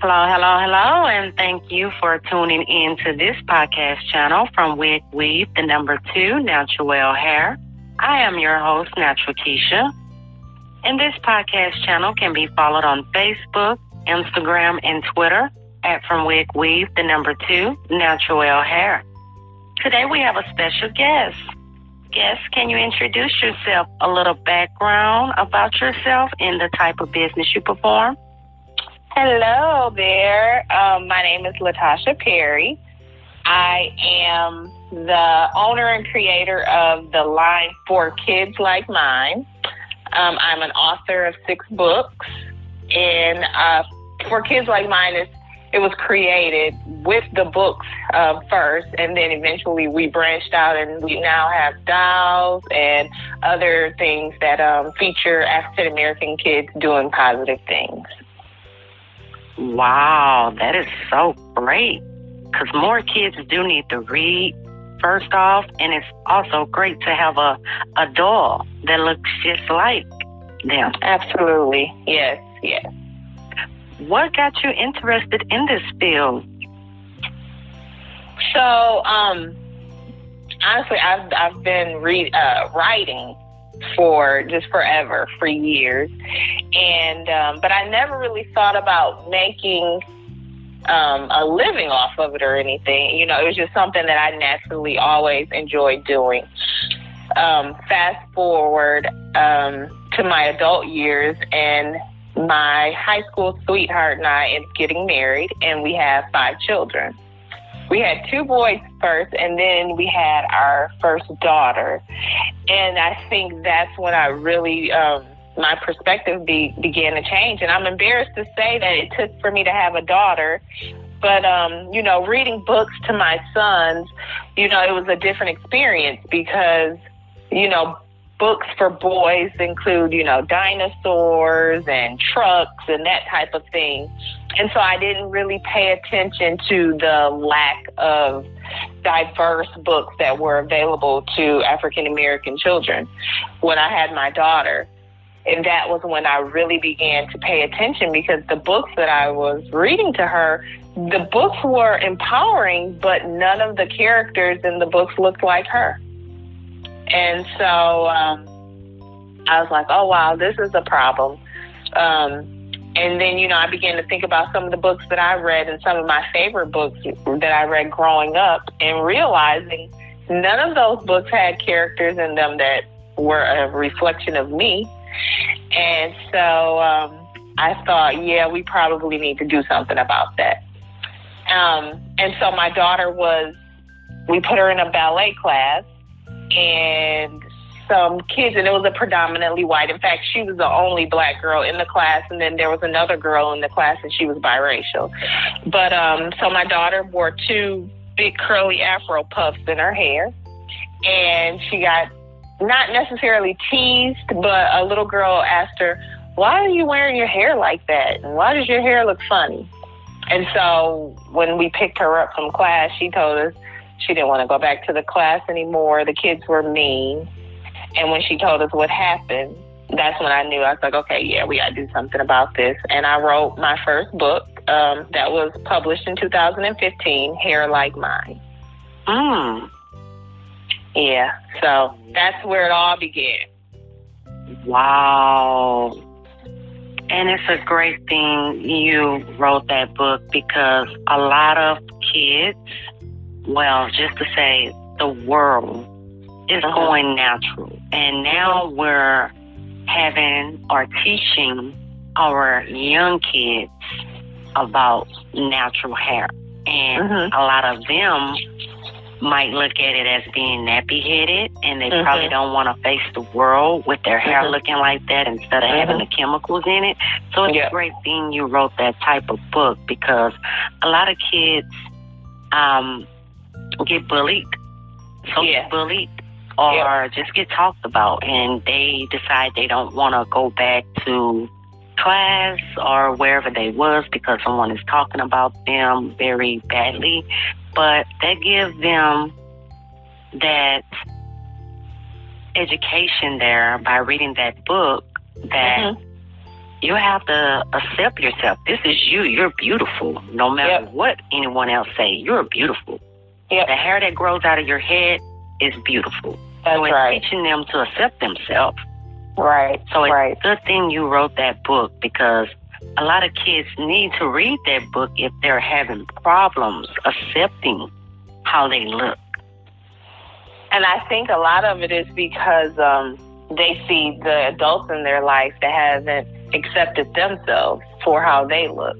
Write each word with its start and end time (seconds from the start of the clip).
Hello, 0.00 0.26
hello, 0.30 0.60
hello, 0.60 1.06
and 1.06 1.36
thank 1.36 1.72
you 1.72 1.90
for 1.98 2.20
tuning 2.30 2.62
in 2.62 2.96
to 2.98 3.16
this 3.16 3.34
podcast 3.48 3.98
channel 4.12 4.48
from 4.54 4.78
Wig 4.78 5.02
Weave, 5.12 5.48
the 5.56 5.62
number 5.62 5.98
two, 6.14 6.38
Natural 6.38 7.14
Hair. 7.14 7.58
I 7.98 8.20
am 8.20 8.38
your 8.38 8.60
host, 8.60 8.92
Natural 8.96 9.34
Keisha. 9.34 9.90
And 10.84 11.00
this 11.00 11.14
podcast 11.24 11.84
channel 11.84 12.14
can 12.14 12.32
be 12.32 12.46
followed 12.54 12.84
on 12.84 13.10
Facebook, 13.12 13.76
Instagram, 14.06 14.78
and 14.84 15.02
Twitter 15.16 15.50
at 15.82 16.04
From 16.04 16.24
Wig 16.26 16.46
Weave, 16.54 16.86
the 16.94 17.02
number 17.02 17.34
two, 17.48 17.76
Natural 17.90 18.62
Hair. 18.62 19.02
Today 19.82 20.04
we 20.04 20.20
have 20.20 20.36
a 20.36 20.48
special 20.50 20.90
guest. 20.90 21.36
Guest, 22.12 22.40
can 22.52 22.70
you 22.70 22.76
introduce 22.76 23.34
yourself, 23.42 23.88
a 24.00 24.08
little 24.08 24.34
background 24.34 25.32
about 25.36 25.80
yourself 25.80 26.30
and 26.38 26.60
the 26.60 26.70
type 26.76 27.00
of 27.00 27.10
business 27.10 27.52
you 27.52 27.60
perform? 27.60 28.16
Hello 29.20 29.90
there. 29.96 30.64
Um, 30.70 31.08
my 31.08 31.24
name 31.24 31.44
is 31.44 31.52
Latasha 31.56 32.16
Perry. 32.20 32.78
I 33.44 33.92
am 34.00 34.70
the 34.92 35.48
owner 35.56 35.88
and 35.88 36.06
creator 36.06 36.62
of 36.68 37.10
the 37.10 37.24
line 37.24 37.70
for 37.88 38.12
kids 38.24 38.60
like 38.60 38.88
mine. 38.88 39.44
Um, 40.12 40.38
I'm 40.38 40.62
an 40.62 40.70
author 40.70 41.24
of 41.24 41.34
six 41.48 41.66
books, 41.72 42.28
and 42.94 43.42
uh, 43.56 43.82
for 44.28 44.40
kids 44.40 44.68
like 44.68 44.88
mine, 44.88 45.14
it 45.72 45.80
was 45.80 45.90
created 45.98 46.74
with 47.04 47.24
the 47.34 47.46
books 47.46 47.86
uh, 48.14 48.38
first, 48.48 48.86
and 48.98 49.16
then 49.16 49.32
eventually 49.32 49.88
we 49.88 50.06
branched 50.06 50.54
out, 50.54 50.76
and 50.76 51.02
we 51.02 51.20
now 51.20 51.50
have 51.50 51.74
dolls 51.86 52.62
and 52.70 53.08
other 53.42 53.96
things 53.98 54.32
that 54.40 54.60
um, 54.60 54.92
feature 54.92 55.42
African 55.42 55.90
American 55.90 56.36
kids 56.36 56.68
doing 56.78 57.10
positive 57.10 57.58
things. 57.66 58.06
Wow, 59.58 60.54
that 60.58 60.76
is 60.76 60.86
so 61.10 61.34
great. 61.54 62.00
Because 62.44 62.68
more 62.72 63.02
kids 63.02 63.36
do 63.48 63.66
need 63.66 63.84
to 63.90 64.00
read, 64.00 64.54
first 65.00 65.32
off, 65.32 65.66
and 65.78 65.92
it's 65.92 66.06
also 66.26 66.66
great 66.66 66.98
to 67.00 67.14
have 67.14 67.36
a, 67.36 67.58
a 67.96 68.06
doll 68.14 68.66
that 68.84 69.00
looks 69.00 69.28
just 69.42 69.68
like 69.70 70.06
them. 70.64 70.92
Absolutely. 71.02 71.92
Yes, 72.06 72.42
yes. 72.62 72.84
What 73.98 74.34
got 74.36 74.62
you 74.62 74.70
interested 74.70 75.44
in 75.50 75.66
this 75.66 75.82
field? 76.00 76.44
So, 78.54 79.04
um, 79.04 79.56
honestly, 80.64 80.98
I've 80.98 81.32
I've 81.32 81.62
been 81.62 82.00
re- 82.00 82.30
uh, 82.30 82.70
writing 82.70 83.36
for 83.96 84.42
just 84.42 84.66
forever, 84.68 85.28
for 85.38 85.46
years, 85.46 86.10
and 86.72 87.28
um, 87.28 87.60
but 87.60 87.72
I 87.72 87.88
never 87.88 88.18
really 88.18 88.48
thought 88.54 88.76
about 88.76 89.28
making 89.30 90.00
um, 90.86 91.30
a 91.30 91.44
living 91.44 91.88
off 91.88 92.18
of 92.18 92.34
it 92.34 92.42
or 92.42 92.56
anything. 92.56 93.16
You 93.16 93.26
know, 93.26 93.40
it 93.40 93.44
was 93.44 93.56
just 93.56 93.72
something 93.74 94.04
that 94.04 94.18
I 94.18 94.36
naturally 94.36 94.98
always 94.98 95.48
enjoyed 95.52 96.04
doing. 96.04 96.44
Um, 97.36 97.74
fast 97.88 98.26
forward 98.32 99.06
um, 99.34 99.88
to 100.12 100.24
my 100.24 100.44
adult 100.44 100.86
years, 100.86 101.36
and 101.52 101.96
my 102.36 102.92
high 102.92 103.22
school 103.30 103.58
sweetheart 103.66 104.18
and 104.18 104.26
I 104.26 104.46
is 104.56 104.64
getting 104.76 105.06
married, 105.06 105.52
and 105.62 105.82
we 105.82 105.94
have 105.94 106.24
five 106.32 106.58
children 106.60 107.16
we 107.90 108.00
had 108.00 108.18
two 108.30 108.44
boys 108.44 108.80
first, 109.00 109.34
and 109.34 109.58
then 109.58 109.96
we 109.96 110.06
had 110.06 110.44
our 110.52 110.90
first 111.00 111.26
daughter. 111.40 112.02
And 112.68 112.98
I 112.98 113.18
think 113.28 113.62
that's 113.62 113.96
when 113.98 114.14
I 114.14 114.26
really, 114.26 114.92
um, 114.92 115.24
my 115.56 115.74
perspective 115.84 116.44
be, 116.44 116.74
began 116.80 117.14
to 117.14 117.22
change. 117.22 117.62
And 117.62 117.70
I'm 117.70 117.86
embarrassed 117.86 118.32
to 118.36 118.44
say 118.56 118.78
that 118.78 118.92
it 118.92 119.12
took 119.18 119.40
for 119.40 119.50
me 119.50 119.64
to 119.64 119.72
have 119.72 119.94
a 119.94 120.02
daughter. 120.02 120.60
But, 121.20 121.44
um, 121.44 121.92
you 121.92 122.02
know, 122.02 122.24
reading 122.26 122.62
books 122.64 122.92
to 123.06 123.12
my 123.12 123.40
sons, 123.52 124.08
you 124.56 124.68
know, 124.68 124.80
it 124.82 124.92
was 124.92 125.08
a 125.08 125.16
different 125.16 125.58
experience 125.58 126.24
because, 126.30 126.96
you 127.50 127.68
know, 127.68 127.98
books 128.38 128.66
for 128.76 128.88
boys 128.88 129.50
include, 129.58 130.12
you 130.12 130.24
know, 130.24 130.42
dinosaurs 130.42 131.84
and 131.88 132.20
trucks 132.20 132.84
and 132.86 133.04
that 133.04 133.22
type 133.30 133.52
of 133.52 133.62
thing. 133.72 134.10
And 134.56 134.70
so 134.72 134.80
I 134.80 134.98
didn't 134.98 135.30
really 135.30 135.60
pay 135.64 135.92
attention 135.92 136.58
to 136.68 136.96
the 136.98 137.30
lack 137.30 137.86
of 137.98 138.46
diverse 139.02 139.68
books 139.84 140.14
that 140.18 140.38
were 140.38 140.58
available 140.58 141.22
to 141.36 141.62
African 141.62 142.06
American 142.06 142.56
children 142.56 143.08
when 143.60 143.78
I 143.78 143.88
had 143.88 144.14
my 144.14 144.30
daughter. 144.30 144.88
And 145.46 145.64
that 145.64 145.88
was 145.88 146.02
when 146.04 146.26
I 146.26 146.38
really 146.38 146.78
began 146.78 147.28
to 147.30 147.38
pay 147.38 147.62
attention 147.62 148.12
because 148.12 148.42
the 148.48 148.56
books 148.56 148.90
that 148.96 149.08
I 149.08 149.30
was 149.30 149.64
reading 149.72 150.12
to 150.14 150.26
her, 150.26 150.64
the 150.94 151.26
books 151.32 151.56
were 151.64 151.96
empowering, 151.98 152.98
but 153.00 153.24
none 153.26 153.60
of 153.60 153.76
the 153.76 153.86
characters 153.86 154.60
in 154.62 154.78
the 154.78 154.86
books 154.86 155.14
looked 155.18 155.42
like 155.42 155.66
her. 155.66 155.98
And 157.10 157.46
so 157.58 158.08
um, 158.08 158.46
I 159.48 159.62
was 159.62 159.70
like, 159.70 159.86
oh, 159.88 160.06
wow, 160.06 160.36
this 160.36 160.56
is 160.58 160.70
a 160.74 160.82
problem. 160.82 161.40
Um, 161.94 162.58
and 162.96 163.20
then, 163.20 163.38
you 163.38 163.48
know, 163.48 163.56
I 163.56 163.70
began 163.70 163.96
to 163.96 164.06
think 164.08 164.24
about 164.24 164.52
some 164.52 164.64
of 164.64 164.70
the 164.70 164.76
books 164.76 165.04
that 165.08 165.18
I 165.18 165.34
read 165.34 165.68
and 165.68 165.80
some 165.82 165.96
of 165.96 166.06
my 166.06 166.24
favorite 166.32 166.72
books 166.72 166.98
that 167.04 167.52
I 167.52 167.64
read 167.64 167.90
growing 167.90 168.36
up 168.36 168.62
and 168.80 169.04
realizing 169.04 169.92
none 170.28 170.68
of 170.68 170.74
those 170.74 171.04
books 171.06 171.30
had 171.30 171.64
characters 171.64 172.18
in 172.18 172.34
them 172.34 172.58
that 172.58 172.84
were 173.16 173.42
a 173.42 173.70
reflection 173.70 174.36
of 174.36 174.50
me. 174.50 174.86
And 175.70 176.14
so 176.32 176.78
um, 176.80 177.26
I 177.58 177.80
thought, 177.84 178.24
yeah, 178.24 178.48
we 178.48 178.62
probably 178.62 179.18
need 179.18 179.38
to 179.38 179.44
do 179.44 179.62
something 179.68 179.98
about 179.98 180.36
that. 180.36 180.64
Um, 181.50 182.00
and 182.18 182.34
so 182.40 182.50
my 182.50 182.70
daughter 182.70 183.10
was, 183.10 183.54
we 184.28 184.40
put 184.40 184.58
her 184.58 184.70
in 184.70 184.78
a 184.78 184.90
ballet 184.90 185.34
class 185.40 185.84
and 186.52 187.42
some 187.88 188.20
kids, 188.22 188.54
and 188.56 188.66
it 188.66 188.70
was 188.70 188.84
a 188.86 188.96
predominantly 188.96 189.64
white. 189.64 189.90
In 189.90 189.98
fact, 189.98 190.22
she 190.32 190.42
was 190.42 190.56
the 190.56 190.66
only 190.66 191.06
black 191.06 191.40
girl 191.40 191.62
in 191.62 191.78
the 191.78 191.86
class, 191.86 192.22
and 192.30 192.40
then 192.40 192.56
there 192.56 192.70
was 192.70 192.80
another 192.82 193.16
girl 193.16 193.52
in 193.52 193.60
the 193.60 193.68
class, 193.68 193.96
and 194.02 194.12
she 194.12 194.26
was 194.26 194.36
biracial. 194.38 195.10
But 195.66 195.92
um, 195.92 196.32
so 196.38 196.50
my 196.50 196.64
daughter 196.64 197.02
wore 197.02 197.34
two 197.48 197.88
big 198.16 198.36
curly 198.36 198.82
afro 198.82 199.24
puffs 199.24 199.58
in 199.66 199.78
her 199.78 199.92
hair, 199.92 200.32
and 201.04 201.60
she 201.70 201.80
got 201.80 202.10
not 202.60 202.92
necessarily 202.92 203.56
teased, 203.70 204.18
but 204.42 204.74
a 204.74 204.84
little 204.84 205.06
girl 205.06 205.42
asked 205.42 205.78
her, 205.78 205.98
"Why 206.34 206.60
are 206.60 206.68
you 206.68 206.84
wearing 206.84 207.16
your 207.16 207.26
hair 207.26 207.56
like 207.56 207.86
that? 207.86 208.20
And 208.22 208.34
why 208.34 208.54
does 208.54 208.68
your 208.68 208.82
hair 208.82 209.06
look 209.06 209.20
funny?" 209.28 209.68
And 210.30 210.46
so 210.52 211.16
when 211.30 211.56
we 211.56 211.70
picked 211.70 211.98
her 211.98 212.18
up 212.18 212.34
from 212.34 212.52
class, 212.52 212.90
she 212.98 213.10
told 213.10 213.38
us 213.38 213.54
she 213.98 214.14
didn't 214.14 214.28
want 214.28 214.42
to 214.42 214.46
go 214.46 214.58
back 214.58 214.86
to 214.86 214.92
the 214.92 215.02
class 215.02 215.42
anymore. 215.48 216.04
The 216.04 216.14
kids 216.14 216.42
were 216.48 216.62
mean. 216.62 217.28
And 217.96 218.10
when 218.10 218.22
she 218.22 218.38
told 218.38 218.62
us 218.62 218.70
what 218.72 218.90
happened, 218.90 219.56
that's 219.90 220.20
when 220.20 220.30
I 220.30 220.42
knew 220.42 220.60
I 220.60 220.72
was 220.72 220.78
like, 220.82 220.94
okay, 220.94 221.22
yeah, 221.22 221.44
we 221.44 221.56
got 221.56 221.70
to 221.70 221.74
do 221.74 221.88
something 221.92 222.20
about 222.20 222.54
this. 222.56 222.76
And 222.90 223.06
I 223.06 223.18
wrote 223.20 223.56
my 223.56 223.78
first 223.84 224.12
book 224.12 224.46
um, 224.68 225.06
that 225.12 225.32
was 225.32 225.50
published 225.64 226.06
in 226.06 226.16
2015, 226.16 227.34
Hair 227.36 227.68
Like 227.68 227.96
Mine. 227.96 228.40
Mm. 229.06 229.70
Yeah, 230.94 231.30
so 231.62 231.96
that's 232.12 232.44
where 232.44 232.66
it 232.66 232.70
all 232.70 232.98
began. 232.98 233.46
Wow. 234.66 235.92
And 237.10 237.30
it's 237.30 237.42
a 237.48 237.64
great 237.64 238.06
thing 238.06 238.60
you 238.60 239.24
wrote 239.38 239.68
that 239.68 239.94
book 239.94 240.22
because 240.30 240.88
a 241.06 241.18
lot 241.18 241.56
of 241.56 241.78
kids, 242.12 242.58
well, 243.48 243.88
just 243.88 244.16
to 244.18 244.24
say 244.34 244.72
the 244.98 245.08
world 245.08 245.86
is 246.50 246.62
uh-huh. 246.62 246.74
going 246.74 247.14
natural. 247.16 247.78
And 247.92 248.22
now 248.22 248.70
we're 248.70 249.32
having 249.86 250.64
or 250.70 250.86
teaching 251.02 251.74
our 252.16 252.62
young 252.64 253.20
kids 253.20 253.70
about 254.54 255.08
natural 255.34 255.94
hair. 255.94 256.28
And 256.66 257.08
mm-hmm. 257.08 257.32
a 257.32 257.40
lot 257.40 257.64
of 257.64 257.84
them 257.86 258.36
might 259.20 259.50
look 259.50 259.72
at 259.78 259.96
it 259.96 260.06
as 260.06 260.22
being 260.32 260.60
nappy 260.60 261.02
headed 261.02 261.50
and 261.64 261.80
they 261.80 261.90
mm-hmm. 261.90 262.04
probably 262.04 262.28
don't 262.28 262.52
want 262.52 262.74
to 262.74 262.82
face 262.82 263.02
the 263.14 263.20
world 263.20 263.84
with 263.86 264.00
their 264.04 264.18
hair 264.18 264.42
mm-hmm. 264.42 264.52
looking 264.52 264.76
like 264.76 265.04
that 265.06 265.26
instead 265.26 265.64
of 265.64 265.70
having 265.70 265.98
the 265.98 266.06
chemicals 266.06 266.62
in 266.66 266.84
it. 266.84 266.96
So 267.34 267.44
it's 267.44 267.56
a 267.56 267.70
great 267.70 267.92
thing 268.04 268.32
you 268.32 268.44
wrote 268.44 268.72
that 268.78 269.00
type 269.00 269.28
of 269.28 269.38
book 269.50 269.78
because 269.88 270.32
a 270.82 270.88
lot 270.88 271.10
of 271.10 271.16
kids 271.32 271.66
um, 272.52 273.06
get 273.84 274.08
bullied, 274.08 274.46
so 275.34 275.42
yeah. 275.42 275.68
bullied 275.68 276.10
or 276.58 277.04
yep. 277.04 277.12
just 277.12 277.32
get 277.34 277.48
talked 277.50 277.84
about 277.84 278.24
and 278.24 278.64
they 278.64 279.06
decide 279.12 279.52
they 279.54 279.68
don't 279.68 279.94
want 279.94 280.12
to 280.12 280.28
go 280.30 280.50
back 280.50 280.84
to 281.06 281.48
class 281.96 282.58
or 282.76 283.14
wherever 283.14 283.48
they 283.50 283.70
was 283.70 284.04
because 284.10 284.40
someone 284.44 284.70
is 284.70 284.80
talking 284.88 285.20
about 285.20 285.52
them 285.66 286.14
very 286.18 286.58
badly 286.68 287.24
but 287.74 288.06
that 288.22 288.40
gives 288.42 288.76
them 288.80 289.32
that 290.40 290.82
education 292.56 293.38
there 293.38 293.78
by 293.78 293.98
reading 293.98 294.34
that 294.34 294.64
book 294.64 295.04
that 295.50 295.78
mm-hmm. 295.78 296.02
you 296.82 296.94
have 296.94 297.24
to 297.26 297.64
accept 297.72 298.18
yourself. 298.20 298.58
This 298.66 298.80
is 298.84 298.96
you. 299.06 299.22
You're 299.22 299.52
beautiful. 299.56 300.20
No 300.32 300.50
matter 300.50 300.84
Yep. 300.84 300.92
what 300.92 301.20
anyone 301.32 301.70
else 301.70 301.88
say, 301.96 302.10
you're 302.10 302.42
beautiful. 302.42 303.00
Yep. 303.50 303.66
The 303.66 303.74
hair 303.74 304.00
that 304.00 304.14
grows 304.14 304.44
out 304.44 304.58
of 304.58 304.66
your 304.66 304.78
head 304.78 305.20
is 305.60 305.74
beautiful. 305.84 306.38
That's 306.64 306.76
so 306.76 306.84
it's 306.84 306.92
right. 306.92 307.22
teaching 307.22 307.42
them 307.44 307.64
to 307.70 307.80
accept 307.82 308.20
themselves. 308.20 308.78
Right. 309.36 309.82
So 309.92 310.04
it's 310.04 310.12
right. 310.12 310.36
a 310.36 310.40
good 310.42 310.58
thing 310.66 310.90
you 310.90 311.06
wrote 311.06 311.36
that 311.36 311.62
book 311.64 311.92
because 312.00 312.48
a 312.96 313.04
lot 313.04 313.24
of 313.24 313.32
kids 313.34 313.68
need 313.78 314.12
to 314.18 314.28
read 314.28 314.58
that 314.66 314.82
book 314.92 315.10
if 315.16 315.32
they're 315.42 315.60
having 315.60 316.04
problems 316.22 316.88
accepting 317.04 317.88
how 318.44 318.68
they 318.68 318.84
look. 318.84 319.18
And 320.70 320.84
I 320.84 321.04
think 321.08 321.30
a 321.30 321.38
lot 321.38 321.64
of 321.64 321.82
it 321.82 321.90
is 321.90 322.06
because 322.14 322.76
um, 322.78 323.16
they 323.56 323.82
see 323.88 324.18
the 324.22 324.48
adults 324.48 324.90
in 324.90 325.04
their 325.04 325.22
life 325.22 325.54
that 325.62 325.72
haven't 325.72 326.28
accepted 326.54 327.12
themselves 327.14 327.82
for 328.04 328.22
how 328.22 328.46
they 328.46 328.68
look. 328.68 328.96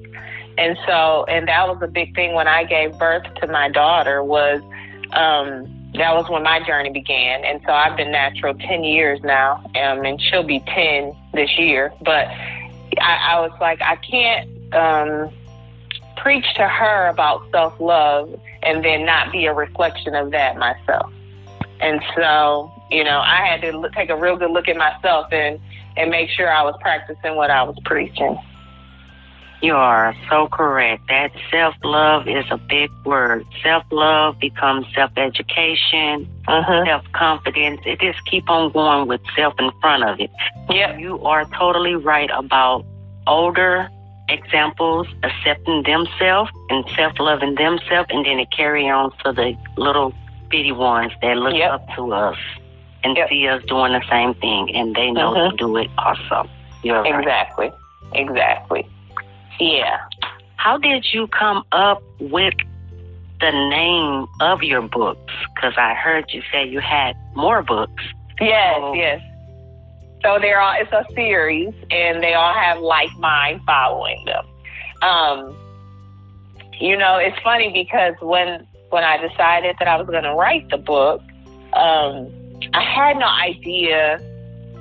And 0.59 0.77
so, 0.87 1.25
and 1.29 1.47
that 1.49 1.69
was 1.69 1.79
a 1.83 1.87
big 1.87 2.15
thing 2.15 2.35
when 2.35 2.49
I 2.49 2.65
gave 2.65 2.99
birth 2.99 3.23
to 3.41 3.47
my 3.47 3.69
daughter 3.69 4.23
was, 4.23 4.61
um, 5.13 5.75
that 5.95 6.15
was 6.15 6.29
when 6.29 6.43
my 6.43 6.61
journey 6.67 6.91
began. 6.91 7.45
And 7.45 7.61
so 7.65 7.73
I've 7.73 7.97
been 7.97 8.11
natural 8.11 8.55
10 8.55 8.85
years 8.85 9.21
now, 9.23 9.63
um, 9.77 10.05
and 10.05 10.21
she'll 10.21 10.43
be 10.43 10.61
10 10.61 11.17
this 11.33 11.57
year. 11.59 11.93
But 12.03 12.27
I, 13.01 13.35
I 13.37 13.41
was 13.41 13.53
like, 13.61 13.81
I 13.81 13.97
can't, 13.97 14.75
um, 14.75 15.31
preach 16.17 16.47
to 16.57 16.67
her 16.67 17.09
about 17.09 17.49
self 17.51 17.79
love 17.81 18.39
and 18.63 18.85
then 18.85 19.07
not 19.07 19.33
be 19.33 19.47
a 19.47 19.55
reflection 19.55 20.15
of 20.15 20.33
that 20.33 20.57
myself. 20.57 21.13
And 21.81 22.03
so, 22.17 22.73
you 22.91 23.05
know, 23.05 23.21
I 23.21 23.47
had 23.47 23.61
to 23.63 23.79
look, 23.79 23.93
take 23.93 24.11
a 24.11 24.17
real 24.17 24.37
good 24.37 24.51
look 24.51 24.69
at 24.69 24.77
myself 24.77 25.29
and 25.33 25.61
and 25.97 26.11
make 26.11 26.31
sure 26.31 26.53
I 26.53 26.63
was 26.63 26.77
practicing 26.81 27.35
what 27.35 27.51
I 27.51 27.63
was 27.63 27.77
preaching. 27.85 28.39
You 29.61 29.75
are 29.75 30.15
so 30.31 30.47
correct. 30.49 31.03
That 31.09 31.33
self 31.51 31.75
love 31.83 32.29
is 32.29 32.45
a 32.51 32.57
big 32.59 32.91
word. 33.05 33.45
Self 33.63 33.85
love 33.91 34.39
becomes 34.39 34.87
self 34.95 35.11
education, 35.17 36.29
Uh-huh. 36.47 36.85
self 36.85 37.05
confidence. 37.13 37.81
It 37.85 38.01
just 38.01 38.25
keep 38.25 38.49
on 38.49 38.71
going 38.71 39.09
with 39.09 39.21
self 39.35 39.55
in 39.59 39.71
front 39.81 40.05
of 40.05 40.21
it. 40.21 40.31
Yeah. 40.71 40.97
You 40.97 41.21
are 41.25 41.45
totally 41.59 41.97
right 41.97 42.31
about 42.33 42.85
older 43.27 43.89
examples 44.29 45.09
accepting 45.25 45.83
themselves 45.83 46.51
and 46.71 46.85
self 46.95 47.19
loving 47.19 47.57
themselves, 47.57 48.09
and 48.11 48.25
then 48.25 48.39
it 48.39 48.49
carry 48.57 48.89
on 48.89 49.11
to 49.25 49.33
the 49.33 49.55
little 49.77 50.15
bitty 50.51 50.73
ones 50.73 51.13
that 51.21 51.37
look 51.37 51.55
Yep. 51.55 51.71
up 51.73 51.95
to 51.97 52.13
us 52.13 52.37
and 53.03 53.17
Yep. 53.17 53.29
see 53.29 53.49
us 53.49 53.63
doing 53.65 53.93
the 53.93 54.03
same 54.09 54.35
thing, 54.35 54.75
and 54.75 54.95
they 54.95 55.11
know 55.11 55.33
Mhm. 55.35 55.51
to 55.51 55.57
do 55.57 55.77
it 55.79 55.91
also. 55.99 56.49
You're 56.85 57.03
right. 57.03 57.73
Exactly. 58.15 58.87
Yeah. 59.61 59.99
How 60.57 60.77
did 60.79 61.07
you 61.13 61.27
come 61.29 61.63
up 61.73 62.03
with 62.21 62.55
the 63.41 63.51
name 63.51 64.27
of 64.41 64.63
your 64.63 64.83
books? 64.83 65.33
Because 65.55 65.75
I 65.77 65.95
heard 65.95 66.27
you 66.33 66.43
say 66.53 66.67
you 66.67 66.81
had 66.81 67.15
more 67.35 67.63
books. 67.63 68.03
Yes, 68.41 68.77
Oh. 68.81 68.93
yes. 68.95 69.21
So 70.23 70.39
they're 70.41 70.61
all 70.61 70.75
it's 70.77 70.93
a 70.93 71.05
series 71.15 71.73
and 71.91 72.23
they 72.23 72.35
all 72.35 72.53
have 72.53 72.79
like 72.81 73.13
mind 73.19 73.61
following 73.67 74.25
them. 74.25 74.45
Um 75.03 75.57
you 76.81 76.97
know, 76.97 77.17
it's 77.17 77.39
funny 77.43 77.71
because 77.73 78.15
when 78.21 78.67
when 78.91 79.05
I 79.05 79.17
decided 79.19 79.77
that 79.79 79.87
I 79.89 79.97
was 79.97 80.07
going 80.07 80.23
to 80.25 80.35
write 80.35 80.69
the 80.71 80.79
book, 80.79 81.21
um 81.75 82.29
I 82.75 82.83
had 82.83 83.17
no 83.19 83.27
idea 83.27 84.19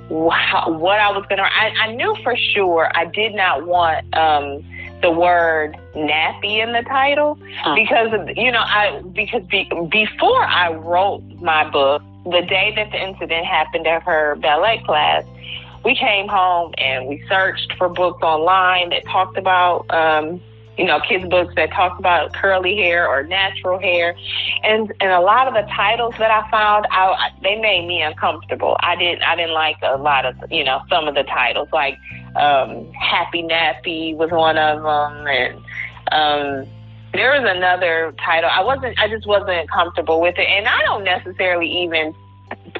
wh- 0.08 0.68
what 0.68 0.98
I 1.00 1.10
was 1.12 1.24
going 1.28 1.38
to 1.38 1.44
I, 1.44 1.72
I 1.82 1.92
knew 1.94 2.14
for 2.22 2.34
sure 2.36 2.90
I 2.94 3.04
did 3.06 3.34
not 3.34 3.66
want 3.66 4.04
um 4.16 4.64
the 5.00 5.10
word 5.10 5.76
nappy 5.94 6.62
in 6.62 6.72
the 6.72 6.82
title 6.82 7.38
Hmm. 7.64 7.74
because 7.74 8.08
you 8.36 8.50
know 8.50 8.60
I 8.60 9.00
because 9.12 9.42
be, 9.44 9.70
before 9.90 10.42
I 10.42 10.72
wrote 10.72 11.22
my 11.40 11.68
book, 11.68 12.02
the 12.24 12.42
day 12.42 12.72
that 12.76 12.90
the 12.90 13.02
incident 13.02 13.46
happened 13.46 13.86
at 13.86 14.02
her 14.02 14.36
ballet 14.36 14.82
class, 14.84 15.24
we 15.84 15.94
came 15.94 16.28
home 16.28 16.72
and 16.78 17.08
we 17.08 17.22
searched 17.28 17.72
for 17.78 17.88
books 17.88 18.22
online 18.22 18.90
that 18.90 19.04
talked 19.06 19.38
about 19.38 19.86
um, 19.90 20.40
you 20.78 20.84
know 20.84 21.00
kids 21.00 21.28
books 21.28 21.52
that 21.56 21.72
talk 21.72 21.98
about 21.98 22.32
curly 22.32 22.76
hair 22.76 23.08
or 23.08 23.22
natural 23.24 23.78
hair, 23.78 24.16
and 24.62 24.92
and 25.00 25.10
a 25.10 25.20
lot 25.20 25.48
of 25.48 25.54
the 25.54 25.68
titles 25.72 26.14
that 26.18 26.30
I 26.30 26.48
found, 26.50 26.86
I 26.90 27.30
they 27.42 27.56
made 27.56 27.86
me 27.86 28.00
uncomfortable. 28.02 28.76
I 28.80 28.96
didn't 28.96 29.22
I 29.24 29.36
didn't 29.36 29.54
like 29.54 29.76
a 29.82 29.96
lot 29.96 30.24
of 30.24 30.36
you 30.50 30.64
know 30.64 30.80
some 30.88 31.08
of 31.08 31.14
the 31.14 31.24
titles 31.24 31.68
like 31.72 31.98
um, 32.36 32.92
Happy 32.92 33.42
Nappy 33.42 34.16
was 34.16 34.30
one 34.30 34.56
of 34.56 34.82
them, 34.82 35.26
and 35.26 35.56
um, 36.12 36.70
there 37.12 37.32
was 37.32 37.42
another 37.44 38.14
title. 38.24 38.48
I 38.52 38.62
wasn't. 38.62 38.98
I 38.98 39.08
just 39.08 39.26
wasn't 39.26 39.68
comfortable 39.70 40.20
with 40.20 40.38
it, 40.38 40.46
and 40.46 40.68
I 40.68 40.82
don't 40.82 41.04
necessarily 41.04 41.66
even 41.82 42.14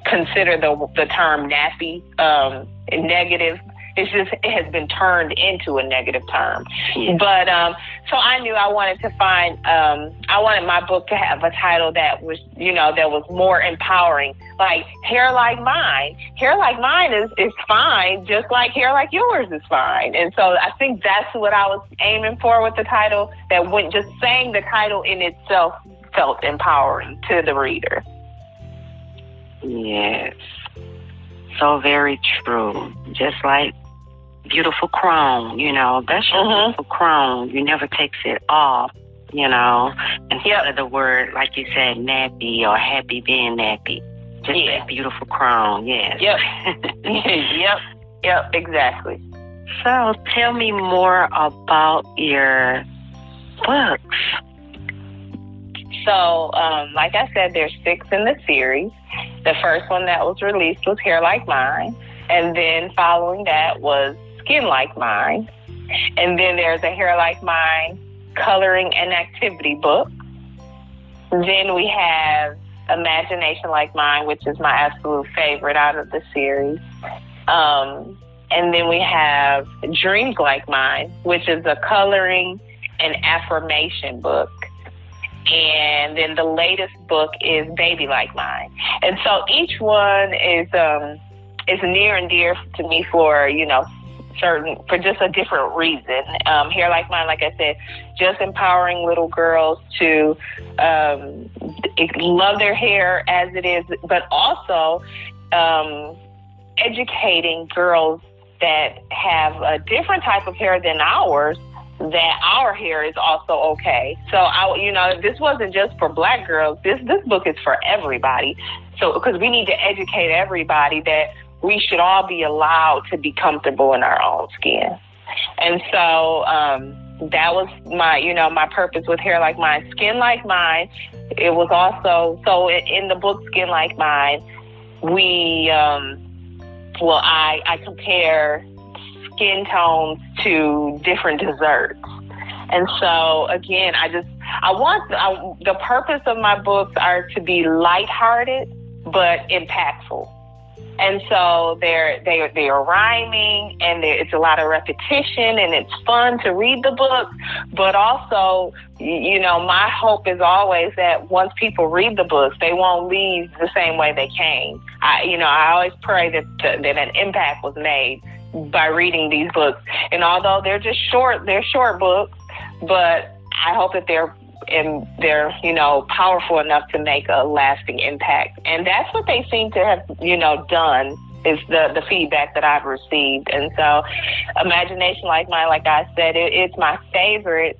consider 0.04 0.56
the 0.56 0.88
the 0.96 1.06
term 1.06 1.50
nappy 1.50 2.02
um, 2.18 2.68
negative. 2.92 3.58
It's 3.98 4.12
just 4.12 4.30
it 4.44 4.62
has 4.62 4.70
been 4.70 4.86
turned 4.86 5.32
into 5.32 5.78
a 5.78 5.82
negative 5.82 6.22
term. 6.30 6.64
Yeah. 6.94 7.16
But 7.18 7.48
um, 7.48 7.74
so 8.08 8.16
I 8.16 8.38
knew 8.38 8.54
I 8.54 8.68
wanted 8.68 9.00
to 9.00 9.10
find. 9.18 9.54
Um, 9.66 10.14
I 10.28 10.38
wanted 10.38 10.66
my 10.66 10.86
book 10.86 11.08
to 11.08 11.16
have 11.16 11.42
a 11.42 11.50
title 11.50 11.92
that 11.92 12.22
was, 12.22 12.38
you 12.56 12.72
know, 12.72 12.94
that 12.94 13.10
was 13.10 13.24
more 13.28 13.60
empowering. 13.60 14.34
Like 14.56 14.84
hair 15.02 15.32
like 15.32 15.60
mine. 15.60 16.16
Hair 16.36 16.56
like 16.58 16.78
mine 16.80 17.12
is 17.12 17.30
is 17.38 17.52
fine, 17.66 18.24
just 18.24 18.48
like 18.52 18.70
hair 18.70 18.92
like 18.92 19.08
yours 19.12 19.48
is 19.50 19.62
fine. 19.68 20.14
And 20.14 20.32
so 20.36 20.42
I 20.42 20.70
think 20.78 21.02
that's 21.02 21.34
what 21.34 21.52
I 21.52 21.66
was 21.66 21.84
aiming 22.00 22.38
for 22.38 22.62
with 22.62 22.76
the 22.76 22.84
title. 22.84 23.32
That 23.50 23.68
when 23.68 23.90
just 23.90 24.08
saying 24.20 24.52
the 24.52 24.60
title 24.60 25.02
in 25.02 25.22
itself 25.22 25.74
felt 26.14 26.44
empowering 26.44 27.20
to 27.28 27.42
the 27.44 27.54
reader. 27.54 28.04
Yes. 29.62 30.36
So 31.58 31.80
very 31.80 32.20
true. 32.44 32.94
Just 33.12 33.42
like 33.42 33.74
beautiful 34.48 34.88
crown, 34.88 35.58
you 35.58 35.72
know, 35.72 36.02
that's 36.08 36.30
your 36.32 36.44
Mhm. 36.44 36.64
beautiful 36.66 36.84
crown. 36.84 37.50
You 37.50 37.62
never 37.64 37.86
takes 37.86 38.18
it 38.24 38.42
off, 38.48 38.90
you 39.32 39.48
know. 39.48 39.92
Instead 40.30 40.46
Yep. 40.46 40.66
of 40.70 40.76
the 40.76 40.86
word, 40.86 41.32
like 41.34 41.56
you 41.56 41.66
said, 41.74 41.96
nappy 41.98 42.62
or 42.66 42.76
happy 42.76 43.20
being 43.20 43.56
nappy. 43.56 44.00
Just 44.42 44.58
Yeah. 44.58 44.78
that 44.78 44.86
beautiful 44.88 45.26
crown, 45.26 45.86
yes. 45.86 46.20
Yep. 46.20 46.38
yep. 47.04 47.78
Yep. 48.24 48.50
Exactly. 48.54 49.20
so 49.84 50.14
tell 50.34 50.52
me 50.54 50.72
more 50.72 51.28
about 51.32 52.04
your 52.16 52.82
books. 53.64 54.16
So, 56.04 56.50
um, 56.54 56.92
like 56.94 57.14
I 57.14 57.28
said, 57.34 57.52
there's 57.54 57.74
six 57.84 58.06
in 58.10 58.24
the 58.24 58.34
series. 58.46 58.90
The 59.44 59.54
first 59.60 59.88
one 59.90 60.06
that 60.06 60.24
was 60.24 60.40
released 60.40 60.86
was 60.86 60.98
Hair 61.04 61.20
Like 61.20 61.46
Mine, 61.46 61.94
and 62.30 62.56
then 62.56 62.90
following 62.96 63.44
that 63.44 63.80
was 63.80 64.16
Skin 64.48 64.64
Like 64.64 64.96
Mine, 64.96 65.50
and 66.16 66.38
then 66.38 66.56
there's 66.56 66.82
a 66.82 66.90
Hair 66.94 67.16
Like 67.18 67.42
Mine 67.42 67.98
coloring 68.34 68.94
and 68.94 69.12
activity 69.12 69.74
book. 69.74 70.08
Then 71.30 71.74
we 71.74 71.86
have 71.86 72.56
Imagination 72.88 73.68
Like 73.68 73.94
Mine, 73.94 74.26
which 74.26 74.46
is 74.46 74.58
my 74.58 74.70
absolute 74.70 75.26
favorite 75.34 75.76
out 75.76 75.98
of 75.98 76.10
the 76.10 76.22
series. 76.32 76.78
Um, 77.46 78.16
and 78.50 78.72
then 78.72 78.88
we 78.88 79.00
have 79.00 79.66
Dreams 79.92 80.36
Like 80.38 80.66
Mine, 80.66 81.12
which 81.24 81.46
is 81.46 81.66
a 81.66 81.76
coloring 81.86 82.58
and 82.98 83.16
affirmation 83.22 84.20
book 84.22 84.50
and 85.50 86.18
then 86.18 86.34
the 86.34 86.44
latest 86.44 86.92
book 87.08 87.30
is 87.40 87.66
Baby 87.74 88.06
Like 88.06 88.34
Mine. 88.34 88.70
And 89.00 89.16
so 89.24 89.44
each 89.48 89.80
one 89.80 90.34
is 90.34 90.68
um 90.74 91.18
is 91.68 91.80
near 91.82 92.16
and 92.16 92.28
dear 92.28 92.56
to 92.76 92.88
me 92.88 93.06
for, 93.10 93.48
you 93.48 93.66
know, 93.66 93.84
certain 94.38 94.76
for 94.88 94.98
just 94.98 95.20
a 95.20 95.28
different 95.28 95.74
reason. 95.76 96.22
Um 96.46 96.70
Hair 96.70 96.90
Like 96.90 97.08
Mine, 97.10 97.26
like 97.26 97.42
I 97.42 97.54
said, 97.56 97.76
just 98.18 98.40
empowering 98.40 99.06
little 99.06 99.28
girls 99.28 99.78
to 99.98 100.36
um 100.78 101.50
love 102.16 102.58
their 102.58 102.74
hair 102.74 103.24
as 103.28 103.54
it 103.54 103.64
is, 103.64 103.84
but 104.08 104.26
also 104.30 105.02
um 105.52 106.16
educating 106.78 107.68
girls 107.74 108.20
that 108.60 108.98
have 109.10 109.60
a 109.62 109.78
different 109.78 110.22
type 110.24 110.46
of 110.46 110.54
hair 110.56 110.80
than 110.80 111.00
ours 111.00 111.58
that 111.98 112.40
our 112.44 112.72
hair 112.74 113.04
is 113.04 113.14
also 113.16 113.52
okay. 113.52 114.16
So 114.30 114.36
I, 114.36 114.76
you 114.76 114.92
know, 114.92 115.20
this 115.20 115.38
wasn't 115.40 115.74
just 115.74 115.98
for 115.98 116.08
black 116.08 116.46
girls. 116.46 116.78
This 116.84 117.00
this 117.04 117.24
book 117.26 117.46
is 117.46 117.56
for 117.64 117.76
everybody. 117.84 118.56
So 118.98 119.12
because 119.12 119.40
we 119.40 119.50
need 119.50 119.66
to 119.66 119.80
educate 119.82 120.30
everybody 120.30 121.00
that 121.02 121.30
we 121.62 121.78
should 121.80 122.00
all 122.00 122.26
be 122.26 122.42
allowed 122.42 123.02
to 123.10 123.18
be 123.18 123.32
comfortable 123.32 123.94
in 123.94 124.02
our 124.02 124.22
own 124.22 124.48
skin. 124.54 124.96
And 125.58 125.82
so 125.92 126.44
um, 126.46 126.96
that 127.30 127.54
was 127.54 127.68
my, 127.86 128.18
you 128.18 128.32
know, 128.32 128.48
my 128.48 128.68
purpose 128.68 129.06
with 129.06 129.20
hair 129.20 129.40
like 129.40 129.58
mine, 129.58 129.88
skin 129.90 130.18
like 130.18 130.44
mine. 130.46 130.88
It 131.32 131.54
was 131.54 131.68
also 131.70 132.40
so 132.44 132.70
in 132.70 133.08
the 133.08 133.14
book 133.14 133.42
Skin 133.48 133.68
Like 133.68 133.98
Mine, 133.98 134.42
we, 135.02 135.70
um, 135.70 136.18
well, 137.00 137.20
I 137.22 137.60
I 137.66 137.76
compare 137.78 138.64
skin 139.34 139.66
tones 139.70 140.20
to 140.42 140.98
different 141.04 141.40
desserts. 141.40 142.00
And 142.70 142.88
so 142.98 143.46
again, 143.50 143.94
I 143.94 144.08
just 144.08 144.28
I 144.62 144.72
want 144.72 145.12
I, 145.12 145.34
the 145.64 145.78
purpose 145.82 146.22
of 146.26 146.38
my 146.38 146.58
books 146.58 146.92
are 146.96 147.28
to 147.28 147.40
be 147.40 147.64
lighthearted 147.68 148.72
but 149.04 149.40
impactful. 149.48 150.28
And 150.98 151.22
so 151.28 151.78
they're 151.80 152.20
they 152.24 152.50
they 152.54 152.68
are 152.68 152.84
rhyming, 152.84 153.76
and 153.80 154.02
it's 154.02 154.32
a 154.32 154.38
lot 154.38 154.58
of 154.58 154.68
repetition, 154.68 155.58
and 155.58 155.72
it's 155.72 155.92
fun 156.04 156.38
to 156.40 156.50
read 156.50 156.82
the 156.82 156.90
book. 156.90 157.28
But 157.72 157.94
also, 157.94 158.72
you 158.98 159.38
know, 159.38 159.64
my 159.64 159.88
hope 159.90 160.26
is 160.26 160.40
always 160.40 160.92
that 160.96 161.30
once 161.30 161.52
people 161.56 161.86
read 161.86 162.16
the 162.16 162.24
books, 162.24 162.56
they 162.60 162.72
won't 162.72 163.08
leave 163.08 163.50
the 163.60 163.70
same 163.74 163.96
way 163.96 164.12
they 164.12 164.28
came. 164.28 164.82
I, 165.00 165.22
you 165.22 165.38
know, 165.38 165.46
I 165.46 165.72
always 165.72 165.92
pray 166.02 166.30
that 166.30 166.44
that 166.62 166.98
an 166.98 167.14
impact 167.14 167.62
was 167.62 167.76
made 167.76 168.20
by 168.70 168.86
reading 168.86 169.30
these 169.30 169.50
books. 169.52 169.80
And 170.10 170.24
although 170.24 170.60
they're 170.62 170.78
just 170.78 170.98
short, 171.10 171.46
they're 171.46 171.62
short 171.62 171.98
books, 172.00 172.36
but 172.80 173.30
I 173.64 173.74
hope 173.74 173.92
that 173.92 174.06
they're 174.06 174.34
and 174.68 175.06
they're 175.18 175.54
you 175.62 175.72
know 175.72 176.06
powerful 176.08 176.58
enough 176.58 176.88
to 176.88 176.98
make 176.98 177.26
a 177.28 177.44
lasting 177.44 177.98
impact 178.00 178.58
and 178.64 178.86
that's 178.86 179.12
what 179.14 179.26
they 179.26 179.46
seem 179.50 179.70
to 179.70 179.78
have 179.78 180.02
you 180.20 180.36
know 180.36 180.64
done 180.68 181.16
is 181.44 181.58
the 181.68 181.90
the 181.94 182.02
feedback 182.08 182.54
that 182.54 182.64
I've 182.64 182.84
received 182.84 183.48
and 183.50 183.70
so 183.76 184.02
imagination 184.60 185.24
like 185.24 185.48
mine 185.48 185.68
like 185.68 185.86
I 185.86 186.08
said 186.16 186.36
it, 186.36 186.52
it's 186.52 186.76
my 186.76 186.98
favorite 187.12 187.78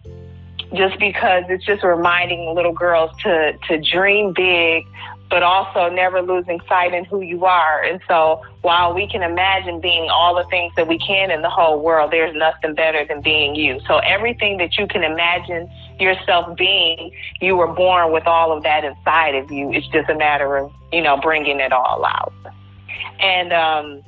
just 0.75 0.99
because 0.99 1.44
it's 1.49 1.64
just 1.64 1.82
reminding 1.82 2.54
little 2.54 2.73
girls 2.73 3.11
to 3.25 3.52
to 3.68 3.80
dream 3.80 4.32
big 4.35 4.85
but 5.30 5.42
also 5.42 5.88
never 5.90 6.23
losing 6.23 6.61
sight 6.68 6.94
in 6.94 7.04
who 7.04 7.20
you 7.20 7.44
are. 7.44 7.82
And 7.82 8.00
so 8.08 8.42
while 8.62 8.94
we 8.94 9.06
can 9.06 9.23
imagine 9.23 9.80
being 9.80 10.08
all 10.11 10.35
the 10.35 10.49
things 10.49 10.73
that 10.76 10.88
we 10.88 10.99
can 10.99 11.30
in 11.30 11.42
the 11.42 11.50
whole 11.50 11.80
world, 11.82 12.12
there's 12.12 12.35
nothing 12.35 12.75
better 12.75 13.04
than 13.04 13.20
being 13.20 13.54
you. 13.54 13.80
So 13.87 13.99
everything 13.99 14.56
that 14.58 14.78
you 14.78 14.87
can 14.87 15.04
imagine 15.04 15.70
yourself 16.00 16.57
being, 16.57 17.12
you 17.40 17.57
were 17.57 17.73
born 17.73 18.12
with 18.12 18.26
all 18.26 18.57
of 18.57 18.62
that 18.62 18.85
inside 18.85 19.35
of 19.35 19.50
you. 19.50 19.73
It's 19.73 19.87
just 19.88 20.09
a 20.09 20.14
matter 20.14 20.57
of, 20.57 20.73
you 20.93 21.02
know, 21.02 21.17
bringing 21.17 21.61
it 21.61 21.73
all 21.73 22.05
out. 22.05 22.33
And, 23.21 23.52
um, 23.52 24.02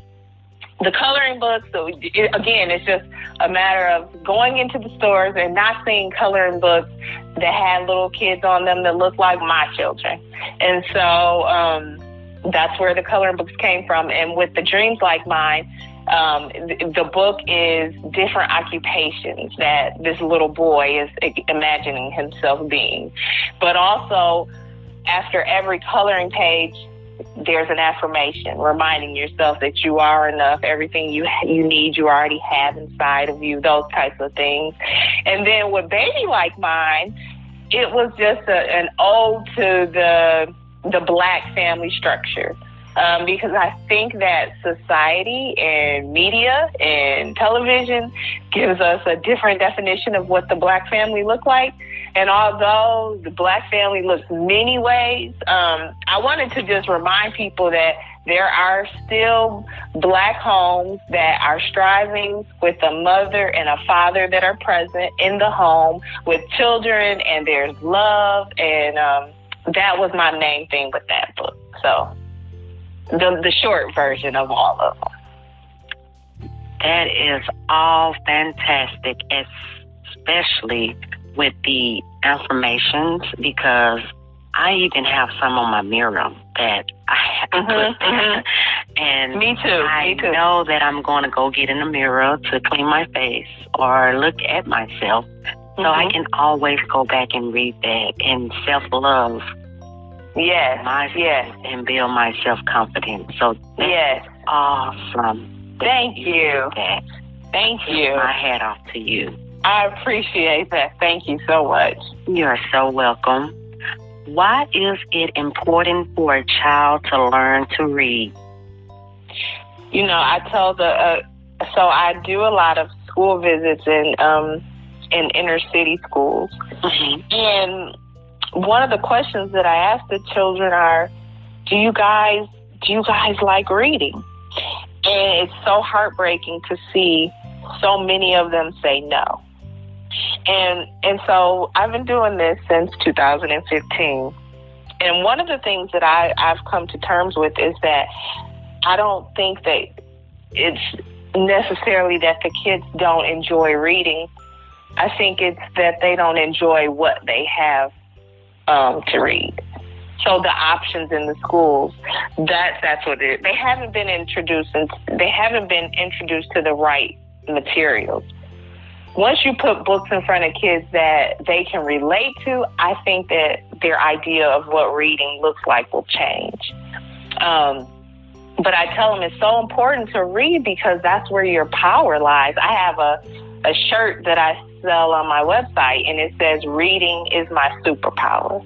the 0.82 0.92
coloring 0.92 1.38
books, 1.38 1.68
so 1.73 1.88
it, 1.88 2.35
again, 2.35 2.70
it's 2.70 2.87
just 2.87 3.04
a 3.40 3.49
matter 3.49 3.87
of 3.88 4.25
going 4.25 4.56
into 4.56 4.78
the 4.78 4.88
stores 4.97 5.35
and 5.37 5.54
not 5.54 5.85
seeing 5.85 6.11
coloring 6.11 6.59
books 6.59 6.88
that 7.37 7.52
had 7.52 7.87
little 7.87 8.09
kids 8.11 8.44
on 8.44 8.64
them 8.64 8.82
that 8.85 8.97
look 8.97 9.18
like 9.18 9.38
my 9.40 9.68
children. 9.76 10.20
And 10.61 10.82
so 10.92 11.42
um, 11.47 12.02
that's 12.50 12.80
where 12.80 12.94
the 12.94 13.02
coloring 13.02 13.37
books 13.37 13.52
came 13.59 13.87
from. 13.87 14.11
And 14.11 14.37
with 14.37 14.54
the 14.54 14.62
dreams 14.62 14.99
like 15.02 15.26
mine, 15.26 15.70
um, 16.11 16.49
the, 16.49 16.93
the 16.95 17.05
book 17.05 17.40
is 17.47 17.95
different 18.12 18.50
occupations 18.50 19.55
that 19.59 20.02
this 20.02 20.21
little 20.21 20.49
boy 20.49 21.02
is 21.02 21.11
imagining 21.49 22.12
himself 22.12 22.69
being. 22.69 23.12
But 23.61 23.76
also, 23.76 24.49
after 25.07 25.43
every 25.43 25.81
coloring 25.81 26.31
page, 26.31 26.75
there's 27.45 27.69
an 27.71 27.79
affirmation 27.79 28.59
reminding 28.59 29.14
yourself 29.14 29.61
that 29.61 29.85
you 29.85 29.99
are 29.99 30.29
enough. 30.29 30.61
Everything 30.62 31.12
you 31.12 31.26
you 31.45 31.67
need 31.67 31.97
you 31.97 32.09
already 32.09 32.38
have 32.38 32.76
inside 32.76 33.29
of 33.29 33.43
you 33.43 33.61
those 33.61 33.85
types 33.93 34.17
of 34.21 34.33
things. 34.33 34.75
And 35.26 35.47
then 35.47 35.71
with 35.71 35.90
baby 35.90 36.26
like 36.26 36.59
mine 36.59 37.14
it 37.71 37.93
was 37.93 38.12
just 38.19 38.49
a, 38.49 38.57
an 38.57 38.88
ode 38.99 39.47
to 39.57 39.90
the 39.93 40.55
the 40.90 41.00
black 41.00 41.55
family 41.55 41.90
structure 41.90 42.57
um, 42.97 43.25
because 43.25 43.52
I 43.52 43.76
think 43.88 44.18
that 44.18 44.52
society 44.62 45.54
and 45.59 46.12
media 46.12 46.68
and 46.80 47.37
television 47.37 48.12
gives 48.52 48.80
us 48.80 49.02
a 49.06 49.16
different 49.16 49.61
definition 49.61 50.14
of 50.14 50.28
what 50.28 50.49
the 50.49 50.56
black 50.56 50.88
family 50.88 51.23
look 51.23 51.47
like. 51.47 51.75
And 52.14 52.28
although 52.28 53.20
the 53.23 53.30
black 53.30 53.70
family 53.70 54.02
looks 54.02 54.25
many 54.30 54.78
ways, 54.78 55.32
um, 55.47 55.94
I 56.09 56.18
wanted 56.18 56.50
to 56.52 56.62
just 56.62 56.88
remind 56.88 57.35
people 57.35 57.70
that 57.70 57.94
there 58.26 58.49
are 58.49 58.87
still 59.06 59.64
black 59.94 60.37
homes 60.37 61.00
that 61.11 61.40
are 61.40 61.61
striving 61.61 62.44
with 62.61 62.76
a 62.82 62.90
mother 63.02 63.49
and 63.49 63.68
a 63.68 63.76
father 63.87 64.28
that 64.28 64.44
are 64.44 64.56
present 64.59 65.12
in 65.18 65.38
the 65.38 65.50
home 65.50 66.00
with 66.26 66.47
children, 66.50 67.20
and 67.23 67.47
there's 67.47 67.80
love. 67.80 68.49
And 68.59 68.99
um, 68.99 69.30
that 69.75 69.99
was 69.99 70.11
my 70.14 70.37
main 70.37 70.68
thing 70.68 70.90
with 70.92 71.06
that 71.09 71.35
book. 71.37 71.56
So 71.82 72.14
the 73.11 73.40
the 73.42 73.52
short 73.62 73.95
version 73.95 74.37
of 74.37 74.50
all 74.50 74.80
of 74.80 74.97
them. 74.99 76.50
That 76.80 77.09
is 77.09 77.42
all 77.69 78.14
fantastic, 78.26 79.19
especially 80.16 80.97
with 81.37 81.54
the 81.64 82.02
affirmations 82.23 83.23
because 83.38 84.00
I 84.54 84.75
even 84.75 85.04
have 85.04 85.28
some 85.40 85.52
on 85.52 85.71
my 85.71 85.83
mirror 85.83 86.30
that 86.57 86.87
I 87.09 87.16
have 87.40 87.50
mm-hmm, 87.50 87.66
put 87.66 88.04
mm-hmm. 88.04 88.40
And 88.97 89.38
me 89.38 89.57
too. 89.62 89.69
I 89.69 90.09
me 90.09 90.14
too. 90.16 90.33
know 90.33 90.64
that 90.64 90.83
I'm 90.83 91.02
going 91.02 91.25
to 91.25 91.30
go 91.30 91.50
get 91.50 91.69
in 91.69 91.78
the 91.78 91.87
mirror 91.87 92.37
to 92.50 92.61
clean 92.61 92.87
my 92.87 93.07
face 93.07 93.47
or 93.78 94.19
look 94.19 94.37
at 94.49 94.66
myself. 94.66 95.25
So 95.76 95.83
mm-hmm. 95.83 95.87
I 95.87 96.11
can 96.11 96.26
always 96.33 96.78
go 96.90 97.04
back 97.04 97.28
and 97.33 97.52
read 97.52 97.76
that. 97.83 98.12
And 98.21 98.52
self 98.66 98.83
love 98.92 99.40
Yes. 100.37 100.84
Myself 100.84 101.16
yes. 101.16 101.56
And 101.64 101.87
build 101.87 102.10
my 102.12 102.34
self 102.44 102.60
confidence. 102.66 103.32
So 103.38 103.56
yes. 103.78 104.26
awesome. 104.46 105.76
Thank 105.80 106.18
you. 106.18 106.70
That. 106.76 107.02
Thank 107.52 107.80
you. 107.88 108.14
My 108.16 108.32
hat 108.32 108.62
off 108.62 108.78
to 108.92 108.99
you. 108.99 109.37
I 109.64 109.87
appreciate 109.87 110.70
that. 110.70 110.99
Thank 111.00 111.28
you 111.28 111.38
so 111.46 111.68
much. 111.68 111.99
You're 112.26 112.58
so 112.72 112.90
welcome. 112.90 113.54
Why 114.26 114.66
is 114.72 114.99
it 115.10 115.30
important 115.34 116.14
for 116.14 116.37
a 116.37 116.44
child 116.44 117.04
to 117.10 117.28
learn 117.28 117.66
to 117.76 117.87
read? 117.87 118.32
You 119.92 120.06
know, 120.06 120.18
I 120.18 120.40
tell 120.50 120.75
the 120.75 120.84
uh, 120.84 121.22
so 121.75 121.82
I 121.82 122.14
do 122.25 122.40
a 122.40 122.52
lot 122.52 122.78
of 122.78 122.88
school 123.06 123.38
visits 123.38 123.82
in 123.87 124.14
um 124.18 124.62
in 125.10 125.30
inner 125.30 125.58
city 125.72 125.99
schools, 126.06 126.50
mm-hmm. 126.82 127.20
and 127.32 127.96
one 128.52 128.83
of 128.83 128.90
the 128.90 128.99
questions 128.99 129.52
that 129.52 129.66
I 129.66 129.76
ask 129.76 130.09
the 130.09 130.21
children 130.35 130.73
are, 130.73 131.11
do 131.66 131.76
you 131.76 131.92
guys 131.92 132.47
do 132.83 132.92
you 132.92 133.02
guys 133.04 133.37
like 133.42 133.71
reading? 133.71 134.14
And 135.04 135.49
it's 135.49 135.64
so 135.64 135.83
heartbreaking 135.83 136.62
to 136.69 136.76
see 136.92 137.30
so 137.80 137.99
many 137.99 138.35
of 138.35 138.50
them 138.50 138.73
say 138.83 139.00
no. 139.00 139.42
And 140.47 140.88
and 141.02 141.21
so 141.26 141.71
I've 141.75 141.92
been 141.92 142.07
doing 142.07 142.38
this 142.38 142.59
since 142.69 142.90
2015. 143.04 144.35
And 145.02 145.25
one 145.25 145.40
of 145.40 145.47
the 145.47 145.59
things 145.59 145.90
that 145.92 146.02
I, 146.02 146.35
I've 146.37 146.62
come 146.66 146.87
to 146.88 146.99
terms 146.99 147.37
with 147.37 147.59
is 147.59 147.75
that 147.83 148.07
I 148.85 148.97
don't 148.97 149.26
think 149.35 149.64
that 149.64 149.87
it's 150.52 151.02
necessarily 151.35 152.19
that 152.19 152.38
the 152.42 152.50
kids 152.64 152.85
don't 152.97 153.25
enjoy 153.25 153.73
reading. 153.73 154.26
I 154.97 155.09
think 155.16 155.40
it's 155.40 155.61
that 155.76 156.00
they 156.02 156.16
don't 156.16 156.37
enjoy 156.37 156.90
what 156.90 157.25
they 157.26 157.47
have 157.47 157.92
um, 158.69 159.02
to 159.09 159.19
read. 159.19 159.55
So 160.25 160.40
the 160.43 160.50
options 160.50 161.11
in 161.12 161.26
the 161.26 161.35
schools, 161.43 161.95
that 162.37 162.79
that's 162.83 163.07
what 163.07 163.23
it. 163.23 163.43
They 163.43 163.55
haven't 163.55 163.93
been 163.93 164.09
introduced, 164.09 164.71
and 164.75 164.90
they 165.19 165.31
haven't 165.31 165.69
been 165.69 165.93
introduced 165.95 166.50
to 166.55 166.62
the 166.62 166.75
right 166.75 167.17
materials. 167.49 168.23
Once 169.17 169.45
you 169.45 169.55
put 169.59 169.85
books 169.85 170.09
in 170.12 170.23
front 170.25 170.45
of 170.45 170.52
kids 170.61 170.87
that 170.93 171.45
they 171.47 171.64
can 171.64 171.85
relate 171.85 172.35
to, 172.45 172.64
I 172.79 172.95
think 173.05 173.29
that 173.29 173.61
their 173.83 174.00
idea 174.00 174.47
of 174.47 174.67
what 174.67 174.95
reading 174.95 175.40
looks 175.40 175.62
like 175.67 175.93
will 175.93 176.05
change. 176.05 176.73
Um, 177.40 177.88
but 178.62 178.75
I 178.75 178.95
tell 178.95 179.14
them 179.14 179.23
it's 179.23 179.38
so 179.40 179.59
important 179.59 180.11
to 180.11 180.25
read 180.25 180.64
because 180.64 181.00
that's 181.02 181.31
where 181.31 181.45
your 181.45 181.67
power 181.67 182.21
lies. 182.21 182.55
I 182.61 182.75
have 182.75 182.99
a 182.99 183.23
a 183.64 183.75
shirt 183.75 184.25
that 184.25 184.38
I 184.38 184.61
sell 184.83 185.12
on 185.12 185.26
my 185.26 185.43
website, 185.43 186.09
and 186.09 186.19
it 186.19 186.33
says 186.38 186.64
"Reading 186.67 187.29
is 187.33 187.49
my 187.50 187.69
superpower," 187.85 188.62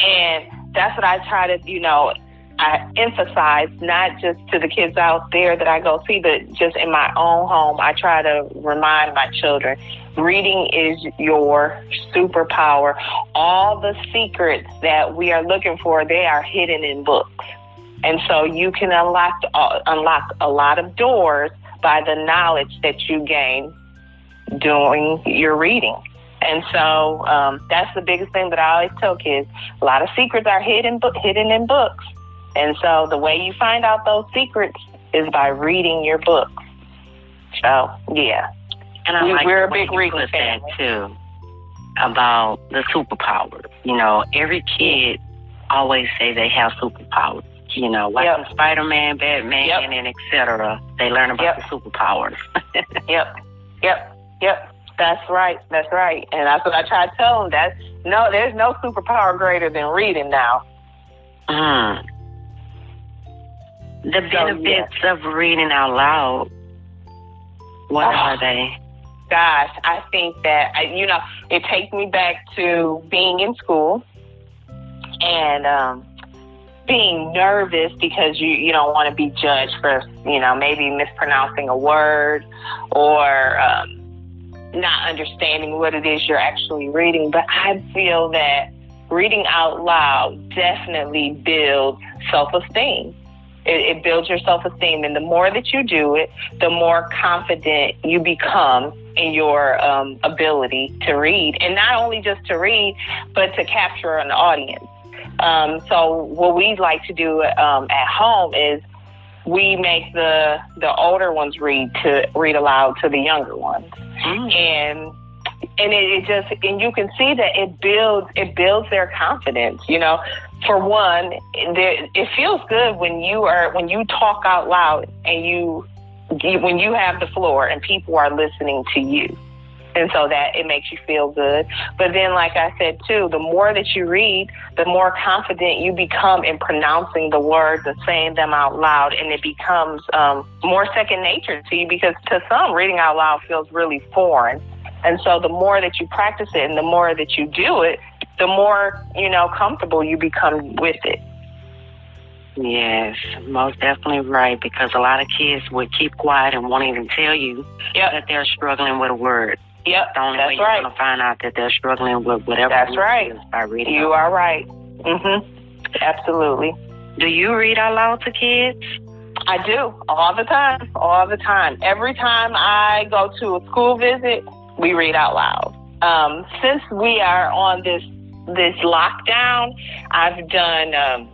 and 0.00 0.74
that's 0.74 0.96
what 0.96 1.04
I 1.04 1.18
try 1.28 1.56
to, 1.56 1.70
you 1.70 1.80
know, 1.80 2.14
I 2.58 2.90
emphasize 2.96 3.68
not 3.80 4.20
just 4.20 4.38
to 4.52 4.58
the 4.58 4.68
kids 4.68 4.96
out 4.96 5.30
there 5.32 5.56
that 5.56 5.66
I 5.66 5.80
go 5.80 6.02
see, 6.06 6.20
but 6.20 6.52
just 6.52 6.76
in 6.76 6.90
my 6.90 7.12
own 7.16 7.48
home. 7.48 7.80
I 7.80 7.92
try 7.92 8.22
to 8.22 8.48
remind 8.54 9.14
my 9.14 9.28
children 9.32 9.78
reading 10.16 10.68
is 10.72 11.04
your 11.18 11.82
superpower. 12.14 12.94
All 13.34 13.80
the 13.80 13.94
secrets 14.12 14.68
that 14.82 15.14
we 15.16 15.32
are 15.32 15.42
looking 15.42 15.78
for, 15.78 16.04
they 16.04 16.26
are 16.26 16.42
hidden 16.42 16.84
in 16.84 17.04
books. 17.04 17.44
And 18.04 18.20
so 18.28 18.44
you 18.44 18.72
can 18.72 18.90
unlock 18.92 19.34
uh, 19.54 19.80
unlock 19.86 20.34
a 20.40 20.50
lot 20.50 20.78
of 20.78 20.96
doors 20.96 21.50
by 21.82 22.02
the 22.04 22.14
knowledge 22.24 22.72
that 22.82 23.08
you 23.08 23.24
gain 23.24 23.72
doing 24.58 25.22
your 25.26 25.56
reading. 25.56 25.96
And 26.42 26.64
so 26.72 27.24
um, 27.26 27.64
that's 27.70 27.94
the 27.94 28.00
biggest 28.02 28.32
thing 28.32 28.50
that 28.50 28.58
I 28.58 28.74
always 28.74 28.90
tell 29.00 29.16
kids. 29.16 29.48
A 29.80 29.84
lot 29.84 30.02
of 30.02 30.08
secrets 30.16 30.46
are 30.46 30.60
hidden 30.60 31.00
hidden 31.22 31.50
in 31.50 31.66
books. 31.66 32.04
And 32.56 32.76
so 32.82 33.06
the 33.08 33.16
way 33.18 33.36
you 33.36 33.52
find 33.54 33.84
out 33.84 34.04
those 34.04 34.24
secrets 34.34 34.78
is 35.14 35.28
by 35.30 35.48
reading 35.48 36.04
your 36.04 36.18
books. 36.18 36.52
So 37.62 37.90
yeah, 38.14 38.50
and 39.06 39.16
I 39.16 39.24
we, 39.24 39.32
like 39.32 39.46
we're 39.46 39.64
a 39.64 39.70
big 39.70 39.90
you 39.92 39.98
reading 39.98 40.20
put 40.20 40.32
that 40.32 40.60
too 40.78 41.14
about 42.02 42.58
the 42.70 42.82
superpowers. 42.94 43.66
You 43.84 43.96
know, 43.96 44.24
every 44.34 44.64
kid 44.78 45.20
always 45.70 46.08
say 46.18 46.32
they 46.32 46.48
have 46.48 46.72
superpowers. 46.72 47.44
You 47.74 47.88
know, 47.88 48.08
like 48.10 48.24
Yep. 48.24 48.50
Spider 48.50 48.84
Man, 48.84 49.16
Batman, 49.16 49.66
Yep. 49.66 49.82
and 49.90 50.06
etc. 50.08 50.80
They 50.98 51.08
learn 51.10 51.30
about 51.30 51.42
Yep. 51.44 51.56
the 51.56 51.62
superpowers. 51.76 52.36
Yep, 53.08 53.36
yep, 53.82 54.11
yep. 54.42 54.68
That's 54.98 55.28
right. 55.30 55.58
That's 55.70 55.88
right. 55.90 56.28
And 56.32 56.46
that's 56.46 56.64
what 56.66 56.74
I 56.74 56.86
try 56.86 57.06
to 57.06 57.12
tell 57.16 57.42
them. 57.42 57.50
That 57.50 57.74
no, 58.04 58.28
there's 58.30 58.54
no 58.54 58.74
superpower 58.84 59.36
greater 59.38 59.70
than 59.70 59.86
reading 59.86 60.28
now. 60.28 60.62
Mm. 61.48 62.04
The 64.04 64.20
benefits 64.30 64.94
of 65.04 65.24
reading 65.24 65.70
out 65.72 65.94
loud. 65.94 66.50
What 67.88 68.06
Oh. 68.06 68.10
are 68.18 68.38
they? 68.38 68.76
Gosh, 69.30 69.70
I 69.84 70.02
think 70.10 70.36
that 70.42 70.72
I, 70.76 70.82
you 70.94 71.06
know 71.06 71.18
it 71.50 71.64
takes 71.64 71.92
me 71.92 72.06
back 72.06 72.44
to 72.56 73.02
being 73.10 73.40
in 73.40 73.54
school 73.54 74.02
and 75.22 75.66
um, 75.66 76.06
being 76.86 77.32
nervous 77.32 77.92
because 77.98 78.38
you 78.40 78.48
you 78.48 78.72
don't 78.72 78.92
want 78.92 79.08
to 79.08 79.14
be 79.14 79.30
judged 79.30 79.74
for 79.80 80.02
you 80.26 80.38
know 80.38 80.54
maybe 80.54 80.90
mispronouncing 80.90 81.68
a 81.70 81.76
word 81.76 82.44
or 82.90 83.58
um, 83.60 84.01
not 84.74 85.08
understanding 85.08 85.78
what 85.78 85.94
it 85.94 86.06
is 86.06 86.26
you're 86.28 86.38
actually 86.38 86.88
reading. 86.88 87.30
But 87.30 87.44
I 87.48 87.82
feel 87.92 88.30
that 88.30 88.70
reading 89.10 89.44
out 89.46 89.84
loud 89.84 90.48
definitely 90.50 91.32
builds 91.44 92.00
self 92.30 92.52
esteem. 92.54 93.14
It, 93.64 93.96
it 93.96 94.02
builds 94.02 94.28
your 94.28 94.38
self 94.38 94.64
esteem, 94.64 95.04
and 95.04 95.14
the 95.14 95.20
more 95.20 95.50
that 95.50 95.72
you 95.72 95.84
do 95.84 96.16
it, 96.16 96.30
the 96.60 96.70
more 96.70 97.08
confident 97.12 97.96
you 98.04 98.18
become 98.20 98.92
in 99.16 99.34
your 99.34 99.82
um, 99.84 100.18
ability 100.22 100.96
to 101.02 101.12
read, 101.12 101.58
and 101.60 101.74
not 101.74 101.96
only 102.02 102.20
just 102.20 102.44
to 102.46 102.54
read, 102.54 102.96
but 103.34 103.54
to 103.54 103.64
capture 103.64 104.16
an 104.16 104.30
audience. 104.30 104.84
Um, 105.38 105.80
so, 105.88 106.24
what 106.24 106.56
we 106.56 106.76
like 106.76 107.04
to 107.04 107.12
do 107.12 107.42
um, 107.42 107.86
at 107.90 108.08
home 108.08 108.54
is 108.54 108.82
we 109.46 109.76
make 109.76 110.12
the 110.12 110.58
the 110.76 110.94
older 110.94 111.32
ones 111.32 111.58
read 111.58 111.92
to 112.02 112.28
read 112.34 112.56
aloud 112.56 112.96
to 113.02 113.08
the 113.08 113.18
younger 113.18 113.56
ones. 113.56 113.86
Mm. 114.24 114.54
and 114.54 115.12
and 115.78 115.92
it, 115.92 116.04
it 116.10 116.26
just 116.26 116.64
and 116.64 116.80
you 116.80 116.92
can 116.92 117.10
see 117.18 117.34
that 117.34 117.56
it 117.56 117.80
builds 117.80 118.28
it 118.36 118.54
builds 118.54 118.88
their 118.90 119.12
confidence 119.16 119.82
you 119.88 119.98
know. 119.98 120.22
For 120.66 120.78
one 120.78 121.32
there, 121.74 122.06
it 122.14 122.28
feels 122.36 122.60
good 122.68 122.96
when 122.96 123.20
you 123.20 123.42
are 123.42 123.74
when 123.74 123.88
you 123.88 124.04
talk 124.04 124.44
out 124.44 124.68
loud 124.68 125.10
and 125.24 125.44
you, 125.44 125.84
you 126.40 126.60
when 126.60 126.78
you 126.78 126.92
have 126.92 127.18
the 127.18 127.26
floor 127.26 127.66
and 127.66 127.82
people 127.82 128.16
are 128.16 128.30
listening 128.30 128.84
to 128.94 129.00
you 129.00 129.36
and 129.94 130.10
so 130.12 130.28
that 130.28 130.54
it 130.54 130.66
makes 130.66 130.90
you 130.90 130.98
feel 131.06 131.30
good 131.30 131.66
but 131.98 132.12
then 132.12 132.34
like 132.34 132.56
i 132.56 132.72
said 132.78 132.98
too 133.06 133.28
the 133.30 133.38
more 133.38 133.72
that 133.74 133.94
you 133.94 134.06
read 134.06 134.48
the 134.76 134.84
more 134.84 135.14
confident 135.24 135.78
you 135.80 135.92
become 135.92 136.44
in 136.44 136.58
pronouncing 136.58 137.30
the 137.30 137.40
words 137.40 137.82
and 137.86 137.96
saying 138.06 138.34
them 138.34 138.52
out 138.52 138.78
loud 138.78 139.12
and 139.14 139.32
it 139.32 139.42
becomes 139.42 140.02
um, 140.12 140.46
more 140.62 140.86
second 140.94 141.22
nature 141.22 141.62
to 141.68 141.76
you 141.76 141.88
because 141.88 142.14
to 142.26 142.40
some 142.48 142.72
reading 142.72 142.98
out 142.98 143.16
loud 143.16 143.40
feels 143.46 143.70
really 143.72 144.02
foreign 144.14 144.60
and 145.04 145.20
so 145.24 145.40
the 145.40 145.48
more 145.48 145.80
that 145.80 145.98
you 146.00 146.06
practice 146.08 146.48
it 146.54 146.68
and 146.68 146.78
the 146.78 146.82
more 146.82 147.14
that 147.14 147.36
you 147.36 147.46
do 147.46 147.82
it 147.82 147.98
the 148.38 148.46
more 148.46 149.04
you 149.14 149.28
know 149.28 149.50
comfortable 149.56 150.02
you 150.02 150.16
become 150.16 150.74
with 150.76 150.96
it 151.04 151.20
Yes, 152.56 153.16
most 153.46 153.80
definitely 153.80 154.20
right. 154.20 154.60
Because 154.60 154.90
a 154.94 154.98
lot 154.98 155.20
of 155.20 155.26
kids 155.38 155.70
would 155.70 155.90
keep 155.96 156.16
quiet 156.16 156.54
and 156.54 156.68
won't 156.68 156.84
even 156.84 157.08
tell 157.08 157.34
you 157.34 157.64
yep 157.94 158.12
that 158.12 158.24
they're 158.28 158.44
struggling 158.44 158.98
with 158.98 159.10
a 159.10 159.14
word. 159.14 159.58
Yep 159.86 160.14
The 160.14 160.20
only 160.20 160.38
way 160.38 160.44
that's 160.44 160.56
you're 160.58 160.66
right 160.66 160.82
going 160.82 160.92
to 160.92 160.98
find 160.98 161.20
out 161.20 161.38
that 161.42 161.52
they're 161.56 161.70
struggling 161.70 162.24
with 162.24 162.44
whatever 162.46 162.70
That's 162.70 162.96
right. 162.96 163.32
by 163.50 163.62
reading. 163.62 163.94
you 163.94 164.08
are 164.12 164.30
right 164.32 164.66
mhm 164.68 165.46
absolutely 166.00 166.72
Do 167.18 167.26
you 167.26 167.54
read 167.54 167.78
out 167.78 167.94
loud 167.94 168.22
to 168.22 168.30
kids? 168.32 168.82
I 169.46 169.64
do 169.66 169.92
all 170.08 170.34
the 170.36 170.44
time, 170.44 170.90
all 170.94 171.26
the 171.26 171.36
time. 171.36 171.76
Every 171.82 172.14
time 172.14 172.52
I 172.54 173.06
go 173.10 173.30
to 173.40 173.56
a 173.56 173.66
school 173.70 173.96
visit, 173.98 174.44
we 174.78 174.92
read 174.92 175.14
out 175.16 175.34
loud. 175.34 175.74
Um, 176.02 176.44
since 176.62 176.82
we 176.92 177.20
are 177.20 177.50
on 177.50 177.82
this 177.82 178.02
this 178.54 178.76
lockdown, 178.84 179.72
I've 180.10 180.48
done 180.48 180.94
um, 180.94 181.28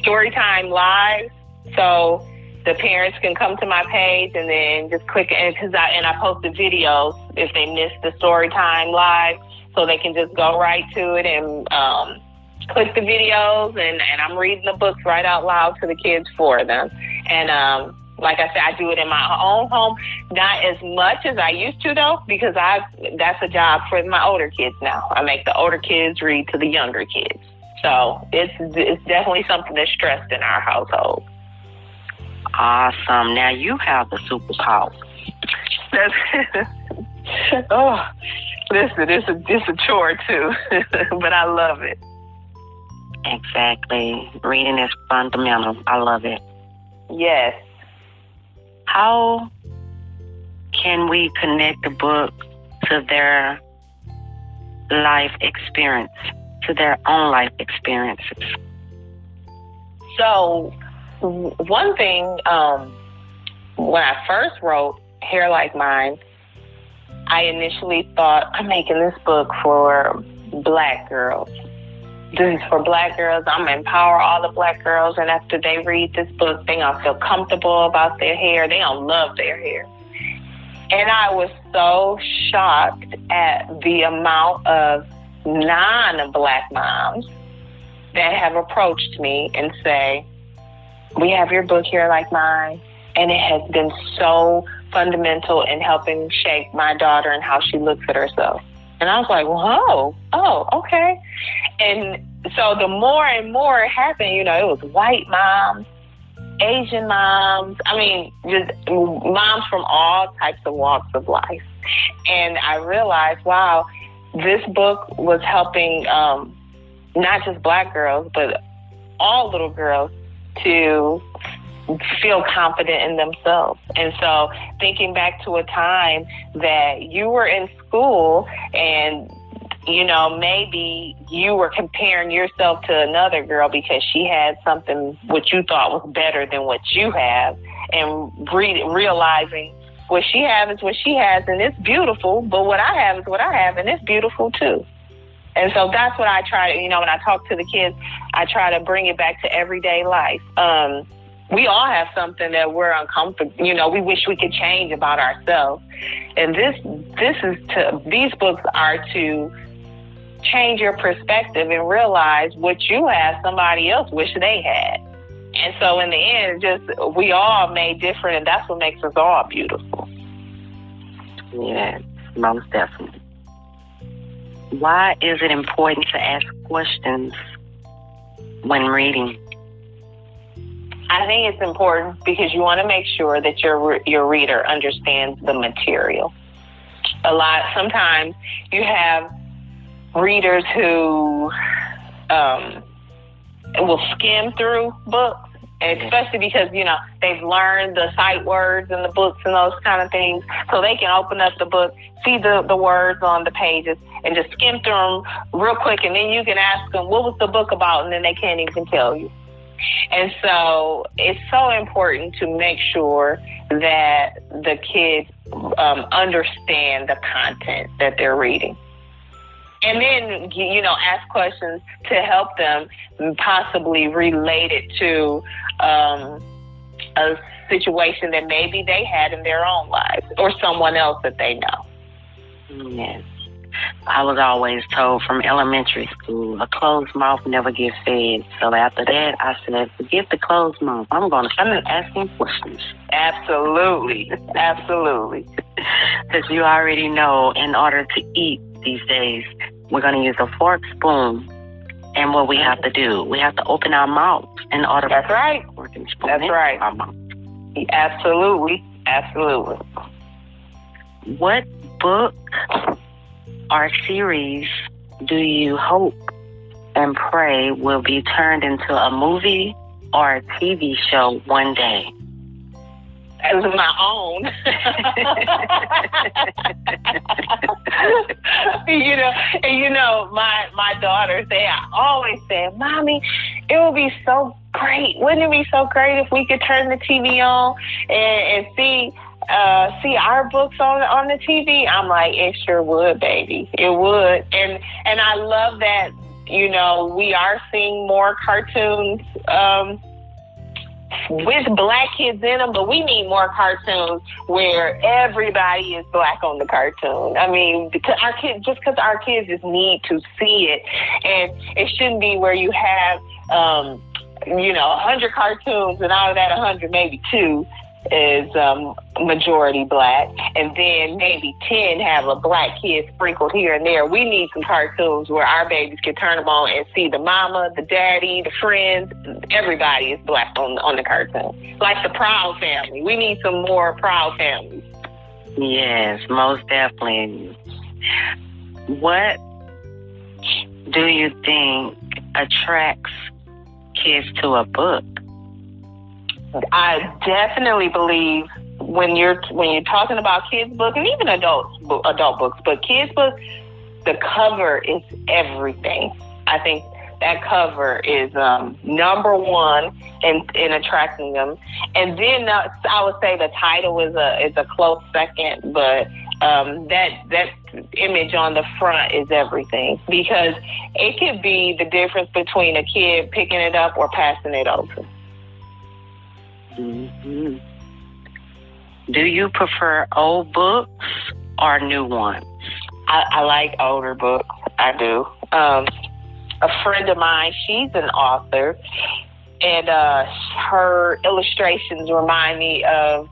story 0.00 0.30
time 0.30 0.68
live, 0.70 1.30
so 1.76 2.26
the 2.68 2.74
parents 2.74 3.18
can 3.22 3.34
come 3.34 3.56
to 3.56 3.66
my 3.66 3.82
page 3.90 4.32
and 4.34 4.48
then 4.48 4.90
just 4.90 5.08
click 5.08 5.32
and 5.32 5.54
because 5.54 5.72
I 5.72 5.88
and 5.96 6.04
I 6.04 6.14
post 6.20 6.42
the 6.42 6.50
videos 6.50 7.16
if 7.34 7.50
they 7.54 7.64
miss 7.64 7.90
the 8.02 8.14
story 8.18 8.50
time 8.50 8.88
live, 8.88 9.38
so 9.74 9.86
they 9.86 9.96
can 9.96 10.12
just 10.12 10.34
go 10.34 10.60
right 10.60 10.84
to 10.92 11.14
it 11.14 11.24
and 11.24 11.66
um, 11.72 12.20
click 12.68 12.94
the 12.94 13.00
videos 13.00 13.70
and, 13.70 14.02
and 14.02 14.20
I'm 14.20 14.36
reading 14.36 14.66
the 14.66 14.74
books 14.74 15.00
right 15.06 15.24
out 15.24 15.46
loud 15.46 15.78
to 15.80 15.86
the 15.86 15.96
kids 15.96 16.28
for 16.36 16.62
them. 16.62 16.90
And 17.30 17.48
um, 17.48 17.96
like 18.18 18.38
I 18.38 18.48
said, 18.48 18.60
I 18.62 18.76
do 18.76 18.90
it 18.90 18.98
in 18.98 19.08
my 19.08 19.38
own 19.42 19.70
home, 19.70 19.96
not 20.32 20.62
as 20.62 20.76
much 20.82 21.24
as 21.24 21.38
I 21.38 21.48
used 21.48 21.80
to 21.82 21.94
though, 21.94 22.22
because 22.28 22.54
I 22.54 22.80
that's 23.16 23.42
a 23.42 23.48
job 23.48 23.80
for 23.88 24.02
my 24.04 24.22
older 24.22 24.50
kids 24.50 24.76
now. 24.82 25.08
I 25.12 25.22
make 25.22 25.46
the 25.46 25.56
older 25.56 25.78
kids 25.78 26.20
read 26.20 26.48
to 26.48 26.58
the 26.58 26.66
younger 26.66 27.06
kids. 27.06 27.40
So 27.80 28.28
it's 28.30 28.52
it's 28.76 29.02
definitely 29.04 29.46
something 29.48 29.72
that's 29.72 29.90
stressed 29.92 30.30
in 30.30 30.42
our 30.42 30.60
household. 30.60 31.24
Awesome. 32.58 33.34
Now 33.34 33.50
you 33.50 33.76
have 33.78 34.10
the 34.10 34.16
superpower. 34.16 34.92
That's, 35.92 37.68
oh, 37.70 38.04
listen, 38.72 39.06
this 39.06 39.22
is 39.28 39.44
this 39.46 39.62
a 39.68 39.76
chore 39.86 40.18
too, 40.26 40.52
but 41.20 41.32
I 41.32 41.44
love 41.44 41.82
it. 41.82 41.98
Exactly. 43.24 44.28
Reading 44.42 44.78
is 44.78 44.90
fundamental. 45.08 45.80
I 45.86 45.98
love 45.98 46.24
it. 46.24 46.42
Yes. 47.10 47.54
How 48.86 49.50
can 50.72 51.08
we 51.08 51.30
connect 51.40 51.82
the 51.82 51.90
book 51.90 52.32
to 52.86 53.04
their 53.08 53.60
life 54.90 55.32
experience, 55.40 56.10
to 56.64 56.74
their 56.74 56.98
own 57.06 57.30
life 57.30 57.52
experiences? 57.60 58.42
So, 60.16 60.72
one 61.20 61.96
thing, 61.96 62.38
um, 62.46 62.94
when 63.76 64.02
I 64.02 64.24
first 64.26 64.62
wrote 64.62 65.00
Hair 65.22 65.50
Like 65.50 65.74
Mine, 65.74 66.18
I 67.26 67.42
initially 67.42 68.08
thought, 68.16 68.50
I'm 68.54 68.66
making 68.68 68.98
this 68.98 69.14
book 69.24 69.50
for 69.62 70.22
black 70.62 71.08
girls. 71.08 71.48
This 72.36 72.60
is 72.60 72.68
for 72.68 72.82
black 72.82 73.16
girls. 73.16 73.44
I'm 73.46 73.66
to 73.66 73.72
empower 73.72 74.20
all 74.20 74.42
the 74.42 74.48
black 74.48 74.82
girls. 74.84 75.16
And 75.18 75.30
after 75.30 75.60
they 75.60 75.78
read 75.78 76.14
this 76.14 76.30
book, 76.32 76.66
they're 76.66 76.76
going 76.76 76.96
to 76.96 77.02
feel 77.02 77.14
comfortable 77.14 77.86
about 77.86 78.18
their 78.18 78.36
hair. 78.36 78.68
They're 78.68 78.78
going 78.78 78.98
to 78.98 79.06
love 79.06 79.36
their 79.36 79.58
hair. 79.58 79.86
And 80.90 81.10
I 81.10 81.34
was 81.34 81.50
so 81.72 82.18
shocked 82.50 83.14
at 83.30 83.80
the 83.82 84.02
amount 84.02 84.66
of 84.66 85.06
non 85.44 86.32
black 86.32 86.70
moms 86.72 87.26
that 88.14 88.34
have 88.34 88.56
approached 88.56 89.18
me 89.20 89.50
and 89.54 89.70
say, 89.82 90.24
We 91.18 91.30
have 91.30 91.50
your 91.50 91.64
book 91.64 91.84
here 91.84 92.08
like 92.08 92.30
mine. 92.32 92.80
And 93.16 93.30
it 93.32 93.40
has 93.40 93.68
been 93.72 93.90
so 94.16 94.64
fundamental 94.92 95.62
in 95.62 95.80
helping 95.80 96.30
shape 96.30 96.72
my 96.72 96.94
daughter 96.94 97.30
and 97.30 97.42
how 97.42 97.60
she 97.60 97.78
looks 97.78 98.04
at 98.08 98.14
herself. 98.14 98.62
And 99.00 99.10
I 99.10 99.18
was 99.18 99.28
like, 99.28 99.46
Whoa, 99.46 100.14
oh, 100.32 100.68
okay. 100.78 101.20
And 101.80 102.24
so 102.54 102.76
the 102.78 102.88
more 102.88 103.26
and 103.26 103.52
more 103.52 103.80
it 103.80 103.88
happened, 103.88 104.34
you 104.34 104.44
know, 104.44 104.56
it 104.58 104.80
was 104.80 104.92
white 104.92 105.28
moms, 105.28 105.86
Asian 106.60 107.06
moms, 107.08 107.76
I 107.86 107.96
mean, 107.96 108.32
just 108.44 108.72
moms 108.88 109.64
from 109.68 109.84
all 109.84 110.34
types 110.40 110.60
of 110.64 110.74
walks 110.74 111.08
of 111.14 111.28
life. 111.28 111.62
And 112.28 112.58
I 112.58 112.76
realized, 112.76 113.44
wow, 113.44 113.86
this 114.34 114.64
book 114.68 115.16
was 115.18 115.40
helping 115.42 116.06
um, 116.06 116.56
not 117.16 117.44
just 117.44 117.62
black 117.62 117.92
girls, 117.92 118.30
but 118.34 118.62
all 119.20 119.50
little 119.50 119.70
girls 119.70 120.10
to 120.64 121.22
feel 122.20 122.44
confident 122.54 123.02
in 123.02 123.16
themselves. 123.16 123.80
And 123.96 124.12
so 124.20 124.50
thinking 124.78 125.14
back 125.14 125.42
to 125.44 125.56
a 125.56 125.64
time 125.64 126.26
that 126.54 127.02
you 127.02 127.28
were 127.28 127.46
in 127.46 127.68
school 127.86 128.46
and 128.74 129.30
you 129.86 130.04
know, 130.04 130.36
maybe 130.38 131.16
you 131.30 131.54
were 131.54 131.70
comparing 131.70 132.30
yourself 132.30 132.82
to 132.84 132.92
another 132.92 133.44
girl 133.44 133.70
because 133.70 134.02
she 134.12 134.26
had 134.26 134.58
something 134.62 135.18
what 135.28 135.50
you 135.50 135.62
thought 135.62 135.90
was 135.90 136.12
better 136.12 136.46
than 136.46 136.64
what 136.64 136.80
you 136.92 137.10
have, 137.10 137.56
and 137.92 138.30
re- 138.52 138.84
realizing 138.86 139.74
what 140.08 140.24
she 140.24 140.42
has 140.42 140.76
is 140.76 140.82
what 140.82 140.94
she 140.94 141.14
has, 141.14 141.44
and 141.46 141.62
it's 141.62 141.78
beautiful, 141.78 142.42
but 142.42 142.66
what 142.66 142.80
I 142.80 142.94
have 142.94 143.18
is 143.18 143.26
what 143.26 143.40
I 143.40 143.52
have, 143.52 143.78
and 143.78 143.88
it's 143.88 144.02
beautiful 144.04 144.50
too. 144.50 144.84
And 145.58 145.72
so 145.74 145.90
that's 145.92 146.16
what 146.18 146.28
I 146.28 146.42
try 146.48 146.72
to, 146.72 146.78
you 146.78 146.88
know, 146.88 147.00
when 147.00 147.08
I 147.08 147.18
talk 147.18 147.48
to 147.48 147.56
the 147.56 147.64
kids, 147.64 147.96
I 148.32 148.46
try 148.46 148.70
to 148.78 148.84
bring 148.84 149.06
it 149.06 149.16
back 149.16 149.42
to 149.42 149.52
everyday 149.52 150.06
life. 150.06 150.40
Um, 150.56 151.04
we 151.50 151.66
all 151.66 151.86
have 151.86 152.06
something 152.14 152.52
that 152.52 152.74
we're 152.74 152.92
uncomfortable. 152.92 153.52
You 153.58 153.74
know, 153.74 153.88
we 153.88 154.00
wish 154.00 154.26
we 154.28 154.36
could 154.36 154.52
change 154.52 154.92
about 154.92 155.18
ourselves. 155.18 155.82
And 156.36 156.54
this 156.54 156.76
this 157.18 157.36
is 157.42 157.66
to 157.70 158.00
these 158.06 158.32
books 158.34 158.62
are 158.72 159.04
to 159.14 159.52
change 160.42 160.80
your 160.80 160.96
perspective 160.96 161.68
and 161.70 161.88
realize 161.88 162.54
what 162.54 162.88
you 162.88 163.08
have 163.08 163.36
somebody 163.42 163.90
else 163.90 164.10
wish 164.12 164.32
they 164.38 164.62
had. 164.62 165.00
And 165.54 165.74
so 165.80 165.98
in 165.98 166.10
the 166.10 166.16
end, 166.16 166.62
just 166.62 166.84
we 167.16 167.32
all 167.32 167.68
made 167.72 168.00
different, 168.00 168.36
and 168.36 168.46
that's 168.46 168.68
what 168.68 168.78
makes 168.78 169.02
us 169.02 169.12
all 169.16 169.44
beautiful. 169.48 170.08
Yeah, 171.52 171.98
most 172.36 172.70
definitely. 172.70 173.17
Why 174.70 175.16
is 175.20 175.40
it 175.42 175.50
important 175.50 176.06
to 176.12 176.20
ask 176.20 176.46
questions 176.64 177.32
when 178.62 178.86
reading? 178.86 179.38
I 181.10 181.26
think 181.26 181.54
it's 181.54 181.62
important 181.62 182.22
because 182.24 182.52
you 182.52 182.60
want 182.60 182.80
to 182.80 182.86
make 182.86 183.06
sure 183.06 183.40
that 183.40 183.62
your 183.62 184.00
your 184.06 184.26
reader 184.26 184.66
understands 184.66 185.40
the 185.42 185.54
material. 185.54 186.34
A 187.24 187.32
lot 187.32 187.62
sometimes 187.74 188.34
you 188.70 188.82
have 188.82 189.32
readers 190.14 190.64
who 190.74 191.50
um, 192.28 192.82
will 193.78 194.00
skim 194.14 194.52
through 194.52 194.94
books 195.06 195.47
especially 195.80 196.38
because 196.38 196.68
you 196.72 196.84
know 196.84 196.96
they've 197.20 197.42
learned 197.42 197.96
the 197.96 198.12
sight 198.16 198.44
words 198.44 198.90
and 198.90 199.04
the 199.04 199.12
books 199.12 199.40
and 199.44 199.54
those 199.54 199.78
kind 199.84 200.02
of 200.02 200.10
things. 200.10 200.44
So 200.70 200.80
they 200.80 200.96
can 200.96 201.10
open 201.10 201.40
up 201.40 201.52
the 201.58 201.66
book 201.66 201.94
see 202.24 202.38
the, 202.38 202.62
the 202.66 202.76
words 202.76 203.22
on 203.22 203.44
the 203.44 203.50
pages 203.52 203.96
and 204.24 204.34
just 204.34 204.50
skim 204.52 204.80
through 204.80 204.92
them 204.92 205.60
real 205.60 205.76
quick 205.76 206.00
and 206.04 206.14
then 206.14 206.30
you 206.30 206.44
can 206.44 206.58
ask 206.58 206.90
them 206.92 207.08
what 207.08 207.24
was 207.24 207.36
the 207.38 207.46
book 207.46 207.72
about? 207.72 208.04
And 208.04 208.12
then 208.12 208.22
they 208.22 208.34
can't 208.34 208.60
even 208.60 208.86
tell 208.86 209.16
you. 209.16 209.30
And 210.10 210.34
so 210.42 211.06
it's 211.16 211.38
so 211.50 211.70
important 211.70 212.34
to 212.36 212.58
make 212.58 212.80
sure 212.80 213.38
that 213.70 214.40
the 214.50 214.76
kids 214.92 215.30
um, 215.78 216.00
understand 216.10 217.08
the 217.08 217.16
content 217.32 217.90
that 218.00 218.14
they're 218.18 218.36
reading 218.36 218.76
and 219.82 220.00
then 220.00 220.50
you 220.52 220.82
know 220.82 220.94
ask 221.04 221.28
questions 221.28 221.80
to 222.08 222.14
help 222.14 222.56
them 222.56 222.88
possibly 223.36 224.08
relate 224.08 224.72
it 224.72 224.90
to 224.98 225.42
um, 225.84 226.42
a 227.16 227.36
situation 227.68 228.30
that 228.30 228.46
maybe 228.46 228.82
they 228.86 229.04
had 229.04 229.32
in 229.32 229.42
their 229.42 229.64
own 229.64 229.88
lives 229.88 230.26
or 230.38 230.52
someone 230.60 230.96
else 230.96 231.18
that 231.22 231.38
they 231.38 231.54
know. 231.54 231.86
Yes. 232.90 233.22
I 234.06 234.22
was 234.24 234.38
always 234.38 234.82
told 234.94 235.22
from 235.22 235.42
elementary 235.42 236.08
school, 236.18 236.60
a 236.60 236.66
closed 236.66 237.14
mouth 237.14 237.40
never 237.46 237.70
gets 237.70 237.94
fed. 238.04 238.44
So 238.60 238.74
after 238.74 239.04
that, 239.04 239.36
I 239.38 239.56
said, 239.64 239.90
forget 239.96 240.26
the 240.30 240.38
closed 240.38 240.80
mouth. 240.80 241.06
I'm 241.10 241.28
going 241.28 241.46
to 241.46 241.52
start 241.52 241.84
asking 241.86 242.28
questions. 242.36 242.80
Absolutely. 243.12 244.32
Absolutely. 244.56 245.46
Because 246.26 246.50
you 246.50 246.62
already 246.62 247.08
know, 247.08 247.52
in 247.52 247.74
order 247.74 248.04
to 248.04 248.20
eat 248.34 248.60
these 248.84 249.00
days, 249.08 249.44
we're 249.90 250.00
going 250.00 250.14
to 250.14 250.22
use 250.22 250.36
a 250.38 250.46
fork, 250.58 250.82
spoon, 250.96 251.48
and 252.14 252.32
what 252.32 252.48
we 252.48 252.56
have 252.56 252.80
to 252.82 252.90
do, 252.90 253.22
we 253.22 253.38
have 253.38 253.54
to 253.56 253.64
open 253.64 253.92
our 253.92 254.06
mouth 254.06 254.48
in 254.72 254.84
order. 254.84 255.08
That's 255.08 255.30
right. 255.30 255.64
That's 256.24 256.50
right. 256.50 256.78
Our 256.80 256.94
mouth. 256.94 257.14
Absolutely, 257.90 258.82
absolutely. 259.06 259.76
What 261.38 261.64
book 262.00 262.34
or 263.70 263.90
series 264.06 264.68
do 265.26 265.36
you 265.36 265.76
hope 265.76 266.14
and 266.96 267.14
pray 267.14 267.70
will 267.70 268.02
be 268.02 268.22
turned 268.22 268.64
into 268.64 268.94
a 268.94 269.10
movie 269.10 269.76
or 270.12 270.36
a 270.36 270.42
TV 270.42 270.96
show 271.10 271.40
one 271.46 271.74
day? 271.74 272.12
As 273.48 273.64
my 273.64 273.94
own. 274.00 274.44
you 278.88 279.16
know, 279.16 279.32
and 279.62 279.78
you 279.78 279.90
know, 279.90 280.28
my 280.32 280.66
my 280.74 280.94
daughters, 281.00 281.46
they 281.48 281.68
always 281.92 282.38
say, 282.48 282.70
"Mommy, 282.76 283.22
it 283.68 283.78
would 283.78 283.94
be 283.94 284.12
so 284.24 284.56
great. 284.72 285.18
Wouldn't 285.18 285.42
it 285.42 285.50
be 285.50 285.66
so 285.70 285.88
great 285.92 286.20
if 286.20 286.30
we 286.30 286.46
could 286.46 286.62
turn 286.66 286.88
the 286.88 286.96
TV 286.96 287.44
on 287.44 287.76
and, 288.08 288.66
and 288.66 288.76
see?" 288.76 289.12
Uh, 289.48 289.90
see 290.02 290.14
our 290.14 290.46
books 290.50 290.76
on 290.78 291.00
on 291.00 291.26
the 291.26 291.38
TV. 291.38 291.88
I'm 291.88 292.06
like, 292.06 292.34
it 292.34 292.54
sure 292.66 292.82
would, 292.82 293.18
baby. 293.18 293.70
It 293.72 293.88
would, 293.88 294.44
and 294.52 294.78
and 295.06 295.20
I 295.20 295.36
love 295.36 295.80
that. 295.80 296.10
You 296.46 296.68
know, 296.68 297.14
we 297.16 297.32
are 297.32 297.58
seeing 297.72 298.06
more 298.06 298.36
cartoons 298.44 299.22
um, 299.48 299.98
with 301.30 301.66
black 301.76 302.08
kids 302.16 302.42
in 302.42 302.58
them, 302.58 302.72
but 302.72 302.88
we 302.88 303.02
need 303.04 303.28
more 303.28 303.48
cartoons 303.54 304.22
where 304.46 305.00
everybody 305.04 305.94
is 305.94 306.06
black 306.12 306.42
on 306.42 306.58
the 306.58 306.66
cartoon. 306.66 307.36
I 307.36 307.50
mean, 307.50 307.90
because 307.90 308.16
our 308.22 308.32
kids, 308.40 308.64
just 308.64 308.80
because 308.80 308.96
our 308.98 309.18
kids 309.18 309.48
just 309.48 309.64
need 309.64 310.02
to 310.08 310.20
see 310.38 310.68
it, 310.70 310.82
and 311.24 311.52
it 311.76 311.88
shouldn't 311.96 312.20
be 312.20 312.36
where 312.36 312.54
you 312.54 312.70
have, 312.70 313.20
um, 313.50 314.02
you 314.46 314.72
know, 314.72 314.92
a 314.92 314.98
hundred 314.98 315.32
cartoons, 315.32 316.00
and 316.00 316.12
out 316.12 316.30
of 316.30 316.36
that, 316.36 316.52
a 316.52 316.56
hundred 316.56 316.90
maybe 316.90 317.20
two 317.30 317.66
is 318.10 318.54
um, 318.56 318.94
majority 319.20 319.84
black, 319.84 320.28
and 320.56 320.74
then 320.76 321.16
maybe 321.16 321.54
10 321.68 322.00
have 322.00 322.26
a 322.26 322.36
black 322.36 322.80
kid 322.80 323.08
sprinkled 323.14 323.52
here 323.52 323.74
and 323.74 323.84
there. 323.84 324.06
We 324.06 324.24
need 324.24 324.48
some 324.54 324.62
cartoons 324.62 325.28
where 325.28 325.44
our 325.44 325.68
babies 325.68 325.98
can 326.02 326.14
turn 326.14 326.38
them 326.38 326.48
on 326.48 326.70
and 326.70 326.86
see 326.94 327.08
the 327.08 327.18
mama, 327.18 327.70
the 327.76 327.82
daddy, 327.82 328.42
the 328.42 328.50
friends. 328.60 329.12
Everybody 329.50 330.12
is 330.12 330.20
black 330.26 330.54
on, 330.56 330.78
on 330.78 330.96
the 330.96 331.02
cartoon. 331.02 331.76
Like 331.80 332.02
the 332.02 332.10
Proud 332.10 332.58
Family. 332.60 333.02
We 333.02 333.16
need 333.16 333.38
some 333.42 333.62
more 333.62 333.94
Proud 333.94 334.36
Families. 334.38 334.84
Yes, 335.56 336.20
most 336.30 336.66
definitely. 336.68 337.56
What 338.86 339.38
do 340.90 341.06
you 341.06 341.30
think 341.44 341.98
attracts 342.34 343.10
kids 343.94 344.32
to 344.40 344.54
a 344.54 344.64
book? 344.64 345.04
I 346.72 347.14
definitely 347.26 347.88
believe 347.88 348.46
when 348.78 349.16
you're 349.16 349.42
when 349.50 349.70
you're 349.72 349.82
talking 349.82 350.18
about 350.18 350.50
kids 350.50 350.74
books 350.76 350.96
and 350.96 351.06
even 351.06 351.28
adult 351.28 351.66
adult 352.04 352.38
books, 352.38 352.58
but 352.64 352.82
kids 352.82 353.12
books, 353.14 353.40
the 354.04 354.18
cover 354.34 354.78
is 354.78 355.02
everything. 355.28 356.18
I 356.46 356.58
think 356.58 356.84
that 357.20 357.42
cover 357.42 357.98
is 358.00 358.34
um, 358.36 358.78
number 358.82 359.36
one 359.36 359.96
in 360.22 360.46
in 360.54 360.72
attracting 360.72 361.32
them, 361.32 361.56
and 361.94 362.18
then 362.18 362.48
uh, 362.48 362.68
I 362.88 363.04
would 363.04 363.16
say 363.20 363.36
the 363.36 363.50
title 363.60 364.00
is 364.00 364.14
a 364.14 364.46
is 364.46 364.56
a 364.56 364.64
close 364.64 365.02
second, 365.12 365.72
but 365.72 366.06
um, 366.40 366.86
that 366.88 367.10
that 367.30 367.50
image 367.92 368.34
on 368.34 368.54
the 368.54 368.64
front 368.78 369.12
is 369.12 369.28
everything 369.30 370.00
because 370.08 370.54
it 370.94 371.18
could 371.18 371.42
be 371.42 371.76
the 371.78 371.84
difference 371.84 372.30
between 372.32 372.76
a 372.76 372.84
kid 372.84 373.30
picking 373.32 373.60
it 373.60 373.74
up 373.74 373.96
or 373.98 374.08
passing 374.10 374.54
it 374.54 374.66
over. 374.66 375.04
Mm-hmm. 376.78 377.58
Do 379.12 379.20
you 379.20 379.48
prefer 379.48 380.06
old 380.14 380.52
books 380.52 381.06
or 381.60 381.80
new 381.80 382.04
ones? 382.04 382.44
I, 383.08 383.24
I 383.32 383.40
like 383.42 383.74
older 383.80 384.14
books. 384.14 384.48
I 384.78 384.96
do. 384.96 385.26
Um, 385.50 385.86
a 386.60 386.82
friend 386.82 387.08
of 387.08 387.16
mine, 387.16 387.52
she's 387.66 387.90
an 387.94 388.10
author, 388.10 388.78
and 389.60 389.88
uh, 389.88 390.26
her 390.70 391.18
illustrations 391.24 392.10
remind 392.10 392.58
me 392.58 392.84
of 392.84 393.28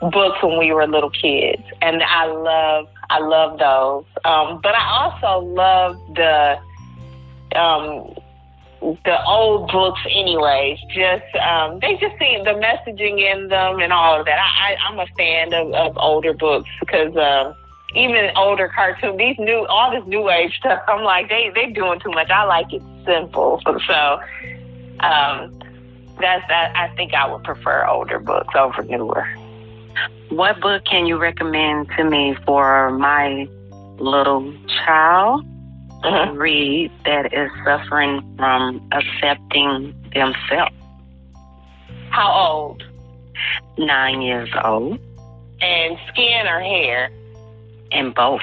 books 0.00 0.42
when 0.42 0.58
we 0.58 0.72
were 0.72 0.86
little 0.86 1.10
kids, 1.10 1.62
and 1.80 2.02
I 2.02 2.26
love 2.26 2.88
I 3.10 3.18
love 3.20 3.58
those. 3.58 4.04
Um, 4.24 4.60
but 4.62 4.74
I 4.74 4.84
also 4.90 5.46
love 5.46 5.98
the 6.14 6.58
um, 7.58 8.14
the 9.04 9.24
old 9.26 9.70
books 9.72 10.00
anyways. 10.10 10.78
Just 10.90 11.34
um 11.36 11.78
they 11.80 11.96
just 11.96 12.18
seem 12.18 12.44
the 12.44 12.54
messaging 12.60 13.18
in 13.20 13.48
them 13.48 13.80
and 13.80 13.92
all 13.92 14.20
of 14.20 14.26
that. 14.26 14.38
I, 14.38 14.72
I 14.72 14.76
i'm 14.88 14.98
a 14.98 15.06
fan 15.16 15.54
of, 15.54 15.72
of 15.72 15.96
older 15.96 16.34
books 16.34 16.68
because 16.80 17.16
um 17.16 17.54
even 17.94 18.30
older 18.36 18.70
cartoon 18.74 19.16
these 19.16 19.36
new 19.38 19.66
all 19.66 19.90
this 19.90 20.06
new 20.06 20.28
age 20.28 20.56
stuff 20.58 20.82
i'm 20.88 21.04
like 21.04 21.28
they 21.28 21.50
they 21.54 21.72
doing 21.72 22.00
too 22.00 22.10
much. 22.10 22.30
I 22.30 22.44
like 22.44 22.72
it 22.72 22.82
simple. 23.06 23.60
So 23.86 24.20
um 25.00 25.58
that's 26.20 26.46
that 26.48 26.72
i 26.76 26.94
think 26.94 27.12
i 27.12 27.30
would 27.30 27.42
prefer 27.42 27.86
older 27.86 28.18
books 28.18 28.54
over 28.56 28.82
newer. 28.82 29.26
What 30.28 30.60
book 30.60 30.84
can 30.84 31.06
you 31.06 31.16
recommend 31.16 31.88
to 31.96 32.04
me 32.04 32.36
for 32.44 32.90
my 32.90 33.48
little 33.98 34.52
child 34.84 35.44
uh-huh. 36.04 36.32
read 36.34 36.92
that 37.04 37.32
is 37.32 37.50
suffering 37.64 38.22
from 38.36 38.86
accepting 38.92 39.94
themselves. 40.12 40.74
How 42.10 42.30
old? 42.30 42.84
Nine 43.78 44.20
years 44.20 44.50
old. 44.62 44.98
And 45.60 45.98
skin 46.08 46.46
or 46.46 46.60
hair? 46.60 47.10
And 47.90 48.14
both. 48.14 48.42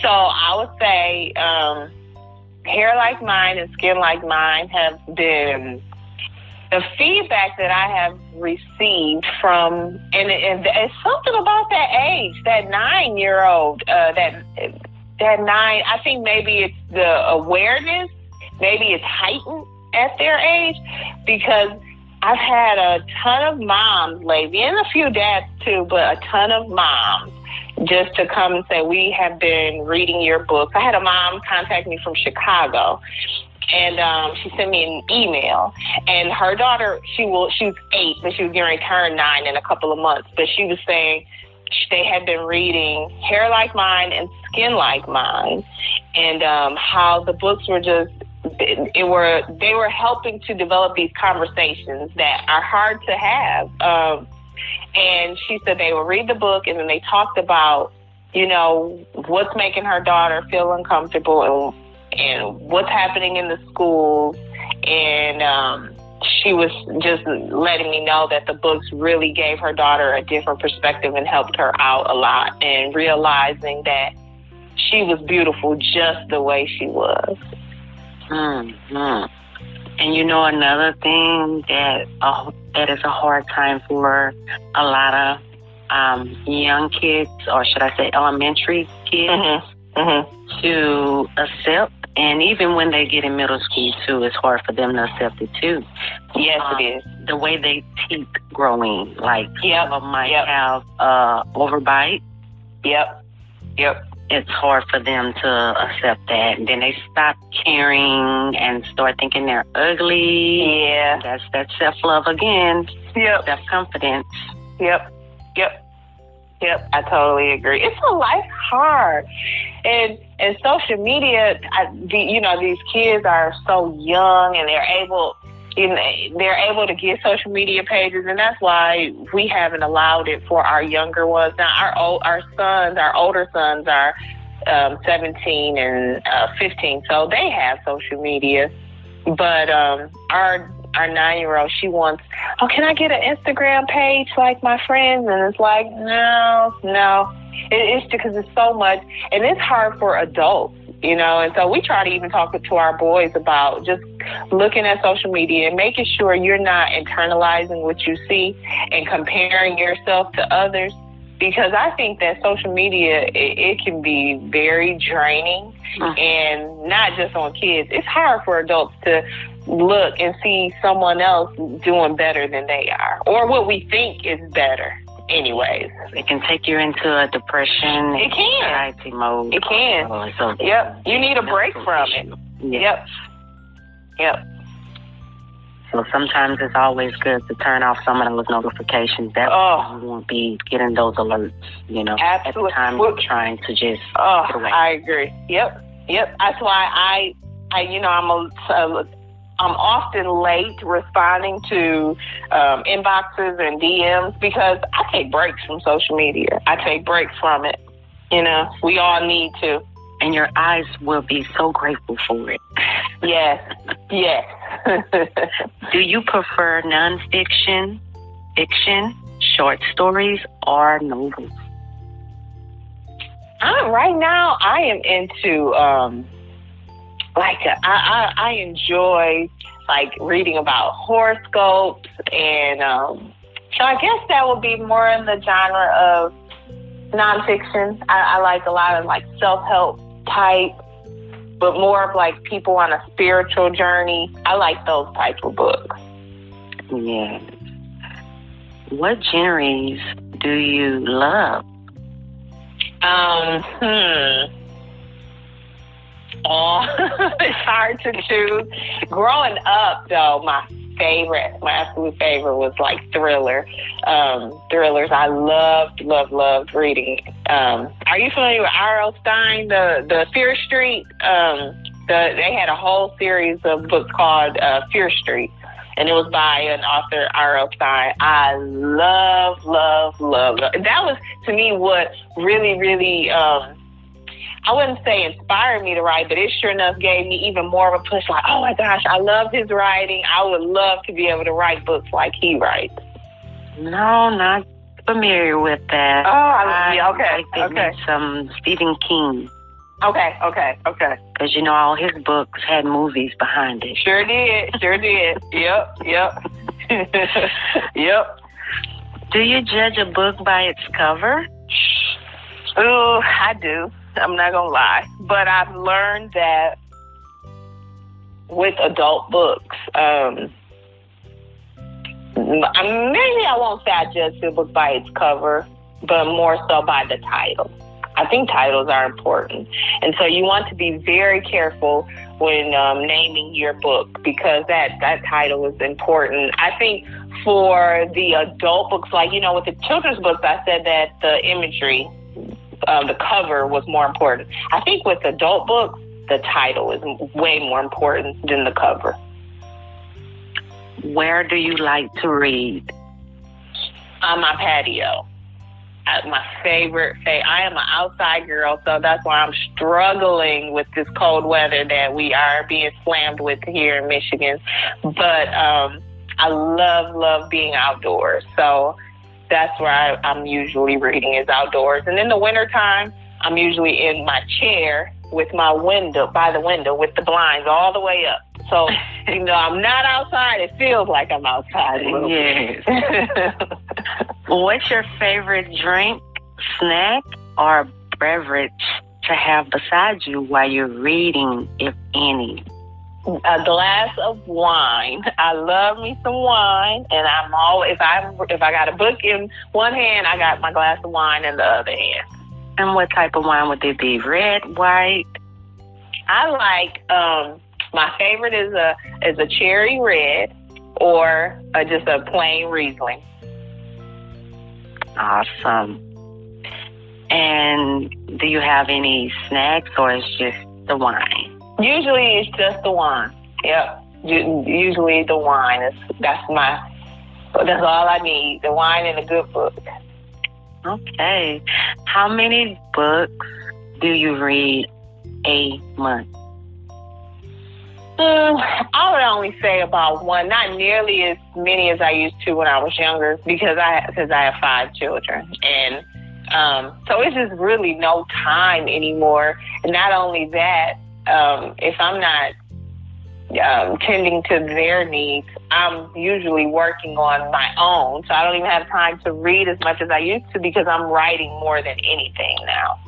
So 0.00 0.08
I 0.08 0.54
would 0.56 0.78
say 0.80 1.32
um, 1.32 1.90
hair 2.64 2.96
like 2.96 3.22
mine 3.22 3.58
and 3.58 3.70
skin 3.74 3.98
like 3.98 4.24
mine 4.24 4.68
have 4.68 4.98
been 5.14 5.82
the 6.70 6.82
feedback 6.98 7.56
that 7.56 7.70
I 7.70 7.88
have 7.88 8.18
received 8.34 9.26
from, 9.40 9.98
and, 10.12 10.30
and 10.30 10.66
it's 10.66 10.94
something 11.02 11.34
about 11.34 11.70
that 11.70 11.88
age, 12.10 12.34
that 12.44 12.68
nine 12.68 13.16
year 13.16 13.44
old, 13.44 13.82
uh, 13.88 14.12
that 14.12 14.44
that 15.20 15.40
nine. 15.40 15.82
I 15.86 15.98
think 16.02 16.24
maybe 16.24 16.58
it's 16.58 16.74
the 16.92 17.28
awareness, 17.28 18.10
maybe 18.60 18.92
it's 18.92 19.04
heightened 19.04 19.66
at 19.94 20.16
their 20.18 20.38
age, 20.38 20.76
because 21.26 21.70
I've 22.22 22.38
had 22.38 22.78
a 22.78 23.04
ton 23.22 23.54
of 23.54 23.60
moms 23.60 24.24
lately, 24.24 24.62
and 24.62 24.76
a 24.78 24.88
few 24.90 25.10
dads 25.10 25.46
too, 25.64 25.86
but 25.88 26.18
a 26.18 26.20
ton 26.26 26.50
of 26.50 26.68
moms 26.68 27.32
just 27.84 28.14
to 28.16 28.26
come 28.26 28.54
and 28.54 28.64
say, 28.68 28.82
We 28.82 29.14
have 29.18 29.38
been 29.38 29.84
reading 29.84 30.20
your 30.22 30.40
books. 30.40 30.72
I 30.74 30.80
had 30.80 30.94
a 30.94 31.00
mom 31.00 31.40
contact 31.48 31.86
me 31.86 31.98
from 32.02 32.14
Chicago. 32.14 33.00
And 33.70 34.00
um, 34.00 34.34
she 34.42 34.48
sent 34.56 34.70
me 34.70 34.82
an 34.82 35.02
email, 35.14 35.74
and 36.06 36.32
her 36.32 36.56
daughter, 36.56 37.00
she 37.14 37.26
will, 37.26 37.50
she 37.50 37.66
was 37.66 37.74
eight, 37.92 38.16
but 38.22 38.32
she 38.32 38.44
was 38.44 38.52
to 38.54 38.78
turn 38.78 39.14
nine 39.14 39.46
in 39.46 39.56
a 39.58 39.60
couple 39.60 39.92
of 39.92 39.98
months. 39.98 40.26
But 40.34 40.48
she 40.48 40.64
was 40.64 40.78
saying 40.86 41.26
they 41.90 42.04
had 42.04 42.26
been 42.26 42.40
reading 42.40 43.10
Hair 43.20 43.50
Like 43.50 43.74
Mine 43.74 44.12
and 44.12 44.28
Skin 44.48 44.74
Like 44.74 45.08
Mine, 45.08 45.64
and 46.14 46.42
um, 46.42 46.76
how 46.76 47.24
the 47.24 47.32
books 47.32 47.68
were 47.68 47.80
just 47.80 48.12
it 48.60 49.08
were 49.08 49.42
they 49.60 49.74
were 49.74 49.88
helping 49.88 50.40
to 50.40 50.54
develop 50.54 50.96
these 50.96 51.10
conversations 51.20 52.10
that 52.16 52.44
are 52.48 52.62
hard 52.62 53.00
to 53.06 53.12
have. 53.12 53.66
Um, 53.80 54.26
and 54.94 55.38
she 55.46 55.58
said 55.64 55.78
they 55.78 55.92
would 55.92 56.06
read 56.06 56.28
the 56.28 56.34
book 56.34 56.66
and 56.66 56.78
then 56.78 56.86
they 56.86 57.00
talked 57.08 57.38
about, 57.38 57.92
you 58.32 58.46
know, 58.46 59.04
what's 59.26 59.54
making 59.56 59.84
her 59.84 60.00
daughter 60.00 60.42
feel 60.50 60.72
uncomfortable 60.72 61.72
and 61.72 61.88
and 62.12 62.60
what's 62.60 62.88
happening 62.88 63.36
in 63.36 63.48
the 63.48 63.58
schools 63.70 64.36
and 64.84 65.42
um 65.42 65.94
she 66.42 66.52
was 66.52 66.70
just 67.02 67.24
letting 67.26 67.90
me 67.90 68.04
know 68.04 68.26
that 68.30 68.46
the 68.46 68.54
books 68.54 68.86
really 68.92 69.32
gave 69.32 69.58
her 69.58 69.72
daughter 69.72 70.14
a 70.14 70.22
different 70.22 70.60
perspective 70.60 71.14
and 71.14 71.26
helped 71.26 71.56
her 71.56 71.78
out 71.80 72.10
a 72.10 72.14
lot 72.14 72.62
and 72.62 72.94
realizing 72.94 73.82
that 73.84 74.12
she 74.76 75.02
was 75.02 75.20
beautiful 75.26 75.76
just 75.76 76.28
the 76.30 76.40
way 76.40 76.66
she 76.66 76.86
was. 76.86 77.36
Mm-hmm. 78.30 79.32
And 80.00 80.14
you 80.14 80.24
know 80.24 80.44
another 80.44 80.94
thing 81.02 81.64
that 81.68 82.06
uh, 82.20 82.50
that 82.74 82.88
is 82.88 83.00
a 83.02 83.10
hard 83.10 83.44
time 83.48 83.80
for 83.88 84.32
a 84.74 84.84
lot 84.84 85.14
of 85.14 85.40
um, 85.90 86.28
young 86.46 86.90
kids, 86.90 87.30
or 87.52 87.64
should 87.64 87.82
I 87.82 87.96
say 87.96 88.10
elementary 88.12 88.88
kids, 89.10 89.30
mm-hmm. 89.30 90.00
Mm-hmm. 90.00 90.60
to 90.62 91.28
accept. 91.42 91.92
And 92.18 92.42
even 92.42 92.74
when 92.74 92.90
they 92.90 93.06
get 93.06 93.24
in 93.24 93.36
middle 93.36 93.60
school 93.60 93.94
too, 94.06 94.22
it's 94.24 94.36
hard 94.36 94.60
for 94.66 94.72
them 94.72 94.92
to 94.94 95.04
accept 95.04 95.40
it 95.40 95.50
too. 95.60 95.84
Yes, 96.34 96.60
um, 96.64 96.76
it 96.80 96.84
is. 96.96 97.04
The 97.26 97.36
way 97.36 97.56
they 97.56 97.84
teeth 98.08 98.26
growing, 98.52 99.14
like 99.14 99.48
yep. 99.62 99.88
some 99.88 100.04
might 100.04 100.30
yep. 100.30 100.46
have 100.46 100.82
uh, 100.98 101.44
overbite. 101.54 102.22
Yep. 102.84 103.24
Yep 103.78 104.04
it's 104.30 104.48
hard 104.50 104.84
for 104.90 105.00
them 105.00 105.32
to 105.32 105.48
accept 105.48 106.26
that. 106.28 106.58
And 106.58 106.68
then 106.68 106.80
they 106.80 106.96
stop 107.10 107.36
caring 107.64 108.56
and 108.56 108.84
start 108.86 109.16
thinking 109.18 109.46
they're 109.46 109.64
ugly. 109.74 110.84
Yeah. 110.84 111.20
That's 111.22 111.42
that 111.52 111.68
self 111.78 111.96
love 112.04 112.26
again. 112.26 112.88
Yep. 113.16 113.46
Self 113.46 113.60
confidence. 113.70 114.26
Yep. 114.80 115.12
Yep. 115.56 115.84
Yep. 116.60 116.88
I 116.92 117.02
totally 117.02 117.52
agree. 117.52 117.82
It's 117.82 118.00
a 118.10 118.14
life 118.14 118.50
hard. 118.50 119.26
And 119.84 120.18
and 120.40 120.56
social 120.62 121.02
media, 121.02 121.60
I, 121.72 121.92
the, 121.94 122.18
you 122.18 122.40
know, 122.40 122.58
these 122.60 122.78
kids 122.92 123.24
are 123.24 123.54
so 123.66 123.94
young 123.98 124.56
and 124.56 124.68
they're 124.68 125.02
able 125.02 125.36
you 125.78 125.86
know, 125.86 125.96
they're 126.36 126.56
able 126.70 126.88
to 126.88 126.94
get 126.94 127.20
social 127.22 127.52
media 127.52 127.84
pages, 127.84 128.24
and 128.26 128.36
that's 128.36 128.60
why 128.60 129.12
we 129.32 129.46
haven't 129.46 129.84
allowed 129.84 130.28
it 130.28 130.44
for 130.48 130.64
our 130.64 130.82
younger 130.82 131.24
ones. 131.24 131.54
Now, 131.56 131.72
our 131.78 131.96
old, 131.96 132.22
our 132.24 132.40
sons, 132.56 132.98
our 132.98 133.14
older 133.14 133.48
sons 133.52 133.86
are 133.86 134.12
um, 134.66 134.98
17 135.06 135.78
and 135.78 136.20
uh, 136.26 136.48
15, 136.58 137.04
so 137.08 137.28
they 137.30 137.48
have 137.50 137.78
social 137.84 138.20
media. 138.20 138.72
But 139.24 139.70
um, 139.70 140.10
our 140.30 140.68
our 140.94 141.12
nine 141.12 141.38
year 141.38 141.56
old, 141.56 141.70
she 141.70 141.88
wants, 141.88 142.22
oh, 142.60 142.68
can 142.68 142.84
I 142.84 142.94
get 142.94 143.10
an 143.10 143.36
Instagram 143.36 143.88
page 143.88 144.28
like 144.36 144.62
my 144.62 144.80
friends? 144.86 145.26
And 145.28 145.42
it's 145.48 145.60
like, 145.60 145.86
no, 145.90 146.74
no. 146.84 147.32
It, 147.70 148.02
it's 148.02 148.10
because 148.10 148.36
it's 148.36 148.48
so 148.54 148.72
much, 148.72 149.02
and 149.32 149.44
it's 149.44 149.60
hard 149.60 149.98
for 149.98 150.16
adults 150.18 150.74
you 151.02 151.14
know 151.14 151.38
and 151.38 151.52
so 151.54 151.68
we 151.68 151.80
try 151.80 152.02
to 152.02 152.10
even 152.10 152.28
talk 152.28 152.60
to 152.60 152.74
our 152.74 152.96
boys 152.98 153.30
about 153.36 153.84
just 153.84 154.02
looking 154.50 154.84
at 154.84 155.00
social 155.00 155.30
media 155.30 155.68
and 155.68 155.76
making 155.76 156.04
sure 156.04 156.34
you're 156.34 156.58
not 156.58 156.88
internalizing 156.90 157.82
what 157.82 158.04
you 158.04 158.16
see 158.28 158.56
and 158.90 159.06
comparing 159.06 159.78
yourself 159.78 160.32
to 160.32 160.42
others 160.52 160.92
because 161.38 161.72
I 161.72 161.90
think 161.92 162.20
that 162.20 162.42
social 162.42 162.72
media 162.72 163.26
it, 163.28 163.58
it 163.58 163.84
can 163.84 164.02
be 164.02 164.40
very 164.50 164.98
draining 164.98 165.72
mm-hmm. 165.98 166.18
and 166.18 166.88
not 166.88 167.16
just 167.16 167.34
on 167.36 167.52
kids. 167.54 167.88
It's 167.92 168.06
hard 168.06 168.42
for 168.44 168.58
adults 168.58 168.94
to 169.04 169.22
look 169.68 170.14
and 170.18 170.34
see 170.42 170.72
someone 170.80 171.20
else 171.20 171.54
doing 171.84 172.16
better 172.16 172.48
than 172.48 172.66
they 172.66 172.90
are 172.90 173.20
or 173.26 173.46
what 173.46 173.66
we 173.66 173.86
think 173.90 174.24
is 174.24 174.40
better 174.52 174.98
anyways. 175.28 175.90
It 176.14 176.26
can 176.26 176.40
take 176.40 176.66
you 176.66 176.78
into 176.78 177.16
a 177.16 177.28
depression. 177.28 178.14
It 178.16 178.32
can. 178.32 178.64
Anxiety 178.64 179.10
mode. 179.10 179.54
It 179.54 179.62
can. 179.62 180.10
Oh, 180.10 180.30
so 180.38 180.56
yep. 180.64 181.02
You 181.06 181.18
need 181.18 181.36
a 181.36 181.42
break 181.42 181.74
from 181.74 182.08
issue. 182.08 182.34
it. 182.62 182.80
Yep. 182.80 183.06
Yep. 184.18 184.46
So 185.92 186.04
sometimes 186.12 186.58
it's 186.60 186.74
always 186.74 187.14
good 187.16 187.46
to 187.48 187.54
turn 187.56 187.82
off 187.82 187.98
some 188.04 188.20
of 188.20 188.30
those 188.30 188.44
notifications. 188.50 189.32
That 189.34 189.48
oh. 189.50 189.98
you 190.00 190.06
won't 190.06 190.28
be 190.28 190.58
getting 190.70 190.94
those 190.94 191.14
alerts, 191.16 191.52
you 191.88 192.04
know, 192.04 192.16
Absolutely. 192.20 192.72
at 192.72 192.74
the 192.74 192.80
time 192.80 192.98
you're 192.98 193.16
trying 193.20 193.58
to 193.58 193.74
just 193.74 194.02
oh. 194.16 194.46
I 194.54 195.00
agree. 195.02 195.32
Yep. 195.48 195.84
Yep. 196.08 196.36
That's 196.38 196.60
why 196.60 196.90
I, 196.92 197.34
I, 197.72 197.82
you 197.82 198.00
know, 198.00 198.08
I'm 198.08 198.30
a, 198.30 198.72
a 198.74 199.08
I'm 199.58 199.72
often 199.72 200.28
late 200.28 200.80
responding 200.82 201.60
to 201.68 202.16
um, 202.52 202.84
inboxes 202.84 203.58
and 203.60 203.80
DMs 203.80 204.38
because 204.40 204.78
I 204.92 205.10
take 205.10 205.32
breaks 205.32 205.62
from 205.64 205.80
social 205.80 206.16
media. 206.16 206.60
I 206.66 206.76
take 206.76 207.04
breaks 207.04 207.36
from 207.40 207.64
it. 207.64 207.80
You 208.30 208.42
know, 208.42 208.70
we 208.82 208.98
all 208.98 209.26
need 209.26 209.52
to. 209.60 209.82
And 210.20 210.34
your 210.34 210.48
eyes 210.56 210.86
will 211.00 211.22
be 211.22 211.46
so 211.56 211.70
grateful 211.72 212.16
for 212.26 212.50
it. 212.50 212.60
Yes, 213.22 213.62
yes. 214.10 214.44
Do 215.92 216.00
you 216.00 216.22
prefer 216.22 216.82
nonfiction, 216.82 218.00
fiction, 218.56 219.14
short 219.56 219.80
stories, 219.92 220.40
or 220.66 220.98
novels? 221.00 221.50
I'm, 223.60 223.90
right 223.90 224.16
now, 224.16 224.56
I 224.60 224.80
am 224.80 225.00
into 225.04 225.74
um, 225.74 226.26
like 227.38 227.58
I, 227.62 227.76
I, 227.84 228.32
I 228.36 228.50
enjoy 228.52 229.48
like 229.86 230.12
reading 230.20 230.58
about 230.58 230.92
horoscopes 230.94 232.08
and 232.32 232.82
um, 232.82 233.32
so 233.76 233.84
I 233.84 233.94
guess 234.00 234.20
that 234.28 234.46
would 234.46 234.60
be 234.60 234.76
more 234.76 235.08
in 235.08 235.24
the 235.24 235.40
genre 235.40 235.86
of 235.96 236.34
nonfiction. 237.12 238.02
I, 238.08 238.36
I 238.36 238.38
like 238.38 238.66
a 238.66 238.70
lot 238.70 238.98
of 238.98 239.04
like 239.06 239.24
self 239.38 239.64
help 239.66 240.00
type, 240.26 240.72
but 241.58 241.74
more 241.74 242.10
of 242.10 242.16
like 242.16 242.42
people 242.42 242.76
on 242.76 242.92
a 242.92 243.02
spiritual 243.12 243.70
journey. 243.70 244.34
I 244.44 244.54
like 244.54 244.84
those 244.84 245.12
type 245.14 245.38
of 245.42 245.54
books. 245.54 245.96
Yeah. 246.90 247.40
What 248.90 249.22
genres 249.22 250.00
do 250.40 250.52
you 250.52 251.00
love? 251.00 251.64
Um, 253.02 253.62
hmm 253.80 254.57
all. 256.48 256.86
it's 257.40 257.58
hard 257.58 258.00
to 258.00 258.12
choose. 258.22 258.66
Growing 259.10 259.56
up, 259.66 260.08
though, 260.08 260.42
my 260.44 260.66
favorite, 260.98 261.54
my 261.62 261.70
absolute 261.70 262.16
favorite 262.18 262.56
was 262.56 262.72
like 262.78 263.00
thriller, 263.12 263.66
um, 264.06 264.60
thrillers. 264.70 265.10
I 265.12 265.28
loved, 265.28 266.00
loved, 266.00 266.32
loved 266.32 266.74
reading. 266.74 267.20
Um, 267.48 267.92
are 268.06 268.18
you 268.18 268.30
familiar 268.30 268.62
with 268.62 268.70
R.L. 268.74 269.14
Stine, 269.20 269.68
the 269.68 270.04
the 270.08 270.26
Fear 270.32 270.56
Street? 270.66 271.06
Um, 271.20 271.76
the 272.08 272.32
they 272.34 272.54
had 272.58 272.68
a 272.68 272.76
whole 272.76 273.14
series 273.18 273.60
of 273.64 273.86
books 273.88 274.10
called 274.14 274.56
uh, 274.58 274.80
Fear 274.92 275.10
Street, 275.10 275.50
and 275.96 276.08
it 276.08 276.12
was 276.12 276.28
by 276.32 276.60
an 276.60 276.80
author 276.80 277.28
R.L. 277.34 277.70
Stine. 277.74 278.14
I 278.20 278.56
love, 278.56 279.64
love, 279.64 280.20
love, 280.20 280.58
love. 280.58 280.72
That 280.72 281.04
was 281.04 281.16
to 281.46 281.52
me 281.52 281.76
what 281.76 282.10
really, 282.36 282.78
really. 282.78 283.30
Um, 283.30 283.77
I 284.64 284.72
wouldn't 284.72 284.98
say 285.04 285.24
inspired 285.24 285.82
me 285.82 285.94
to 285.94 286.02
write, 286.02 286.28
but 286.28 286.36
it 286.38 286.50
sure 286.60 286.70
enough 286.70 286.98
gave 286.98 287.26
me 287.26 287.48
even 287.48 287.66
more 287.66 287.94
of 287.94 288.00
a 288.00 288.04
push. 288.04 288.28
Like, 288.28 288.44
oh 288.46 288.60
my 288.60 288.74
gosh, 288.74 289.02
I 289.08 289.18
love 289.18 289.52
his 289.52 289.70
writing. 289.70 290.22
I 290.28 290.44
would 290.44 290.62
love 290.62 291.02
to 291.06 291.12
be 291.12 291.26
able 291.28 291.44
to 291.44 291.52
write 291.52 291.84
books 291.84 292.08
like 292.12 292.32
he 292.40 292.58
writes. 292.58 292.94
No, 293.78 294.30
not 294.30 294.66
familiar 295.06 295.58
with 295.58 295.80
that. 295.88 296.26
Oh, 296.26 296.30
I, 296.30 296.94
yeah, 296.94 297.10
okay, 297.10 297.44
I 297.54 297.64
okay. 297.66 297.92
Some 298.06 298.50
Stephen 298.60 298.94
King. 299.06 299.48
Okay, 300.02 300.36
okay, 300.44 300.78
okay. 300.86 301.16
Because 301.32 301.54
you 301.54 301.62
know 301.62 301.72
all 301.72 301.96
his 301.96 302.12
books 302.24 302.60
had 302.66 302.84
movies 302.84 303.32
behind 303.38 303.82
it. 303.84 303.96
Sure 303.96 304.24
did, 304.24 304.74
sure 304.80 304.98
did. 304.98 305.42
Yep, 305.52 305.98
yep, 306.04 306.42
yep. 307.96 308.38
Do 309.32 309.40
you 309.40 309.62
judge 309.62 309.98
a 309.98 310.06
book 310.06 310.36
by 310.44 310.62
its 310.62 310.80
cover? 310.96 311.46
Oh, 312.76 313.20
I 313.24 313.54
do. 313.54 313.90
I'm 314.18 314.36
not 314.36 314.52
gonna 314.52 314.70
lie, 314.70 315.06
but 315.20 315.48
I've 315.48 315.74
learned 315.74 316.32
that 316.34 316.78
with 318.48 318.74
adult 318.80 319.30
books, 319.30 319.76
um, 319.94 320.52
maybe 322.36 323.44
I 323.44 323.56
won't 323.58 323.84
say 323.84 323.90
I 323.90 324.12
judge 324.12 324.40
the 324.40 324.50
book 324.50 324.72
by 324.72 324.90
its 324.90 325.10
cover, 325.16 325.66
but 326.02 326.24
more 326.26 326.56
so 326.68 326.82
by 326.82 327.04
the 327.08 327.18
title. 327.18 327.70
I 328.16 328.26
think 328.26 328.48
titles 328.48 328.88
are 328.88 329.06
important. 329.06 329.68
And 330.02 330.14
so 330.18 330.24
you 330.24 330.42
want 330.42 330.68
to 330.70 330.74
be 330.74 330.96
very 330.96 331.40
careful 331.40 332.02
when 332.38 332.74
um, 332.74 333.06
naming 333.06 333.54
your 333.54 333.74
book 333.74 334.20
because 334.24 334.64
that, 334.66 334.98
that 335.00 335.22
title 335.28 335.64
is 335.66 335.80
important. 335.80 336.52
I 336.58 336.76
think 336.78 337.06
for 337.44 338.10
the 338.14 338.34
adult 338.34 338.90
books, 338.90 339.10
like, 339.12 339.32
you 339.32 339.40
know, 339.40 339.54
with 339.54 339.66
the 339.66 339.76
children's 339.86 340.18
books, 340.18 340.40
I 340.42 340.60
said 340.64 340.84
that 340.84 341.12
the 341.20 341.38
imagery, 341.46 342.10
uh, 342.86 343.06
the 343.06 343.14
cover 343.14 343.66
was 343.66 343.84
more 343.86 344.06
important. 344.06 344.48
I 344.72 344.80
think 344.82 345.04
with 345.04 345.24
adult 345.24 345.66
books, 345.66 345.98
the 346.28 346.38
title 346.38 346.92
is 346.92 347.02
way 347.34 347.58
more 347.58 347.80
important 347.80 348.46
than 348.46 348.64
the 348.64 348.72
cover. 348.72 349.16
Where 351.02 351.46
do 351.46 351.56
you 351.56 351.76
like 351.76 352.12
to 352.16 352.28
read? 352.28 352.92
On 354.20 354.40
my 354.40 354.54
patio 354.56 355.26
At 356.06 356.26
my 356.26 356.44
favorite 356.62 357.16
say 357.24 357.40
I 357.40 357.62
am 357.62 357.72
an 357.72 357.86
outside 357.88 358.46
girl, 358.46 358.80
so 358.84 358.98
that's 359.00 359.24
why 359.24 359.40
I'm 359.40 359.54
struggling 359.72 360.72
with 360.72 360.88
this 360.96 361.06
cold 361.16 361.44
weather 361.44 361.84
that 361.84 362.14
we 362.14 362.34
are 362.34 362.66
being 362.68 362.90
slammed 363.04 363.40
with 363.40 363.60
here 363.66 363.96
in 363.98 364.08
Michigan. 364.08 364.58
But 365.02 365.48
um, 365.54 366.02
I 366.38 366.48
love, 366.48 367.14
love 367.14 367.48
being 367.48 367.74
outdoors. 367.74 368.44
So 368.56 368.96
that's 369.50 369.78
where 369.80 369.90
I, 369.90 370.16
I'm 370.24 370.46
usually 370.46 370.96
reading 370.96 371.34
is 371.34 371.48
outdoors. 371.48 372.04
And 372.06 372.18
in 372.18 372.28
the 372.28 372.38
wintertime, 372.38 373.12
I'm 373.40 373.56
usually 373.56 374.06
in 374.06 374.24
my 374.24 374.42
chair 374.60 375.12
with 375.32 375.52
my 375.52 375.72
window 375.72 376.26
by 376.26 376.52
the 376.52 376.60
window 376.60 376.94
with 376.94 377.14
the 377.14 377.22
blinds 377.22 377.66
all 377.68 377.92
the 377.92 378.00
way 378.00 378.26
up. 378.26 378.40
So, 378.70 378.88
you 379.28 379.44
know, 379.44 379.52
I'm 379.52 379.80
not 379.80 380.04
outside. 380.04 380.60
It 380.60 380.72
feels 380.78 381.08
like 381.08 381.30
I'm 381.30 381.46
outside. 381.46 382.00
Yes. 382.28 382.84
What's 384.48 384.88
your 384.90 385.04
favorite 385.18 385.74
drink, 385.76 386.22
snack, 386.78 387.22
or 387.56 387.88
beverage 388.18 388.70
to 389.24 389.34
have 389.34 389.70
beside 389.70 390.26
you 390.26 390.40
while 390.40 390.70
you're 390.70 390.86
reading, 390.88 391.68
if 391.78 391.94
any? 392.14 392.64
A 393.28 393.62
glass 393.62 394.16
of 394.22 394.46
wine. 394.48 395.22
I 395.36 395.52
love 395.52 395.98
me 395.98 396.18
some 396.22 396.34
wine, 396.34 397.04
and 397.10 397.26
I'm 397.26 397.52
always 397.52 397.92
if 397.92 398.00
I 398.00 398.34
if 398.48 398.62
I 398.62 398.72
got 398.72 398.88
a 398.88 398.92
book 398.92 399.18
in 399.22 399.50
one 399.72 399.92
hand, 399.92 400.26
I 400.26 400.38
got 400.38 400.62
my 400.62 400.72
glass 400.72 400.98
of 401.04 401.10
wine 401.10 401.44
in 401.44 401.56
the 401.56 401.64
other 401.64 401.90
hand. 401.90 402.26
And 402.78 402.94
what 402.94 403.10
type 403.10 403.36
of 403.36 403.44
wine 403.44 403.68
would 403.68 403.84
it 403.84 403.98
be? 403.98 404.18
Red, 404.18 404.78
white? 404.78 405.26
I 406.26 406.48
like 406.48 407.10
um 407.10 407.60
my 407.92 408.10
favorite 408.18 408.54
is 408.54 408.72
a 408.72 408.96
is 409.22 409.38
a 409.38 409.46
cherry 409.46 410.00
red 410.00 410.54
or 410.98 411.60
a, 411.74 411.84
just 411.84 412.08
a 412.08 412.22
plain 412.30 412.68
Riesling. 412.68 413.22
Awesome. 415.18 416.04
And 417.28 418.38
do 418.38 418.46
you 418.46 418.60
have 418.60 418.88
any 418.88 419.30
snacks 419.48 419.90
or 419.98 420.14
is 420.14 420.24
just 420.38 420.56
the 420.86 420.96
wine? 420.96 421.57
Usually 421.78 422.38
it's 422.38 422.56
just 422.56 422.82
the 422.82 422.90
wine. 422.90 423.34
Yep. 423.64 424.04
Usually 424.24 425.24
the 425.24 425.36
wine 425.36 425.82
is 425.82 425.94
that's 426.20 426.42
my 426.50 426.80
that's 427.54 427.82
all 427.82 428.08
I 428.08 428.18
need. 428.18 428.60
The 428.62 428.72
wine 428.72 429.06
and 429.06 429.18
a 429.18 429.24
good 429.24 429.52
book. 429.52 429.74
Okay. 430.84 431.62
How 432.06 432.28
many 432.28 432.80
books 432.94 433.46
do 434.00 434.08
you 434.08 434.36
read 434.36 434.86
a 435.46 435.78
month? 435.96 436.28
Mm, 438.18 438.88
I 438.94 439.12
would 439.12 439.22
only 439.22 439.56
say 439.62 439.80
about 439.80 440.24
one, 440.24 440.48
not 440.48 440.76
nearly 440.76 441.22
as 441.22 441.38
many 441.54 441.90
as 441.90 442.00
I 442.00 442.10
used 442.10 442.40
to 442.46 442.54
when 442.54 442.66
I 442.66 442.82
was 442.82 442.98
younger, 442.98 443.38
because 443.46 443.78
I 443.78 444.04
because 444.08 444.32
I 444.32 444.42
have 444.42 444.54
five 444.60 444.92
children, 444.94 445.48
and 445.62 446.04
um, 446.52 446.98
so 447.06 447.20
it's 447.20 447.36
just 447.36 447.52
really 447.52 447.94
no 447.94 448.26
time 448.44 448.88
anymore. 448.88 449.56
And 449.84 449.92
not 449.92 450.12
only 450.12 450.48
that, 450.52 450.94
um, 451.28 451.74
if 451.78 451.94
I'm 451.98 452.20
not 452.20 452.52
um, 453.50 453.98
tending 453.98 454.42
to 454.44 454.58
their 454.60 455.08
needs, 455.08 455.48
I'm 455.70 456.14
usually 456.16 456.66
working 456.66 457.16
on 457.16 457.50
my 457.50 457.74
own, 457.78 458.24
so 458.26 458.34
I 458.34 458.44
don't 458.44 458.56
even 458.56 458.70
have 458.70 458.88
time 458.88 459.20
to 459.24 459.32
read 459.32 459.68
as 459.68 459.78
much 459.80 460.00
as 460.00 460.10
I 460.10 460.18
used 460.18 460.50
to 460.52 460.58
because 460.58 460.86
I'm 460.86 461.02
writing 461.02 461.50
more 461.60 461.82
than 461.82 461.98
anything 461.98 462.56
now. 462.66 462.98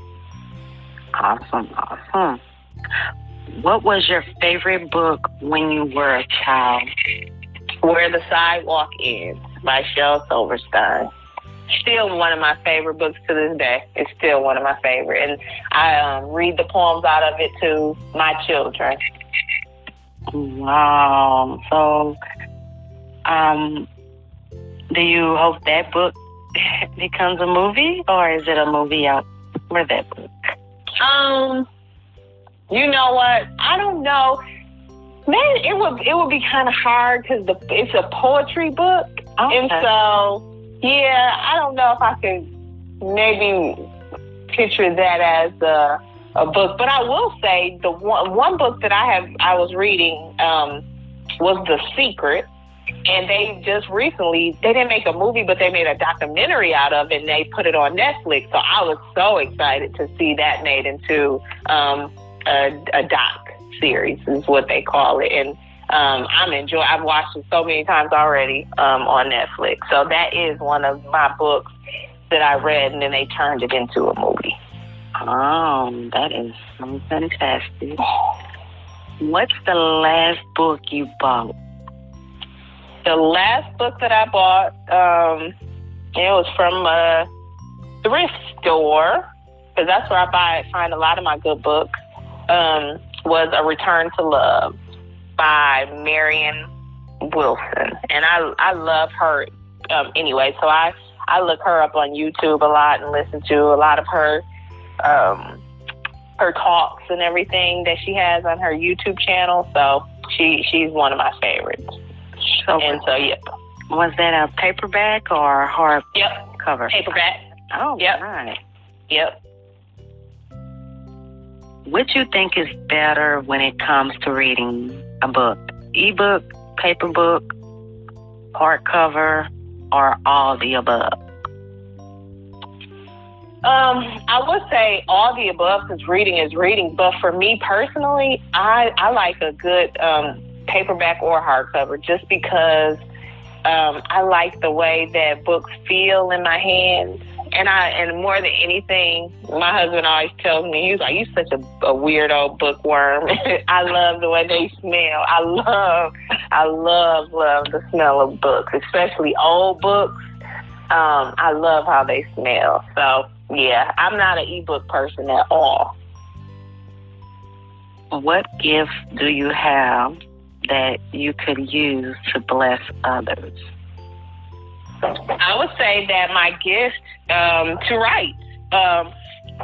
Awesome, 1.14 1.68
awesome. 1.74 2.40
What 3.62 3.82
was 3.82 4.08
your 4.08 4.24
favorite 4.40 4.90
book 4.90 5.28
when 5.40 5.70
you 5.70 5.84
were 5.84 6.16
a 6.16 6.26
child? 6.44 6.88
Where 7.80 8.10
the 8.10 8.22
Sidewalk 8.30 8.90
Ends 9.02 9.40
by 9.64 9.84
Shel 9.94 10.24
Silverstein. 10.28 11.10
Still 11.80 12.16
one 12.16 12.32
of 12.32 12.38
my 12.38 12.56
favorite 12.64 12.94
books 12.94 13.18
to 13.28 13.34
this 13.34 13.56
day. 13.56 13.84
It's 13.94 14.10
still 14.18 14.42
one 14.42 14.56
of 14.56 14.62
my 14.62 14.78
favorite. 14.82 15.30
And 15.30 15.40
I 15.72 15.98
um, 16.00 16.30
read 16.30 16.56
the 16.56 16.64
poems 16.64 17.04
out 17.04 17.22
of 17.22 17.38
it 17.38 17.50
to 17.60 17.96
my 18.16 18.34
children. 18.46 18.98
Wow. 20.32 21.60
So, 21.70 22.16
um, 23.24 23.88
do 24.92 25.00
you 25.00 25.36
hope 25.36 25.64
that 25.64 25.92
book 25.92 26.14
becomes 26.96 27.40
a 27.40 27.46
movie 27.46 28.02
or 28.08 28.30
is 28.30 28.42
it 28.46 28.58
a 28.58 28.66
movie 28.66 29.06
out 29.06 29.24
for 29.68 29.86
that 29.86 30.10
book? 30.10 30.30
Um, 31.00 31.66
you 32.70 32.86
know 32.90 33.14
what? 33.14 33.46
I 33.58 33.76
don't 33.76 34.02
know. 34.02 34.42
Man, 35.26 35.56
it 35.64 35.76
would 35.76 36.00
it 36.06 36.16
would 36.16 36.30
be 36.30 36.44
kind 36.50 36.66
of 36.66 36.74
hard 36.74 37.22
because 37.22 37.46
the 37.46 37.54
it's 37.70 37.94
a 37.94 38.08
poetry 38.12 38.70
book, 38.70 39.06
okay. 39.38 39.58
and 39.58 39.70
so 39.82 40.49
yeah, 40.82 41.36
I 41.38 41.56
don't 41.56 41.74
know 41.74 41.92
if 41.92 42.00
I 42.00 42.14
could 42.20 42.46
maybe 43.02 43.76
picture 44.48 44.94
that 44.94 45.20
as 45.20 45.52
a 45.62 46.00
a 46.36 46.46
book. 46.46 46.78
But 46.78 46.88
I 46.88 47.02
will 47.02 47.34
say 47.42 47.78
the 47.82 47.90
one 47.90 48.34
one 48.34 48.56
book 48.56 48.80
that 48.82 48.92
I 48.92 49.12
have 49.12 49.28
I 49.40 49.54
was 49.54 49.74
reading 49.74 50.16
um, 50.38 50.84
was 51.40 51.64
The 51.66 51.78
Secret, 51.96 52.44
and 53.06 53.28
they 53.28 53.62
just 53.64 53.88
recently 53.88 54.58
they 54.62 54.72
didn't 54.72 54.88
make 54.88 55.06
a 55.06 55.12
movie, 55.12 55.42
but 55.42 55.58
they 55.58 55.70
made 55.70 55.86
a 55.86 55.96
documentary 55.96 56.74
out 56.74 56.92
of 56.92 57.10
it, 57.10 57.20
and 57.20 57.28
they 57.28 57.44
put 57.52 57.66
it 57.66 57.74
on 57.74 57.96
Netflix. 57.96 58.50
So 58.50 58.58
I 58.58 58.82
was 58.82 58.98
so 59.14 59.38
excited 59.38 59.94
to 59.96 60.08
see 60.18 60.34
that 60.34 60.62
made 60.62 60.86
into 60.86 61.40
um, 61.66 62.12
a, 62.46 62.82
a 62.94 63.02
doc 63.02 63.48
series 63.80 64.18
is 64.26 64.46
what 64.46 64.68
they 64.68 64.82
call 64.82 65.20
it, 65.20 65.32
and 65.32 65.56
um, 65.92 66.26
I'm 66.30 66.52
enjoying. 66.52 66.86
I've 66.88 67.02
watched 67.02 67.36
it 67.36 67.44
so 67.50 67.64
many 67.64 67.84
times 67.84 68.12
already 68.12 68.66
um, 68.78 69.02
on 69.02 69.26
Netflix. 69.26 69.78
So 69.90 70.06
that 70.08 70.34
is 70.34 70.58
one 70.60 70.84
of 70.84 71.04
my 71.06 71.34
books 71.36 71.72
that 72.30 72.42
I 72.42 72.54
read, 72.54 72.92
and 72.92 73.02
then 73.02 73.10
they 73.10 73.26
turned 73.26 73.62
it 73.62 73.72
into 73.72 74.04
a 74.04 74.20
movie. 74.20 74.56
Oh, 75.20 76.08
that 76.12 76.32
is 76.32 76.52
so 76.78 77.00
fantastic. 77.08 77.98
What's 79.18 79.52
the 79.66 79.74
last 79.74 80.40
book 80.54 80.80
you 80.90 81.08
bought? 81.18 81.56
The 83.04 83.16
last 83.16 83.76
book 83.76 83.94
that 84.00 84.12
I 84.12 84.26
bought, 84.26 84.72
um, 84.90 85.52
it 86.14 86.30
was 86.30 86.46
from 86.54 86.86
a 86.86 87.26
thrift 88.02 88.60
store 88.60 89.28
because 89.70 89.88
that's 89.88 90.08
where 90.08 90.20
I 90.20 90.30
buy 90.30 90.66
find 90.70 90.92
a 90.92 90.98
lot 90.98 91.18
of 91.18 91.24
my 91.24 91.38
good 91.38 91.62
books 91.62 91.98
um, 92.48 93.00
was 93.24 93.52
A 93.56 93.64
Return 93.64 94.10
to 94.18 94.24
Love 94.24 94.76
by 95.40 95.90
Marianne 96.04 96.68
Williamson. 97.32 97.96
And 98.10 98.26
I, 98.26 98.52
I 98.58 98.72
love 98.74 99.10
her 99.12 99.46
um, 99.88 100.12
anyway. 100.14 100.54
So 100.60 100.68
I, 100.68 100.92
I 101.28 101.40
look 101.40 101.60
her 101.64 101.80
up 101.80 101.94
on 101.94 102.10
YouTube 102.10 102.60
a 102.60 102.66
lot 102.66 103.02
and 103.02 103.10
listen 103.10 103.40
to 103.48 103.56
a 103.72 103.78
lot 103.78 103.98
of 103.98 104.06
her 104.08 104.42
um, 105.02 105.62
her 106.38 106.52
talks 106.52 107.04
and 107.08 107.22
everything 107.22 107.84
that 107.84 107.96
she 108.04 108.12
has 108.12 108.44
on 108.44 108.58
her 108.58 108.72
YouTube 108.72 109.18
channel. 109.18 109.66
So 109.72 110.06
she 110.36 110.62
she's 110.70 110.90
one 110.90 111.10
of 111.10 111.16
my 111.16 111.32
favorites. 111.40 111.88
So, 112.66 112.78
and 112.78 113.00
so 113.06 113.16
yep. 113.16 113.40
Was 113.88 114.12
that 114.18 114.34
a 114.34 114.52
paperback 114.56 115.30
or 115.30 115.66
hard 115.66 116.04
yep. 116.14 116.30
cover? 116.58 116.88
Paperback. 116.90 117.40
Oh, 117.74 117.98
yep. 117.98 118.20
Right. 118.20 118.58
Yep. 119.08 119.42
What 121.86 122.14
you 122.14 122.24
think 122.30 122.58
is 122.58 122.68
better 122.88 123.40
when 123.40 123.60
it 123.62 123.78
comes 123.80 124.12
to 124.22 124.32
reading 124.32 125.02
a 125.22 125.28
book? 125.28 125.58
Ebook, 125.94 126.44
paper 126.76 127.08
book, 127.08 127.54
hardcover, 128.52 129.48
or 129.92 130.16
all 130.26 130.56
the 130.58 130.74
above? 130.74 131.12
Um, 133.62 134.22
I 134.26 134.42
would 134.48 134.62
say 134.70 135.04
all 135.06 135.34
the 135.36 135.48
above 135.48 135.86
because 135.86 136.06
reading 136.08 136.38
is 136.38 136.54
reading. 136.54 136.94
But 136.94 137.12
for 137.20 137.30
me 137.32 137.60
personally, 137.62 138.42
I 138.54 138.90
I 138.96 139.10
like 139.10 139.40
a 139.42 139.52
good 139.52 139.98
um, 140.00 140.42
paperback 140.66 141.22
or 141.22 141.42
hardcover 141.42 142.00
just 142.00 142.26
because 142.28 142.96
um, 143.66 144.00
I 144.06 144.22
like 144.22 144.60
the 144.60 144.70
way 144.70 145.10
that 145.12 145.44
books 145.44 145.70
feel 145.86 146.30
in 146.30 146.42
my 146.42 146.56
hands. 146.56 147.20
And 147.52 147.68
I 147.68 147.88
and 147.88 148.22
more 148.22 148.36
than 148.36 148.52
anything, 148.62 149.32
my 149.50 149.72
husband 149.72 150.06
always 150.06 150.30
tells 150.38 150.70
me 150.70 150.90
he's 150.90 151.00
like, 151.00 151.14
"You're 151.14 151.34
such 151.34 151.52
a, 151.52 151.56
a 151.86 151.94
weirdo 151.94 152.58
bookworm." 152.58 153.28
I 153.68 153.82
love 153.82 154.20
the 154.20 154.30
way 154.30 154.46
they 154.46 154.72
smell. 154.80 155.24
I 155.26 155.40
love, 155.40 156.12
I 156.52 156.64
love, 156.64 157.32
love 157.32 157.64
the 157.72 157.82
smell 157.90 158.20
of 158.20 158.40
books, 158.40 158.72
especially 158.84 159.34
old 159.36 159.80
books. 159.80 160.22
Um, 160.90 161.34
I 161.38 161.52
love 161.52 161.86
how 161.86 162.04
they 162.04 162.26
smell. 162.34 162.84
So 162.94 163.28
yeah, 163.54 163.92
I'm 163.98 164.16
not 164.16 164.38
an 164.38 164.48
ebook 164.48 164.86
person 164.88 165.28
at 165.28 165.46
all. 165.50 165.96
What 168.10 168.46
gift 168.60 168.92
do 169.16 169.28
you 169.28 169.50
have 169.50 170.16
that 170.68 170.98
you 171.12 171.32
could 171.32 171.72
use 171.72 172.16
to 172.32 172.40
bless 172.40 172.80
others? 173.04 173.58
I 175.02 175.56
would 175.56 175.70
say 175.78 176.06
that 176.06 176.30
my 176.32 176.50
gift 176.62 176.96
um, 177.30 177.78
to 177.88 177.96
write. 177.96 178.34
Um, 178.72 179.12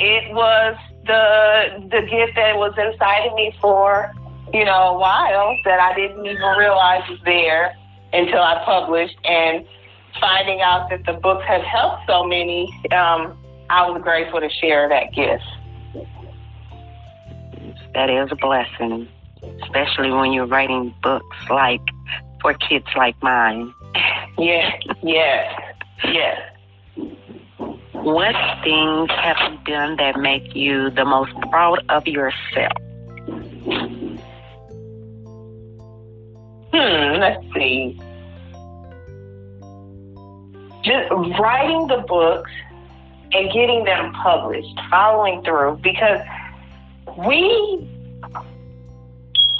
it 0.00 0.34
was 0.34 0.76
the 1.06 1.88
the 1.90 2.02
gift 2.02 2.36
that 2.36 2.56
was 2.56 2.72
inside 2.76 3.28
of 3.28 3.34
me 3.34 3.54
for 3.60 4.12
you 4.52 4.64
know 4.64 4.94
a 4.94 4.98
while 4.98 5.56
that 5.64 5.80
I 5.80 5.94
didn't 5.94 6.24
even 6.24 6.42
realize 6.58 7.08
was 7.08 7.20
there 7.24 7.76
until 8.12 8.40
I 8.40 8.62
published 8.64 9.16
and 9.24 9.64
finding 10.20 10.60
out 10.60 10.88
that 10.90 11.04
the 11.04 11.14
books 11.14 11.44
have 11.46 11.62
helped 11.62 12.02
so 12.06 12.24
many. 12.24 12.72
Um, 12.92 13.36
I 13.68 13.88
was 13.88 14.00
grateful 14.02 14.40
to 14.40 14.48
share 14.48 14.88
that 14.88 15.12
gift. 15.12 15.44
That 17.94 18.10
is 18.10 18.30
a 18.30 18.36
blessing, 18.36 19.08
especially 19.62 20.10
when 20.10 20.32
you're 20.32 20.46
writing 20.46 20.94
books 21.02 21.36
like 21.50 21.80
for 22.40 22.54
kids 22.54 22.86
like 22.96 23.20
mine. 23.22 23.72
Yeah, 24.38 24.70
yeah, 25.02 25.72
yeah. 26.04 26.50
What 27.92 28.34
things 28.62 29.10
have 29.10 29.36
you 29.50 29.58
done 29.64 29.96
that 29.96 30.18
make 30.20 30.54
you 30.54 30.90
the 30.90 31.04
most 31.04 31.32
proud 31.50 31.82
of 31.88 32.06
yourself? 32.06 32.72
Hmm, 36.72 37.20
let's 37.20 37.42
see. 37.54 37.98
Just 40.84 41.10
writing 41.40 41.86
the 41.88 42.04
books 42.06 42.50
and 43.32 43.52
getting 43.52 43.84
them 43.84 44.12
published, 44.12 44.78
following 44.90 45.42
through, 45.42 45.80
because 45.82 46.20
we 47.26 47.88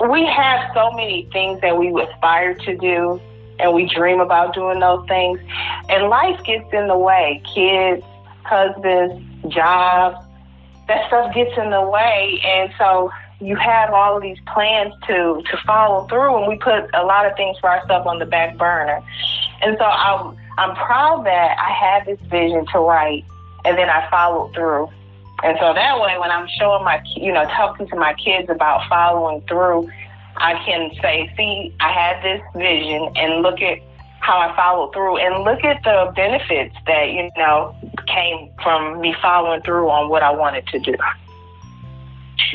we 0.09 0.27
have 0.27 0.71
so 0.75 0.91
many 0.93 1.29
things 1.33 1.61
that 1.63 1.79
we 1.79 1.91
aspire 2.01 2.55
to 2.55 2.77
do 2.77 3.21
and 3.59 3.73
we 3.75 3.87
dream 3.87 4.21
about 4.21 4.55
doing 4.55 4.81
those 4.81 5.07
things. 5.09 5.41
And 5.89 6.09
life 6.09 6.43
gets 6.45 6.73
in 6.73 6.89
the 6.89 6.99
way. 6.99 7.43
Kids 7.55 8.03
husbands 8.45 9.23
jobs 9.49 10.25
that 10.89 11.07
stuff 11.09 11.35
gets 11.35 11.57
in 11.59 11.71
the 11.71 11.83
way. 11.83 12.41
And 12.45 12.73
so 12.79 13.11
you 13.41 13.57
have 13.57 13.93
all 13.93 14.17
of 14.17 14.23
these 14.23 14.39
plans 14.47 14.95
to 15.07 15.43
to 15.51 15.57
follow 15.67 16.07
through 16.07 16.39
and 16.39 16.49
we 16.49 16.57
put 16.57 16.89
a 16.95 17.05
lot 17.05 17.27
of 17.27 17.37
things 17.37 17.59
for 17.59 17.69
ourselves 17.69 18.07
on 18.07 18.19
the 18.19 18.27
back 18.27 18.57
burner. 18.57 19.03
And 19.63 19.77
so 19.79 19.85
i'm 19.85 20.37
i'm 20.57 20.75
proud 20.75 21.27
that 21.27 21.57
i 21.59 21.71
had 21.71 22.07
this 22.07 22.21
vision 22.31 22.65
to 22.73 22.79
write 22.79 23.25
and 23.65 23.77
then 23.77 23.91
i 23.91 24.09
followed 24.11 24.55
through. 24.55 24.89
And 25.43 25.59
so 25.61 25.75
that 25.75 26.01
way, 26.01 26.17
when 26.19 26.31
I'm 26.31 26.49
showing 26.59 26.83
my, 26.83 27.03
you 27.15 27.31
know, 27.31 27.45
talking 27.45 27.87
to 27.89 27.97
my 27.97 28.15
kids 28.15 28.49
about 28.49 28.89
following 28.89 29.43
through, 29.43 29.91
I 30.39 30.55
can 30.65 30.91
say, 31.01 31.33
see, 31.37 31.75
I 31.81 31.93
had 31.93 32.23
this 32.23 32.43
vision 32.55 33.11
and 33.17 33.43
look 33.43 33.61
at 33.61 33.79
how 34.21 34.39
I 34.39 34.55
followed 34.57 34.93
through 34.93 35.19
and 35.19 35.45
look 35.45 35.63
at 35.65 35.83
the 35.85 36.13
benefits 36.15 36.75
that, 36.87 37.11
you 37.11 37.31
know, 37.37 37.75
came 38.07 38.51
from 38.63 39.01
me 39.01 39.15
following 39.23 39.63
through 39.63 39.89
on 39.89 40.09
what 40.09 40.23
I 40.23 40.31
wanted 40.31 40.67
to 40.69 40.79
do. 40.79 40.95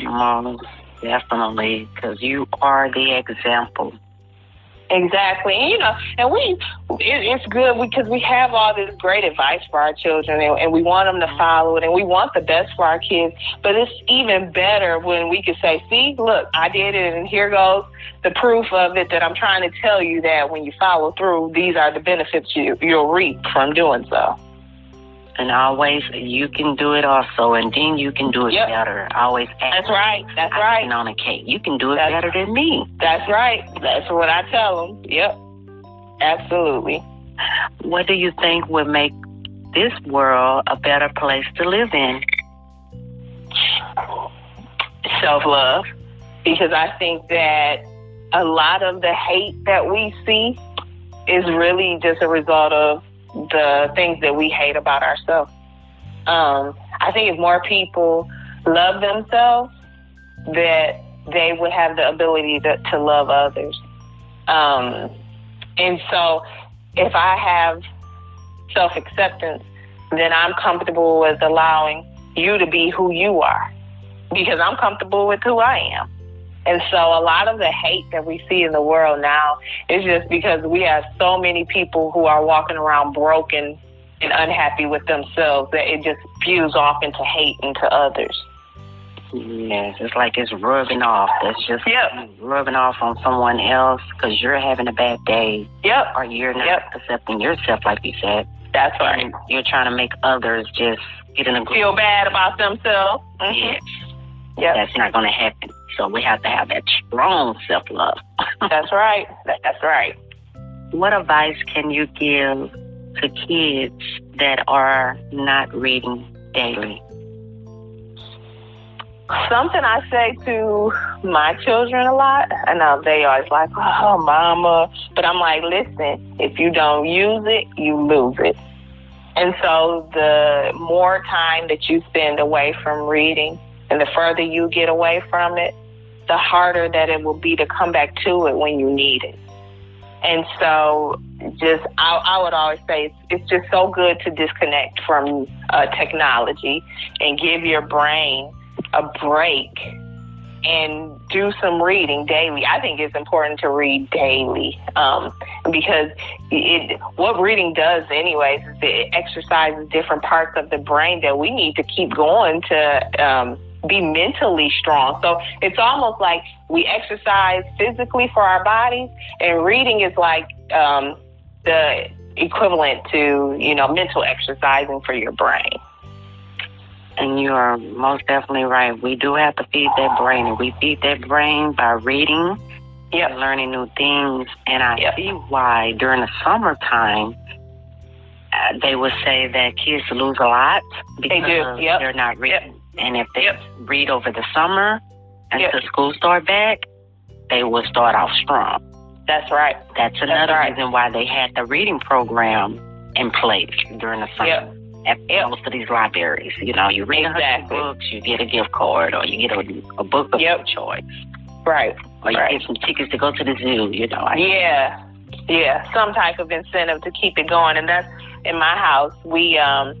Um, 0.06 0.58
definitely, 1.00 1.88
because 1.94 2.20
you 2.20 2.46
are 2.60 2.90
the 2.92 3.16
example. 3.16 3.94
Exactly, 4.90 5.54
and, 5.54 5.70
you 5.70 5.78
know, 5.78 5.96
and 6.18 6.30
we 6.30 6.58
it, 7.00 7.24
it's 7.24 7.46
good 7.46 7.80
because 7.80 8.06
we 8.08 8.20
have 8.20 8.52
all 8.52 8.74
this 8.74 8.94
great 8.98 9.24
advice 9.24 9.62
for 9.70 9.80
our 9.80 9.94
children, 9.94 10.40
and, 10.40 10.58
and 10.58 10.72
we 10.72 10.82
want 10.82 11.06
them 11.08 11.20
to 11.20 11.26
mm-hmm. 11.26 11.38
follow 11.38 11.76
it, 11.76 11.84
and 11.84 11.92
we 11.92 12.02
want 12.02 12.34
the 12.34 12.40
best 12.40 12.72
for 12.76 12.84
our 12.84 12.98
kids. 12.98 13.34
But 13.62 13.74
it's 13.74 13.90
even 14.08 14.52
better 14.52 14.98
when 14.98 15.30
we 15.30 15.42
can 15.42 15.54
say, 15.62 15.82
"See, 15.88 16.14
look, 16.18 16.48
I 16.54 16.68
did 16.68 16.94
it, 16.94 17.14
and 17.14 17.26
here 17.26 17.48
goes 17.48 17.84
the 18.22 18.32
proof 18.32 18.70
of 18.72 18.96
it 18.96 19.10
that 19.10 19.22
I'm 19.22 19.34
trying 19.34 19.68
to 19.68 19.80
tell 19.80 20.02
you 20.02 20.20
that 20.22 20.50
when 20.50 20.64
you 20.64 20.72
follow 20.78 21.12
through, 21.12 21.52
these 21.54 21.74
are 21.76 21.92
the 21.92 22.00
benefits 22.00 22.54
you 22.54 22.76
you'll 22.80 23.10
reap 23.10 23.38
from 23.52 23.72
doing 23.72 24.06
so." 24.10 24.38
And 25.38 25.50
always, 25.50 26.02
you 26.12 26.46
can 26.48 26.76
do 26.76 26.92
it 26.92 27.04
also, 27.04 27.54
and 27.54 27.72
then 27.72 27.96
you 27.96 28.12
can 28.12 28.30
do 28.30 28.46
it 28.48 28.52
Yep. 28.52 28.68
better. 28.68 29.08
Always 29.14 29.48
ask. 29.60 29.76
That's 29.78 29.88
right. 29.90 30.24
That's 30.36 30.52
right. 30.52 30.90
on 30.92 31.08
a 31.08 31.14
cake. 31.14 31.44
You 31.46 31.58
can 31.58 31.78
do 31.78 31.92
it 31.92 31.96
That's- 31.96 32.12
better 32.22 32.30
than 32.30 32.52
me. 32.52 32.84
That's 33.00 33.26
right. 33.30 33.62
That's 33.80 34.10
what 34.10 34.28
I 34.28 34.42
tell 34.50 34.86
them. 34.88 35.02
Yep. 35.04 35.36
Absolutely. 36.20 36.98
What 37.82 38.06
do 38.06 38.14
you 38.14 38.30
think 38.40 38.68
would 38.68 38.86
make 38.88 39.12
this 39.74 39.92
world 40.06 40.64
a 40.66 40.76
better 40.76 41.10
place 41.16 41.46
to 41.56 41.68
live 41.68 41.92
in? 41.94 42.20
Self 45.20 45.44
love. 45.46 45.84
Because 46.44 46.72
I 46.72 46.92
think 46.98 47.26
that 47.28 47.82
a 48.32 48.44
lot 48.44 48.82
of 48.82 49.00
the 49.00 49.12
hate 49.14 49.64
that 49.64 49.88
we 49.90 50.14
see 50.26 50.58
is 51.28 51.44
really 51.46 51.98
just 52.02 52.20
a 52.22 52.28
result 52.28 52.72
of 52.72 53.02
the 53.34 53.90
things 53.94 54.20
that 54.20 54.36
we 54.36 54.48
hate 54.48 54.76
about 54.76 55.02
ourselves. 55.02 55.50
Um, 56.26 56.76
I 57.00 57.10
think 57.12 57.32
if 57.32 57.38
more 57.38 57.62
people 57.62 58.28
love 58.66 59.00
themselves, 59.00 59.72
that 60.54 61.00
they 61.32 61.56
would 61.58 61.72
have 61.72 61.96
the 61.96 62.08
ability 62.08 62.60
to, 62.60 62.76
to 62.90 62.98
love 62.98 63.30
others. 63.30 63.80
Um, 64.48 65.10
and 65.78 66.00
so 66.10 66.42
if 66.96 67.14
I 67.14 67.36
have 67.36 67.82
self 68.72 68.96
acceptance, 68.96 69.62
then 70.10 70.32
I'm 70.32 70.52
comfortable 70.54 71.20
with 71.20 71.40
allowing 71.42 72.06
you 72.36 72.58
to 72.58 72.66
be 72.66 72.90
who 72.90 73.12
you 73.12 73.40
are 73.40 73.72
because 74.32 74.58
I'm 74.60 74.76
comfortable 74.76 75.26
with 75.26 75.40
who 75.42 75.58
I 75.58 75.78
am. 75.78 76.10
And 76.64 76.80
so 76.90 76.96
a 76.96 77.20
lot 77.20 77.48
of 77.48 77.58
the 77.58 77.70
hate 77.70 78.04
that 78.12 78.24
we 78.24 78.44
see 78.48 78.62
in 78.62 78.72
the 78.72 78.82
world 78.82 79.20
now 79.20 79.58
is 79.88 80.04
just 80.04 80.28
because 80.28 80.62
we 80.64 80.82
have 80.82 81.04
so 81.18 81.36
many 81.38 81.64
people 81.64 82.12
who 82.12 82.26
are 82.26 82.44
walking 82.44 82.76
around 82.76 83.12
broken 83.14 83.78
and 84.20 84.32
unhappy 84.32 84.86
with 84.86 85.04
themselves 85.06 85.70
that 85.72 85.88
it 85.92 86.02
just 86.04 86.20
spews 86.40 86.74
off 86.76 87.02
into 87.02 87.24
hate 87.24 87.56
into 87.62 87.84
others. 87.92 88.40
Yes, 89.34 89.96
it's 89.98 90.14
like 90.14 90.36
it's 90.36 90.52
rubbing 90.52 91.02
off. 91.02 91.30
That's 91.42 91.66
just 91.66 91.86
Yep. 91.86 92.28
rubbing 92.40 92.74
off 92.74 92.96
on 93.00 93.18
someone 93.22 93.58
else 93.60 94.02
because 94.14 94.40
you're 94.42 94.58
having 94.60 94.86
a 94.88 94.92
bad 94.92 95.24
day 95.24 95.66
Yep, 95.82 96.12
or 96.14 96.24
you're 96.24 96.52
not 96.54 96.66
Yep. 96.66 96.82
accepting 96.94 97.40
yourself, 97.40 97.80
like 97.84 98.04
you 98.04 98.12
said. 98.20 98.46
that's 98.74 98.98
right. 99.00 99.20
And 99.24 99.34
you're 99.48 99.62
trying 99.62 99.84
to 99.84 99.90
make 99.90 100.12
others 100.22 100.66
just 100.74 101.02
get 101.36 101.46
in 101.46 101.56
a 101.56 101.62
group. 101.62 101.76
Feel 101.76 101.94
bad 101.94 102.26
about 102.26 102.56
themselves. 102.56 103.22
Mhm. 103.38 103.54
Yes, 103.54 103.82
Yep, 104.56 104.74
that's 104.76 104.96
not 104.96 105.12
going 105.12 105.26
to 105.26 105.30
happen. 105.30 105.68
So 105.96 106.08
we 106.08 106.22
have 106.22 106.42
to 106.42 106.48
have 106.48 106.68
that 106.68 106.84
strong 107.06 107.58
self 107.68 107.90
love. 107.90 108.18
that's 108.60 108.92
right. 108.92 109.26
That's 109.46 109.82
right. 109.82 110.16
what 110.92 111.12
advice 111.12 111.56
can 111.66 111.90
you 111.90 112.06
give 112.06 112.70
to 113.20 113.28
kids 113.46 114.02
that 114.38 114.64
are 114.68 115.18
not 115.32 115.74
reading 115.74 116.26
daily? 116.54 117.02
Something 119.48 119.80
I 119.82 120.00
say 120.10 120.36
to 120.44 120.92
my 121.24 121.54
children 121.64 122.06
a 122.06 122.14
lot, 122.14 122.52
I 122.66 122.74
know 122.74 122.98
uh, 122.98 123.00
they 123.00 123.24
always 123.24 123.50
like, 123.50 123.70
oh, 123.76 124.18
mama. 124.18 124.92
But 125.14 125.24
I'm 125.24 125.38
like, 125.38 125.62
listen, 125.62 126.36
if 126.38 126.58
you 126.58 126.70
don't 126.70 127.06
use 127.06 127.42
it, 127.46 127.66
you 127.78 127.96
lose 127.96 128.36
it. 128.40 128.56
And 129.36 129.54
so 129.62 130.08
the 130.12 130.72
more 130.74 131.22
time 131.22 131.68
that 131.68 131.88
you 131.88 132.02
spend 132.10 132.40
away 132.40 132.74
from 132.82 133.08
reading 133.08 133.58
and 133.88 134.00
the 134.00 134.06
further 134.14 134.42
you 134.42 134.68
get 134.68 134.90
away 134.90 135.22
from 135.30 135.56
it, 135.56 135.74
the 136.28 136.36
harder 136.36 136.88
that 136.88 137.08
it 137.08 137.22
will 137.22 137.34
be 137.34 137.56
to 137.56 137.66
come 137.66 137.92
back 137.92 138.14
to 138.24 138.46
it 138.46 138.56
when 138.56 138.78
you 138.78 138.90
need 138.90 139.24
it. 139.24 139.38
And 140.22 140.46
so, 140.60 141.20
just 141.56 141.84
I, 141.98 142.22
I 142.24 142.42
would 142.42 142.52
always 142.52 142.78
say 142.86 143.06
it's, 143.06 143.14
it's 143.30 143.50
just 143.50 143.68
so 143.72 143.88
good 143.88 144.20
to 144.20 144.30
disconnect 144.30 145.00
from 145.04 145.48
uh, 145.70 145.86
technology 145.86 146.82
and 147.20 147.38
give 147.38 147.64
your 147.64 147.82
brain 147.82 148.52
a 148.92 149.02
break 149.18 149.70
and 150.64 151.18
do 151.28 151.52
some 151.60 151.82
reading 151.82 152.24
daily. 152.26 152.64
I 152.64 152.80
think 152.80 153.00
it's 153.00 153.16
important 153.16 153.60
to 153.60 153.68
read 153.68 154.08
daily. 154.10 154.80
Um, 154.94 155.32
because 155.70 156.10
it 156.50 157.00
what 157.16 157.40
reading 157.40 157.72
does 157.74 158.04
anyways 158.10 158.60
is 158.60 158.76
it 158.82 159.08
exercises 159.12 159.88
different 159.88 160.22
parts 160.22 160.56
of 160.56 160.70
the 160.70 160.78
brain 160.78 161.20
that 161.22 161.38
we 161.38 161.50
need 161.50 161.76
to 161.76 161.82
keep 161.82 162.14
going 162.14 162.62
to 162.62 163.24
um, 163.24 163.58
be 163.88 164.00
mentally 164.00 164.70
strong. 164.78 165.18
So 165.22 165.40
it's 165.60 165.78
almost 165.78 166.20
like 166.20 166.42
we 166.68 166.86
exercise 166.86 167.64
physically 167.78 168.30
for 168.32 168.42
our 168.42 168.62
bodies, 168.64 169.10
and 169.40 169.64
reading 169.64 170.00
is 170.00 170.16
like 170.16 170.48
um, 170.72 171.16
the 171.64 172.08
equivalent 172.36 173.04
to 173.12 173.56
you 173.58 173.74
know 173.74 173.92
mental 173.92 174.22
exercising 174.22 175.00
for 175.02 175.14
your 175.14 175.32
brain. 175.32 175.78
And 177.18 177.38
you 177.38 177.52
are 177.52 177.76
most 177.76 178.26
definitely 178.26 178.64
right. 178.64 179.00
We 179.00 179.16
do 179.16 179.34
have 179.34 179.54
to 179.56 179.64
feed 179.72 179.90
that 179.96 180.18
brain, 180.18 180.46
and 180.46 180.58
we 180.58 180.74
feed 180.80 181.02
that 181.02 181.20
brain 181.28 181.72
by 181.72 181.92
reading 181.92 182.56
yep. 183.12 183.30
and 183.30 183.40
learning 183.40 183.70
new 183.70 183.86
things. 183.96 184.48
And 184.66 184.82
I 184.82 184.98
yep. 184.98 185.16
see 185.16 185.28
why 185.28 185.92
during 185.98 186.22
the 186.22 186.28
summertime 186.42 187.36
uh, 188.52 188.78
they 188.82 188.96
would 188.96 189.12
say 189.24 189.48
that 189.48 189.76
kids 189.76 190.04
lose 190.10 190.36
a 190.40 190.44
lot 190.44 190.82
because 191.20 191.30
they 191.30 191.40
do. 191.40 191.82
Yep. 191.82 192.00
they're 192.00 192.12
not 192.12 192.38
reading. 192.38 192.80
And 192.98 193.16
if 193.16 193.26
they 193.34 193.48
read 193.80 194.10
over 194.10 194.30
the 194.30 194.44
summer 194.54 195.00
until 195.50 195.80
school 195.82 196.12
start 196.14 196.46
back, 196.46 196.80
they 197.50 197.64
will 197.64 197.84
start 197.84 198.14
off 198.14 198.30
strong. 198.42 198.88
That's 199.26 199.50
right. 199.50 199.76
That's 199.96 200.16
another 200.16 200.46
That's 200.46 200.50
right. 200.50 200.70
reason 200.70 200.92
why 200.92 201.10
they 201.10 201.26
had 201.26 201.54
the 201.54 201.64
reading 201.64 202.00
program 202.00 202.80
in 203.16 203.30
place 203.30 203.70
during 203.98 204.20
the 204.20 204.28
summer 204.36 204.74
at 205.06 205.18
yep. 205.28 205.50
most 205.50 205.64
of 205.66 205.72
these 205.72 205.88
libraries. 205.88 206.52
You 206.60 206.72
know, 206.72 206.88
you 206.88 207.04
read 207.04 207.26
exactly. 207.26 207.76
books, 207.76 208.10
you 208.10 208.20
get 208.20 208.40
a 208.40 208.46
gift 208.46 208.72
card, 208.72 209.14
or 209.14 209.24
you 209.24 209.48
get 209.48 209.56
a, 209.56 209.82
a 209.98 210.04
book 210.04 210.32
of 210.32 210.40
yep. 210.40 210.58
your 210.58 210.66
choice. 210.66 211.04
Right. 211.64 211.94
Or 212.22 212.32
you 212.32 212.38
right. 212.38 212.58
get 212.58 212.66
some 212.66 212.76
tickets 212.76 213.10
to 213.12 213.18
go 213.18 213.32
to 213.32 213.44
the 213.44 213.56
zoo. 213.58 213.90
You 213.92 214.08
know. 214.08 214.18
I 214.18 214.36
yeah. 214.36 215.06
Yeah. 215.48 215.92
Some 215.92 216.14
type 216.14 216.38
of 216.38 216.50
incentive 216.50 217.02
to 217.02 217.10
keep 217.10 217.38
it 217.38 217.48
going, 217.48 217.76
and 217.76 217.88
that's 217.88 218.08
in 218.44 218.58
my 218.58 218.76
house. 218.76 219.14
We 219.24 219.58
um, 219.58 219.94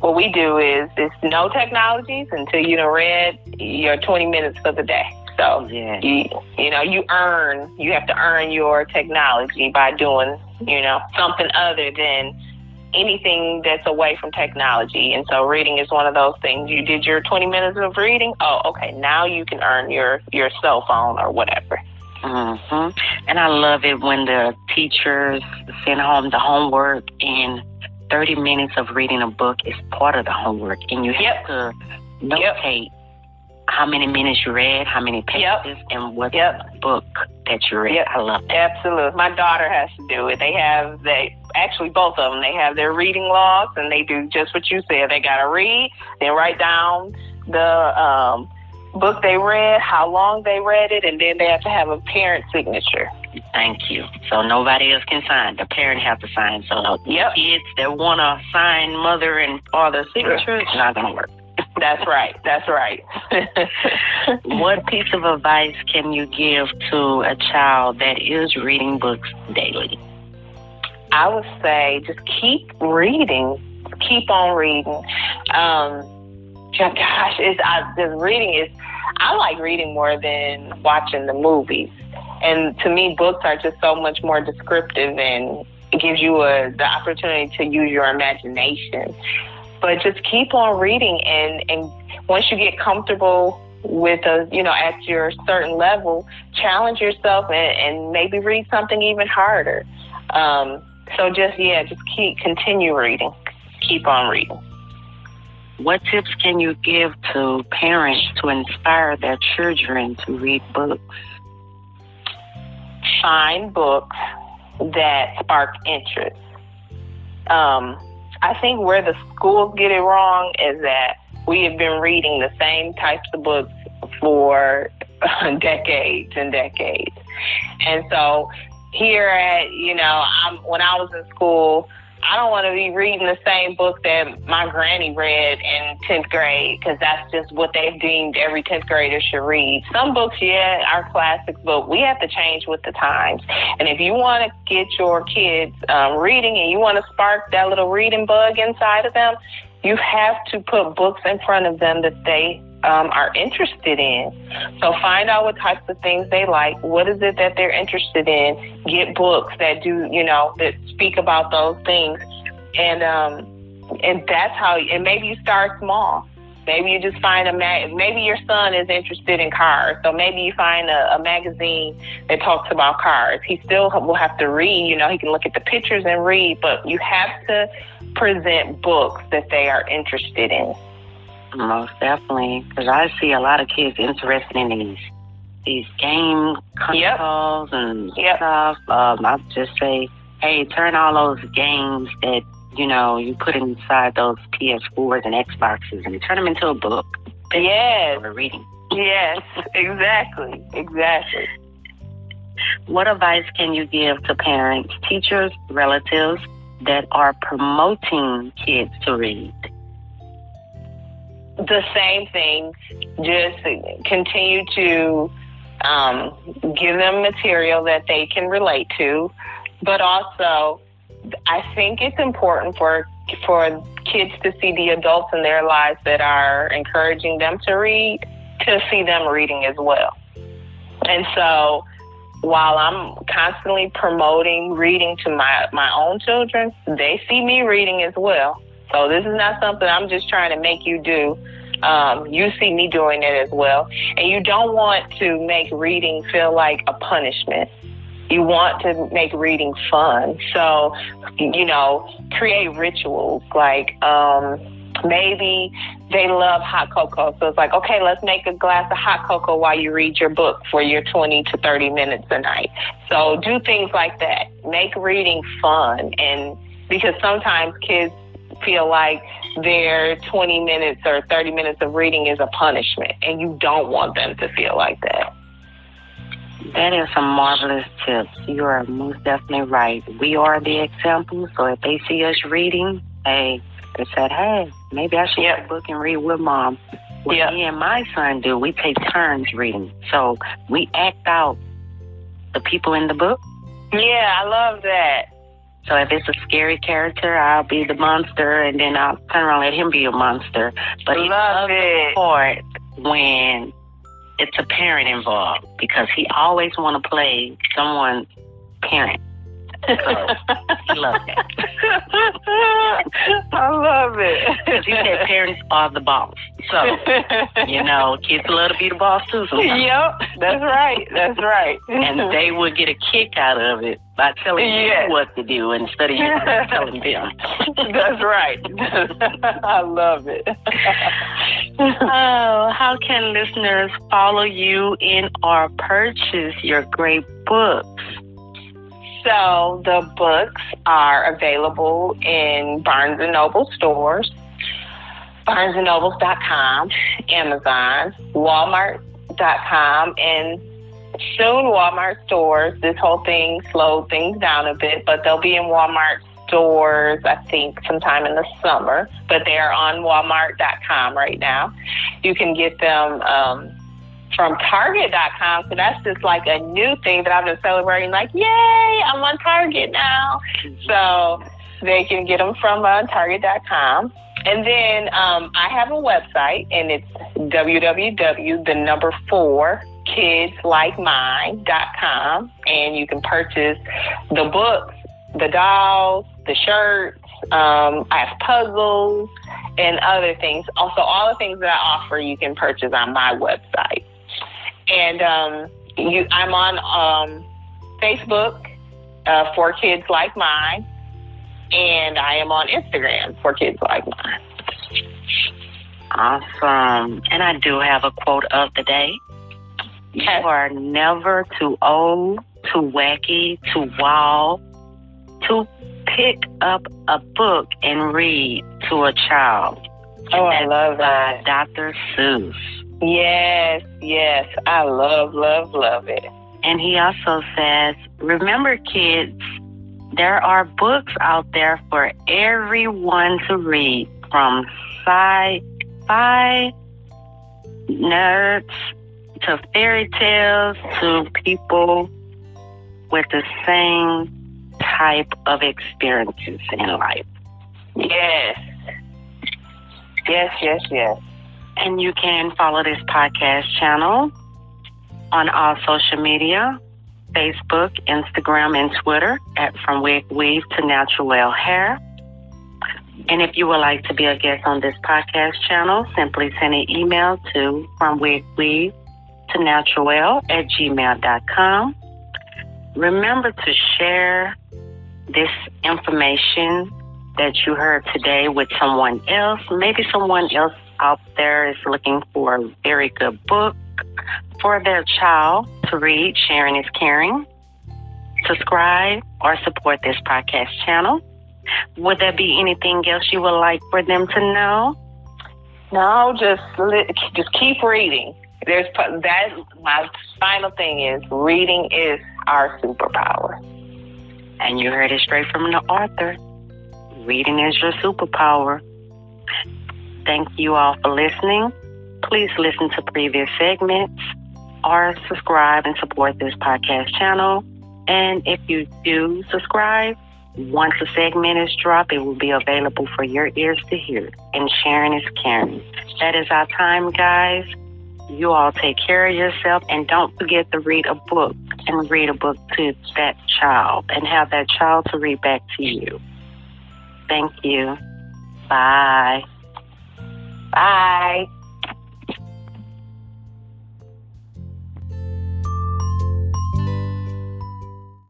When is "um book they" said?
48.00-49.36